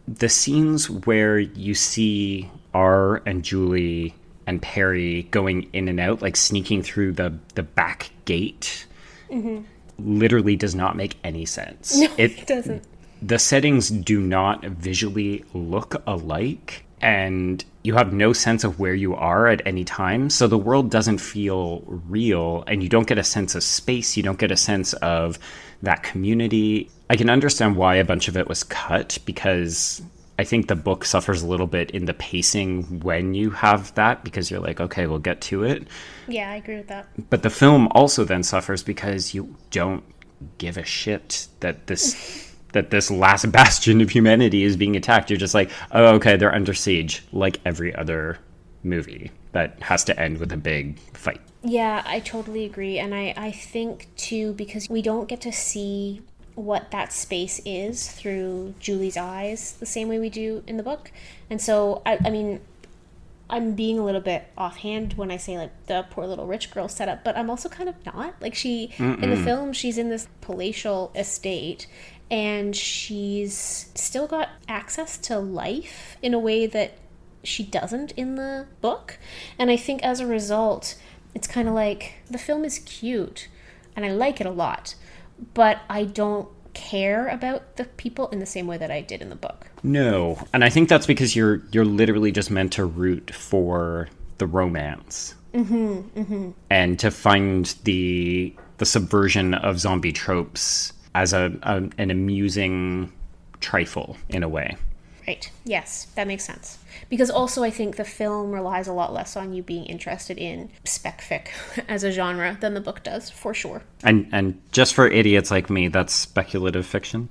The 0.08 0.29
scenes 0.29 0.89
where 0.89 1.39
you 1.39 1.73
see 1.73 2.49
R 2.75 3.23
and 3.25 3.43
Julie 3.43 4.13
and 4.47 4.62
Perry 4.62 5.23
going 5.31 5.67
in 5.73 5.88
and 5.88 5.99
out, 5.99 6.21
like 6.21 6.36
sneaking 6.36 6.84
through 6.84 7.13
the 7.13 7.38
the 7.55 7.63
back 7.63 8.12
gate, 8.25 8.86
literally 9.97 10.55
does 10.55 10.75
not 10.75 10.95
make 10.95 11.17
any 11.23 11.45
sense. 11.45 11.97
No, 11.97 12.10
it 12.17 12.45
doesn't. 12.47 12.84
The 13.21 13.39
settings 13.39 13.89
do 13.89 14.19
not 14.21 14.63
visually 14.63 15.43
look 15.53 16.01
alike, 16.05 16.86
and 17.01 17.63
you 17.86 17.93
have 17.93 18.12
no 18.12 18.34
sense 18.34 18.63
of 18.63 18.80
where 18.80 18.95
you 18.95 19.15
are 19.15 19.48
at 19.48 19.65
any 19.65 19.84
time. 19.84 20.30
So 20.30 20.48
the 20.48 20.58
world 20.58 20.89
doesn't 20.89 21.19
feel 21.19 21.84
real, 21.86 22.63
and 22.67 22.82
you 22.82 22.89
don't 22.89 23.08
get 23.08 23.19
a 23.19 23.24
sense 23.24 23.54
of 23.54 23.63
space. 23.63 24.17
You 24.17 24.24
don't 24.24 24.39
get 24.39 24.52
a 24.52 24.58
sense 24.58 24.93
of 24.93 25.38
that 25.84 26.02
community. 26.02 26.89
I 27.10 27.15
can 27.15 27.30
understand 27.30 27.76
why 27.76 27.95
a 27.95 28.04
bunch 28.04 28.28
of 28.28 28.36
it 28.38 28.48
was 28.48 28.63
cut 28.63 29.19
because 29.26 30.02
I 30.39 30.43
think 30.43 30.67
the 30.67 30.76
book 30.76 31.06
suffers 31.06 31.43
a 31.43 31.48
little 31.48 31.67
bit 31.67 31.91
in 31.91 32.06
the 32.06 32.13
pacing 32.15 33.02
when 33.02 33.36
you 33.36 33.52
have 33.52 33.93
that 33.93 34.24
because 34.24 34.50
you're 34.50 34.60
like, 34.60 34.82
okay, 34.82 35.06
we'll 35.06 35.19
get 35.19 35.41
to 35.41 35.63
it. 35.63 35.88
Yeah, 36.28 36.50
I 36.50 36.56
agree 36.56 36.78
with 36.78 36.88
that. 36.88 37.08
But 37.30 37.43
the 37.43 37.52
film 37.52 37.88
also 37.91 38.24
then 38.26 38.41
suffers 38.41 38.82
because 38.82 39.36
you 39.36 39.56
don't 39.69 40.04
give 40.58 40.78
a 40.78 40.84
shit 40.84 41.48
that 41.60 41.86
this 41.86 42.55
that 42.76 42.92
this 42.92 43.10
last 43.10 43.52
bastion 43.52 44.02
of 44.02 44.12
humanity 44.12 44.64
is 44.64 44.78
being 44.78 44.96
attacked. 44.96 45.32
You're 45.32 45.40
just 45.40 45.56
like, 45.56 45.72
oh, 45.92 46.16
okay, 46.16 46.36
they're 46.36 46.54
under 46.54 46.74
siege, 46.74 47.24
like 47.32 47.60
every 47.66 47.96
other 47.96 48.38
movie 48.84 49.32
that 49.54 49.82
has 49.82 50.04
to 50.04 50.19
end 50.19 50.38
with 50.38 50.52
a 50.52 50.58
big 50.58 51.00
fight. 51.13 51.42
Yeah, 51.63 52.04
I 52.06 52.19
totally 52.19 52.65
agree. 52.65 53.00
And 53.00 53.15
I, 53.15 53.34
I 53.36 53.52
think, 53.52 54.08
too, 54.17 54.54
because 54.54 54.88
we 54.90 55.02
don't 55.02 55.28
get 55.28 55.42
to 55.42 55.52
see 55.52 56.21
what 56.54 56.92
that 56.92 57.12
space 57.12 57.60
is 57.65 58.10
through 58.12 58.76
Julie's 58.80 59.17
eyes 59.17 59.73
the 59.73 59.86
same 59.86 60.08
way 60.08 60.19
we 60.19 60.30
do 60.30 60.63
in 60.67 60.78
the 60.78 60.84
book. 60.84 61.12
And 61.50 61.60
so, 61.60 62.02
I, 62.06 62.19
I 62.23 62.30
mean, 62.30 62.62
I'm 63.50 63.73
being 63.73 63.98
a 63.98 64.06
little 64.06 64.21
bit 64.21 64.46
offhand 64.58 65.13
when 65.13 65.32
I 65.32 65.38
say, 65.38 65.58
like, 65.58 65.88
the 65.88 66.06
poor 66.12 66.28
little 66.28 66.46
rich 66.46 66.71
girl 66.71 66.88
setup, 66.88 67.23
but 67.23 67.38
I'm 67.38 67.50
also 67.50 67.69
kind 67.69 67.90
of 67.90 67.96
not. 68.06 68.36
Like, 68.42 68.56
she, 68.56 68.94
in 69.00 69.30
the 69.30 69.38
film, 69.38 69.73
she's 69.73 69.98
in 69.98 70.10
this 70.10 70.28
palatial 70.42 71.12
estate 71.15 71.88
and 72.30 72.76
she's 72.76 73.90
still 73.96 74.28
got 74.28 74.50
access 74.67 75.17
to 75.17 75.38
life 75.40 76.17
in 76.21 76.34
a 76.34 76.40
way 76.40 76.65
that 76.67 76.98
she 77.44 77.63
doesn't 77.63 78.12
in 78.13 78.36
the 78.36 78.67
book. 78.82 79.19
And 79.60 79.69
I 79.69 79.78
think 79.78 80.04
as 80.04 80.19
a 80.19 80.26
result, 80.26 80.96
it's 81.34 81.48
kind 81.48 81.67
of 81.67 81.73
like 81.73 82.15
the 82.30 82.38
film 82.38 82.65
is 82.65 82.80
cute 82.80 83.48
and 83.96 84.06
I 84.06 84.12
like 84.12 84.42
it 84.42 84.48
a 84.48 84.52
lot, 84.52 84.96
but 85.54 85.80
I 85.90 86.04
don't 86.04 86.50
care 86.73 87.28
about 87.30 87.78
the 87.78 87.86
people 87.86 88.28
in 88.30 88.40
the 88.40 88.46
same 88.46 88.67
way 88.67 88.78
that 88.78 88.92
I 88.92 89.02
did 89.02 89.21
in 89.21 89.30
the 89.30 89.36
book. 89.36 89.67
No, 89.84 90.38
and 90.54 90.63
I 90.63 90.69
think 90.69 90.90
that's 90.90 91.06
because 91.06 91.36
you're 91.36 91.62
you're 91.71 91.86
literally 91.86 92.32
just 92.32 92.52
meant 92.52 92.73
to 92.73 92.86
root 92.86 93.34
for 93.34 94.10
the 94.38 94.48
romance, 94.48 95.36
mm-hmm, 95.54 96.52
and 96.69 97.00
to 97.00 97.12
find 97.12 97.73
the 97.84 98.54
the 98.78 98.86
subversion 98.86 99.54
of 99.54 99.80
zombie 99.80 100.12
tropes 100.12 100.92
as 101.16 101.34
a, 101.34 101.58
a 101.63 101.78
an 101.98 102.12
amusing 102.12 103.12
trifle 103.62 104.18
in 104.30 104.44
a 104.44 104.50
way. 104.50 104.76
Right. 105.28 105.50
Yes, 105.63 106.06
that 106.13 106.28
makes 106.28 106.44
sense. 106.44 106.78
Because 107.10 107.32
also, 107.32 107.63
I 107.63 107.72
think 107.72 107.96
the 107.96 108.04
film 108.04 108.52
relies 108.52 108.88
a 108.88 108.94
lot 108.94 109.12
less 109.12 109.36
on 109.36 109.54
you 109.54 109.63
being 109.63 109.86
interested 109.86 110.38
in 110.38 110.70
spec 110.84 111.22
fic 111.22 111.48
as 111.88 112.04
a 112.04 112.12
genre 112.12 112.58
than 112.62 112.76
the 112.76 112.82
book 112.82 113.02
does, 113.02 113.32
for 113.32 113.54
sure. 113.54 113.82
And 114.04 114.30
and 114.32 114.62
just 114.72 114.94
for 114.94 115.08
idiots 115.08 115.50
like 115.50 115.70
me, 115.70 115.88
that's 115.88 116.13
speculative 116.13 116.86
fiction. 116.86 117.30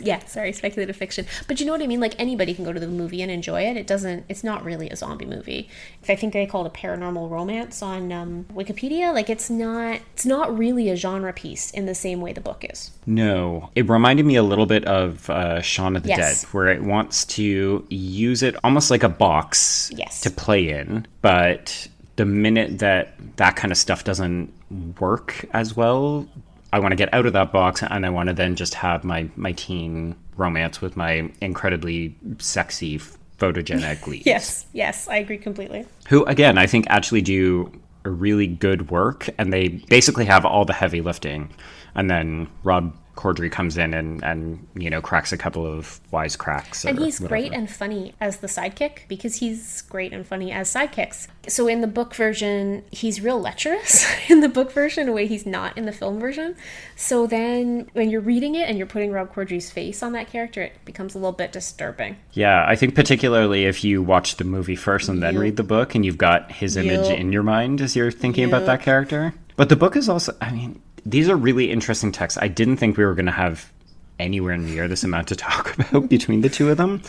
Yeah, 0.00 0.24
sorry, 0.26 0.52
speculative 0.52 0.96
fiction. 0.96 1.26
But 1.48 1.58
you 1.60 1.66
know 1.66 1.72
what 1.72 1.82
I 1.82 1.86
mean? 1.86 2.00
Like 2.00 2.14
anybody 2.20 2.52
can 2.54 2.64
go 2.64 2.72
to 2.72 2.80
the 2.80 2.88
movie 2.88 3.22
and 3.22 3.30
enjoy 3.30 3.62
it. 3.62 3.76
It 3.76 3.86
doesn't. 3.86 4.24
It's 4.28 4.44
not 4.44 4.64
really 4.64 4.90
a 4.90 4.96
zombie 4.96 5.24
movie. 5.24 5.68
I 6.08 6.14
think 6.14 6.32
they 6.32 6.44
call 6.46 6.64
it 6.66 6.68
a 6.68 6.78
paranormal 6.78 7.30
romance 7.30 7.80
on 7.82 8.12
um, 8.12 8.44
Wikipedia. 8.52 9.14
Like 9.14 9.30
it's 9.30 9.48
not. 9.48 10.00
It's 10.14 10.26
not 10.26 10.56
really 10.56 10.90
a 10.90 10.96
genre 10.96 11.32
piece 11.32 11.70
in 11.70 11.86
the 11.86 11.94
same 11.94 12.20
way 12.20 12.32
the 12.32 12.40
book 12.40 12.64
is. 12.68 12.90
No, 13.06 13.70
it 13.74 13.88
reminded 13.88 14.26
me 14.26 14.36
a 14.36 14.42
little 14.42 14.66
bit 14.66 14.84
of 14.84 15.28
uh, 15.30 15.60
Shaun 15.62 15.96
of 15.96 16.02
the 16.02 16.10
Yes. 16.10 16.42
Dead, 16.42 16.48
where 16.52 16.68
it 16.68 16.82
wants 16.82 17.24
to 17.26 17.86
use 17.88 18.42
it 18.42 18.54
almost 18.64 18.90
like 18.90 19.02
a 19.02 19.08
box 19.08 19.90
Yes. 19.94 20.20
to 20.22 20.30
play 20.30 20.68
in, 20.70 21.06
but 21.22 21.88
the 22.16 22.24
minute 22.26 22.80
that 22.80 23.14
that 23.36 23.56
kind 23.56 23.72
of 23.72 23.78
stuff 23.78 24.04
doesn't 24.04 24.52
work 25.00 25.46
as 25.52 25.74
well, 25.76 26.28
I 26.72 26.78
want 26.78 26.92
to 26.92 26.96
get 26.96 27.12
out 27.12 27.26
of 27.26 27.32
that 27.34 27.52
box 27.52 27.82
and 27.82 28.06
I 28.06 28.10
want 28.10 28.28
to 28.28 28.34
then 28.34 28.56
just 28.56 28.74
have 28.74 29.04
my 29.04 29.28
my 29.36 29.52
teen 29.52 30.16
romance 30.36 30.80
with 30.80 30.96
my 30.96 31.30
incredibly 31.40 32.16
sexy 32.38 32.98
photogenic 33.38 34.06
leads. 34.06 34.26
Yes. 34.26 34.66
Yes, 34.72 35.08
I 35.08 35.16
agree 35.16 35.38
completely. 35.38 35.84
who 36.08 36.24
again 36.24 36.58
I 36.58 36.66
think 36.66 36.86
actually 36.88 37.22
do 37.22 37.70
a 38.04 38.10
really 38.10 38.48
good 38.48 38.90
work, 38.90 39.28
and 39.38 39.52
they 39.52 39.68
basically 39.68 40.24
have 40.24 40.44
all 40.44 40.64
the 40.64 40.72
heavy 40.72 41.00
lifting, 41.00 41.50
and 41.94 42.10
then 42.10 42.48
Rob 42.64 42.96
Corddry 43.16 43.50
comes 43.50 43.76
in 43.76 43.92
and 43.92 44.22
and 44.22 44.66
you 44.74 44.88
know 44.88 45.00
cracks 45.00 45.32
a 45.32 45.36
couple 45.36 45.66
of 45.66 46.00
wise 46.10 46.36
cracks. 46.36 46.84
And 46.84 46.98
he's 46.98 47.20
great 47.20 47.52
and 47.52 47.70
funny 47.70 48.14
as 48.20 48.38
the 48.38 48.46
sidekick 48.46 49.08
because 49.08 49.36
he's 49.36 49.82
great 49.82 50.12
and 50.12 50.26
funny 50.26 50.50
as 50.50 50.72
sidekicks. 50.72 51.28
So 51.48 51.66
in 51.68 51.80
the 51.80 51.86
book 51.86 52.14
version, 52.14 52.84
he's 52.90 53.20
real 53.20 53.40
lecherous 53.40 54.06
in 54.30 54.40
the 54.40 54.48
book 54.48 54.72
version, 54.72 55.08
a 55.08 55.12
way 55.12 55.26
he's 55.26 55.44
not 55.44 55.76
in 55.76 55.84
the 55.84 55.92
film 55.92 56.20
version. 56.20 56.56
So 56.96 57.26
then 57.26 57.90
when 57.92 58.10
you're 58.10 58.20
reading 58.20 58.54
it 58.54 58.68
and 58.68 58.78
you're 58.78 58.86
putting 58.86 59.12
Rob 59.12 59.34
Corddry's 59.34 59.70
face 59.70 60.02
on 60.02 60.12
that 60.12 60.28
character, 60.30 60.62
it 60.62 60.84
becomes 60.84 61.14
a 61.14 61.18
little 61.18 61.32
bit 61.32 61.52
disturbing. 61.52 62.16
Yeah, 62.32 62.64
I 62.66 62.76
think 62.76 62.94
particularly 62.94 63.64
if 63.64 63.84
you 63.84 64.02
watch 64.02 64.36
the 64.36 64.44
movie 64.44 64.76
first 64.76 65.08
and 65.08 65.22
then 65.22 65.38
read 65.38 65.56
the 65.56 65.62
book, 65.62 65.94
and 65.94 66.04
you've 66.04 66.18
got 66.18 66.50
his 66.50 66.76
image 66.76 67.08
in 67.08 67.32
your 67.32 67.42
mind 67.42 67.80
as 67.80 67.94
you're 67.96 68.10
thinking 68.10 68.44
about 68.44 68.66
that 68.66 68.80
character. 68.80 69.34
But 69.56 69.68
the 69.68 69.76
book 69.76 69.96
is 69.96 70.08
also, 70.08 70.34
I 70.40 70.50
mean, 70.50 70.80
these 71.04 71.28
are 71.28 71.36
really 71.36 71.70
interesting 71.70 72.12
texts. 72.12 72.38
I 72.40 72.48
didn't 72.48 72.76
think 72.76 72.96
we 72.96 73.04
were 73.04 73.14
going 73.14 73.26
to 73.26 73.32
have 73.32 73.70
anywhere 74.18 74.56
near 74.56 74.88
this 74.88 75.02
amount 75.04 75.28
to 75.28 75.36
talk 75.36 75.76
about 75.90 76.08
between 76.08 76.42
the 76.42 76.48
two 76.48 76.70
of 76.70 76.76
them. 76.76 77.02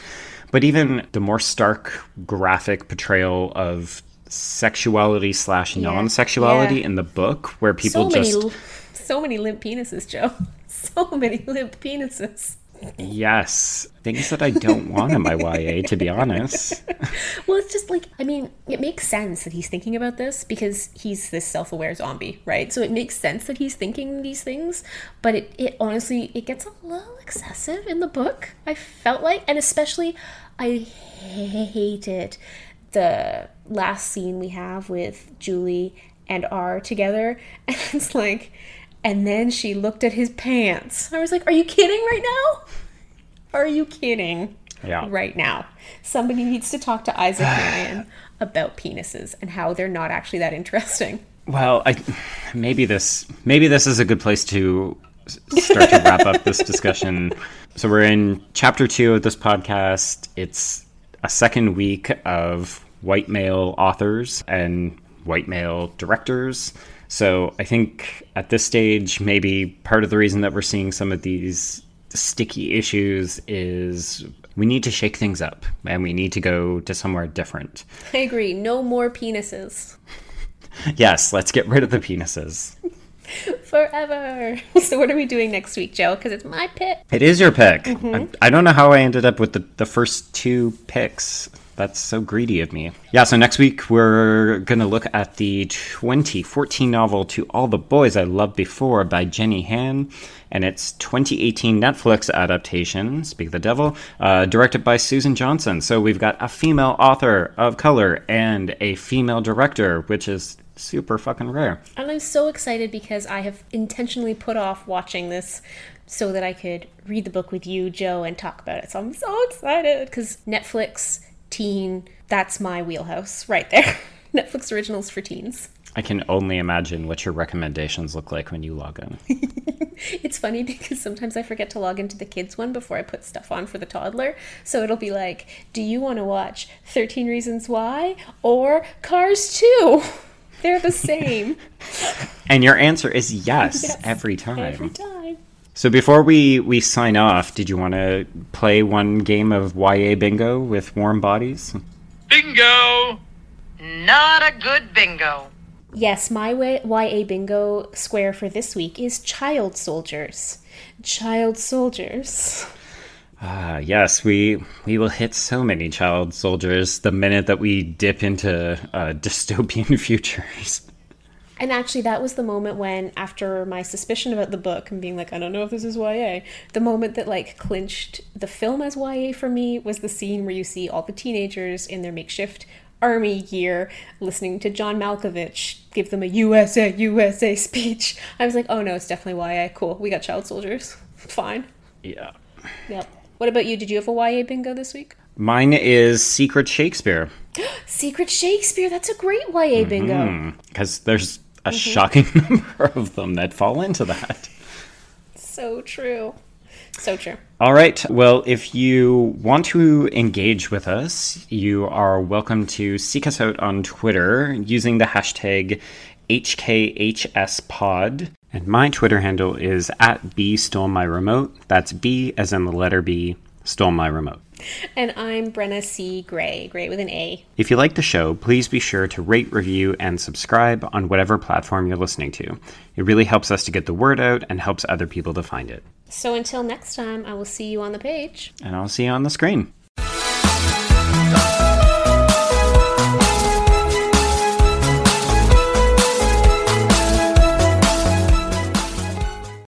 But 0.51 0.63
even 0.63 1.05
the 1.11 1.19
more 1.19 1.39
stark 1.39 1.91
graphic 2.25 2.87
portrayal 2.87 3.51
of 3.55 4.01
sexuality 4.27 5.33
slash 5.33 5.75
non-sexuality 5.75 6.75
Yeah. 6.81 6.85
in 6.85 6.95
the 6.95 7.03
book, 7.03 7.49
where 7.59 7.73
people 7.73 8.09
so 8.09 8.15
just 8.15 8.37
many, 8.37 8.51
so 8.93 9.21
many 9.21 9.37
limp 9.37 9.61
penises, 9.61 10.07
Joe. 10.07 10.31
So 10.67 11.11
many 11.15 11.37
limp 11.47 11.79
penises. 11.79 12.55
Yes, 12.97 13.87
things 14.03 14.29
that 14.29 14.41
I 14.41 14.51
don't 14.51 14.89
want 14.89 15.13
in 15.13 15.21
my 15.21 15.35
YA, 15.35 15.81
to 15.87 15.95
be 15.95 16.09
honest. 16.09 16.83
Well, 17.45 17.57
it's 17.57 17.73
just 17.73 17.89
like, 17.89 18.05
I 18.17 18.23
mean, 18.23 18.51
it 18.67 18.79
makes 18.79 19.07
sense 19.07 19.43
that 19.43 19.53
he's 19.53 19.67
thinking 19.67 19.95
about 19.95 20.17
this 20.17 20.43
because 20.43 20.89
he's 20.93 21.29
this 21.29 21.45
self 21.45 21.71
aware 21.73 21.93
zombie, 21.93 22.41
right? 22.45 22.71
So 22.71 22.81
it 22.81 22.89
makes 22.89 23.17
sense 23.17 23.45
that 23.45 23.57
he's 23.57 23.75
thinking 23.75 24.21
these 24.21 24.43
things, 24.43 24.83
but 25.21 25.35
it, 25.35 25.53
it 25.57 25.75
honestly, 25.79 26.31
it 26.33 26.45
gets 26.45 26.65
a 26.65 26.71
little 26.81 27.17
excessive 27.17 27.85
in 27.85 27.99
the 27.99 28.07
book, 28.07 28.55
I 28.65 28.75
felt 28.75 29.21
like. 29.21 29.43
And 29.47 29.57
especially, 29.57 30.15
I 30.57 30.77
hated 30.77 32.37
the 32.91 33.49
last 33.67 34.09
scene 34.11 34.39
we 34.39 34.49
have 34.49 34.89
with 34.89 35.37
Julie 35.39 35.93
and 36.27 36.45
R 36.49 36.79
together. 36.79 37.39
And 37.67 37.77
it's 37.93 38.15
like, 38.15 38.51
and 39.03 39.27
then 39.27 39.49
she 39.49 39.73
looked 39.73 40.03
at 40.03 40.13
his 40.13 40.29
pants. 40.31 41.11
I 41.11 41.19
was 41.19 41.31
like, 41.31 41.45
are 41.47 41.51
you 41.51 41.63
kidding 41.65 41.99
right 42.05 42.23
now? 42.23 43.59
Are 43.59 43.67
you 43.67 43.85
kidding? 43.85 44.55
Yeah. 44.83 45.07
Right 45.09 45.35
now. 45.35 45.65
Somebody 46.01 46.43
needs 46.43 46.71
to 46.71 46.79
talk 46.79 47.05
to 47.05 47.19
Isaac 47.19 47.45
Marion 47.57 48.07
about 48.39 48.77
penises 48.77 49.35
and 49.41 49.49
how 49.49 49.73
they're 49.73 49.87
not 49.87 50.11
actually 50.11 50.39
that 50.39 50.53
interesting. 50.53 51.19
Well, 51.47 51.81
I 51.85 52.01
maybe 52.53 52.85
this 52.85 53.25
maybe 53.43 53.67
this 53.67 53.85
is 53.85 53.99
a 53.99 54.05
good 54.05 54.21
place 54.21 54.45
to 54.45 54.97
start 55.27 55.89
to 55.89 55.97
wrap 55.97 56.25
up 56.25 56.43
this 56.43 56.59
discussion. 56.59 57.31
So 57.75 57.89
we're 57.89 58.03
in 58.03 58.39
chapter 58.53 58.87
two 58.87 59.15
of 59.15 59.23
this 59.23 59.35
podcast. 59.35 60.27
It's 60.35 60.85
a 61.23 61.29
second 61.29 61.73
week 61.73 62.11
of 62.23 62.85
white 63.01 63.27
male 63.27 63.73
authors 63.79 64.43
and 64.47 64.95
white 65.23 65.47
male 65.47 65.87
directors. 65.97 66.71
So 67.13 67.53
I 67.59 67.63
think 67.63 68.27
at 68.35 68.49
this 68.49 68.65
stage, 68.65 69.19
maybe 69.19 69.67
part 69.83 70.03
of 70.03 70.09
the 70.09 70.17
reason 70.17 70.41
that 70.41 70.51
we're 70.51 70.63
seeing 70.63 70.91
some 70.91 71.11
of 71.11 71.21
these 71.21 71.83
sticky 72.09 72.73
issues 72.73 73.39
is 73.47 74.25
we 74.55 74.65
need 74.65 74.81
to 74.85 74.89
shake 74.89 75.17
things 75.17 75.39
up 75.39 75.63
and 75.85 76.01
we 76.01 76.11
need 76.11 76.31
to 76.31 76.41
go 76.41 76.79
to 76.79 76.93
somewhere 76.95 77.27
different. 77.27 77.85
I 78.15 78.17
agree. 78.17 78.55
No 78.55 78.81
more 78.81 79.11
penises. 79.11 79.95
Yes, 80.95 81.31
let's 81.31 81.51
get 81.51 81.67
rid 81.67 81.83
of 81.83 81.91
the 81.91 81.99
penises. 81.99 82.75
Forever. 83.65 84.59
So, 84.81 84.97
what 84.97 85.11
are 85.11 85.15
we 85.15 85.27
doing 85.27 85.51
next 85.51 85.77
week, 85.77 85.93
Joe? 85.93 86.15
Because 86.15 86.31
it's 86.31 86.43
my 86.43 86.67
pick. 86.75 86.97
It 87.11 87.21
is 87.21 87.39
your 87.39 87.51
pick. 87.51 87.83
Mm-hmm. 87.83 88.35
I, 88.41 88.47
I 88.47 88.49
don't 88.49 88.63
know 88.63 88.73
how 88.73 88.91
I 88.91 89.01
ended 89.01 89.23
up 89.23 89.39
with 89.39 89.53
the, 89.53 89.63
the 89.77 89.85
first 89.85 90.33
two 90.33 90.71
picks. 90.87 91.47
That's 91.75 91.99
so 91.99 92.21
greedy 92.21 92.61
of 92.61 92.71
me. 92.71 92.91
Yeah, 93.11 93.23
so 93.23 93.35
next 93.35 93.57
week 93.57 93.89
we're 93.89 94.59
going 94.59 94.79
to 94.79 94.85
look 94.85 95.07
at 95.13 95.37
the 95.37 95.65
2014 95.65 96.89
novel 96.89 97.25
To 97.25 97.45
All 97.49 97.67
the 97.67 97.77
Boys 97.77 98.15
I 98.15 98.23
Loved 98.23 98.55
Before 98.55 99.03
by 99.03 99.25
Jenny 99.25 99.63
Han 99.63 100.09
and 100.51 100.63
its 100.63 100.91
2018 100.93 101.81
Netflix 101.81 102.31
adaptation, 102.31 103.23
Speak 103.23 103.47
of 103.47 103.51
the 103.53 103.59
Devil, 103.59 103.97
uh, 104.19 104.45
directed 104.45 104.83
by 104.83 104.97
Susan 104.97 105.35
Johnson. 105.35 105.81
So 105.81 105.99
we've 105.99 106.19
got 106.19 106.37
a 106.39 106.47
female 106.47 106.95
author 106.99 107.53
of 107.57 107.77
color 107.77 108.23
and 108.27 108.75
a 108.79 108.95
female 108.95 109.41
director, 109.41 110.01
which 110.01 110.27
is 110.27 110.57
super 110.75 111.17
fucking 111.17 111.49
rare. 111.49 111.81
And 111.97 112.09
I'm 112.09 112.19
so 112.19 112.47
excited 112.47 112.91
because 112.91 113.25
I 113.25 113.41
have 113.41 113.63
intentionally 113.71 114.35
put 114.35 114.57
off 114.57 114.87
watching 114.87 115.29
this 115.29 115.61
so 116.05 116.31
that 116.31 116.43
I 116.43 116.53
could 116.53 116.87
read 117.07 117.25
the 117.25 117.31
book 117.31 117.51
with 117.51 117.65
you, 117.65 117.89
Joe, 117.89 118.23
and 118.23 118.37
talk 118.37 118.61
about 118.61 118.83
it. 118.83 118.91
So 118.91 118.99
I'm 118.99 119.13
so 119.13 119.43
excited 119.45 120.07
because 120.07 120.37
Netflix, 120.47 121.21
teen, 121.53 122.07
that's 122.27 122.59
my 122.59 122.81
wheelhouse 122.81 123.47
right 123.47 123.69
there. 123.69 123.97
Netflix 124.33 124.71
originals 124.71 125.09
for 125.09 125.21
teens. 125.21 125.69
I 125.95 126.01
can 126.01 126.23
only 126.27 126.57
imagine 126.57 127.07
what 127.07 127.23
your 127.23 127.33
recommendations 127.35 128.15
look 128.15 128.31
like 128.31 128.51
when 128.51 128.63
you 128.63 128.73
log 128.73 128.99
in. 128.99 129.17
It's 130.21 130.37
funny 130.37 130.63
because 130.63 130.99
sometimes 130.99 131.37
I 131.37 131.43
forget 131.43 131.69
to 131.69 131.79
log 131.79 131.97
into 131.97 132.17
the 132.17 132.25
kids 132.25 132.57
one 132.57 132.73
before 132.73 132.97
I 132.97 133.03
put 133.03 133.23
stuff 133.23 133.53
on 133.53 133.67
for 133.67 133.77
the 133.77 133.85
toddler. 133.85 134.35
So 134.65 134.83
it'll 134.83 134.97
be 134.97 135.11
like, 135.11 135.47
do 135.71 135.81
you 135.81 136.01
want 136.01 136.17
to 136.17 136.25
watch 136.25 136.67
13 136.87 137.27
Reasons 137.27 137.69
Why 137.69 138.17
or 138.41 138.85
Cars 139.01 139.57
2? 139.59 140.01
They're 140.61 140.79
the 140.79 140.91
same 140.91 141.55
And 142.49 142.63
your 142.65 142.75
answer 142.77 143.07
is 143.09 143.31
yes, 143.47 143.83
Yes, 143.83 143.97
every 144.03 144.35
time. 144.35 144.59
every 144.59 144.89
time. 144.89 145.37
So 145.75 145.89
before 145.89 146.21
we, 146.21 146.59
we 146.59 146.79
sign 146.79 147.17
off, 147.17 147.55
did 147.55 147.67
you 147.67 147.77
want 147.77 147.95
to 147.95 148.27
play 148.51 148.83
one 148.83 149.19
game 149.19 149.51
of 149.51 149.75
YA 149.75 150.13
bingo 150.15 150.59
with 150.59 150.95
warm 150.95 151.19
bodies? 151.19 151.75
Bingo! 152.29 153.19
Not 153.79 154.43
a 154.43 154.55
good 154.59 154.93
bingo. 154.93 155.49
Yes, 155.95 156.29
my 156.29 156.51
YA 156.51 157.23
bingo 157.23 157.89
square 157.93 158.33
for 158.33 158.49
this 158.49 158.75
week 158.75 158.99
is 158.99 159.19
child 159.19 159.75
soldiers. 159.75 160.59
Child 161.01 161.57
soldiers. 161.57 162.67
Ah, 163.41 163.79
yes, 163.79 164.23
we 164.23 164.63
we 164.85 164.97
will 164.97 165.09
hit 165.09 165.33
so 165.33 165.63
many 165.63 165.89
child 165.89 166.33
soldiers 166.33 166.99
the 166.99 167.11
minute 167.11 167.45
that 167.47 167.59
we 167.59 167.83
dip 167.83 168.23
into 168.23 168.79
uh, 168.93 169.13
dystopian 169.13 169.99
futures. 169.99 170.81
And 171.63 171.71
actually, 171.71 172.01
that 172.01 172.21
was 172.21 172.33
the 172.33 172.43
moment 172.43 172.75
when, 172.75 173.13
after 173.15 173.65
my 173.65 173.83
suspicion 173.83 174.33
about 174.33 174.51
the 174.51 174.57
book 174.57 174.91
and 174.91 175.01
being 175.01 175.15
like, 175.15 175.31
I 175.31 175.39
don't 175.39 175.53
know 175.53 175.63
if 175.63 175.69
this 175.69 175.85
is 175.85 175.95
YA, 175.95 176.41
the 176.73 176.81
moment 176.81 177.15
that 177.15 177.25
like 177.25 177.57
clinched 177.57 178.19
the 178.35 178.47
film 178.47 178.81
as 178.81 178.97
YA 178.97 179.31
for 179.31 179.47
me 179.47 179.79
was 179.79 179.99
the 179.99 180.09
scene 180.09 180.43
where 180.43 180.53
you 180.53 180.65
see 180.65 180.89
all 180.89 181.03
the 181.03 181.13
teenagers 181.13 181.87
in 181.87 182.01
their 182.01 182.11
makeshift 182.11 182.65
army 183.01 183.41
gear, 183.43 183.89
listening 184.19 184.59
to 184.59 184.69
John 184.69 184.99
Malkovich 184.99 185.89
give 185.93 186.09
them 186.09 186.21
a 186.21 186.25
USA, 186.25 186.93
USA 186.97 187.55
speech. 187.55 188.17
I 188.41 188.45
was 188.45 188.55
like, 188.55 188.65
oh 188.67 188.81
no, 188.81 188.95
it's 188.95 189.07
definitely 189.07 189.41
YA. 189.41 189.69
Cool. 189.69 189.95
We 189.95 190.09
got 190.09 190.21
child 190.21 190.45
soldiers. 190.45 190.97
Fine. 191.15 191.63
Yeah. 192.03 192.31
Yep. 192.89 193.07
What 193.37 193.47
about 193.47 193.65
you? 193.65 193.77
Did 193.77 193.89
you 193.89 193.95
have 193.95 194.09
a 194.09 194.11
YA 194.11 194.43
bingo 194.43 194.73
this 194.73 194.93
week? 194.93 195.15
Mine 195.37 195.71
is 195.71 196.25
Secret 196.25 196.67
Shakespeare 196.67 197.29
Secret 197.85 198.29
Shakespeare. 198.29 198.89
That's 198.89 199.07
a 199.07 199.15
great 199.15 199.47
YA 199.47 199.85
bingo. 199.85 200.13
Mm-hmm. 200.13 200.57
because 200.67 200.99
there's 200.99 201.39
a 201.65 201.69
mm-hmm. 201.69 201.77
shocking 201.77 202.25
number 202.49 202.85
of 202.99 203.15
them 203.15 203.35
that 203.35 203.53
fall 203.53 203.81
into 203.81 204.03
that. 204.05 204.49
So 205.35 205.81
true. 205.81 206.33
So 206.97 207.17
true. 207.17 207.37
All 207.59 207.73
right. 207.73 208.03
Well, 208.09 208.43
if 208.45 208.73
you 208.75 209.35
want 209.41 209.65
to 209.67 210.09
engage 210.11 210.71
with 210.71 210.87
us, 210.87 211.45
you 211.49 211.85
are 211.85 212.21
welcome 212.21 212.65
to 212.67 212.97
seek 212.97 213.27
us 213.27 213.41
out 213.41 213.59
on 213.59 213.83
Twitter 213.83 214.53
using 214.53 214.97
the 214.97 215.05
hashtag 215.05 215.81
HKHSPod. 216.29 218.29
And 218.51 218.67
my 218.67 218.89
Twitter 218.89 219.19
handle 219.19 219.55
is 219.55 219.91
at 219.99 220.35
B 220.35 220.57
stole 220.57 220.87
my 220.87 221.03
remote. 221.03 221.55
That's 221.67 221.91
B 221.91 222.33
as 222.37 222.53
in 222.53 222.65
the 222.65 222.71
letter 222.71 223.01
B, 223.01 223.35
stole 223.63 223.91
my 223.91 224.07
remote. 224.07 224.41
And 224.95 225.13
I'm 225.17 225.51
Brenna 225.51 225.83
C. 225.83 226.21
Gray, 226.21 226.67
Gray 226.67 226.89
with 226.89 226.99
an 226.99 227.09
A. 227.09 227.43
If 227.57 227.71
you 227.71 227.77
like 227.77 227.95
the 227.95 228.01
show, 228.01 228.35
please 228.35 228.67
be 228.67 228.79
sure 228.79 229.07
to 229.07 229.21
rate, 229.21 229.51
review, 229.51 229.95
and 229.99 230.19
subscribe 230.21 230.87
on 230.93 231.07
whatever 231.09 231.37
platform 231.37 231.87
you're 231.87 231.97
listening 231.97 232.31
to. 232.33 232.59
It 232.95 233.03
really 233.03 233.25
helps 233.25 233.49
us 233.49 233.63
to 233.65 233.71
get 233.71 233.85
the 233.85 233.93
word 233.93 234.19
out 234.19 234.43
and 234.49 234.61
helps 234.61 234.85
other 234.87 235.07
people 235.07 235.33
to 235.33 235.43
find 235.43 235.71
it. 235.71 235.83
So 236.09 236.35
until 236.35 236.63
next 236.63 236.95
time, 236.95 237.25
I 237.25 237.33
will 237.33 237.45
see 237.45 237.71
you 237.71 237.81
on 237.81 237.91
the 237.91 237.99
page. 237.99 238.53
And 238.63 238.75
I'll 238.75 238.87
see 238.87 239.05
you 239.05 239.11
on 239.11 239.23
the 239.23 239.29
screen. 239.29 239.73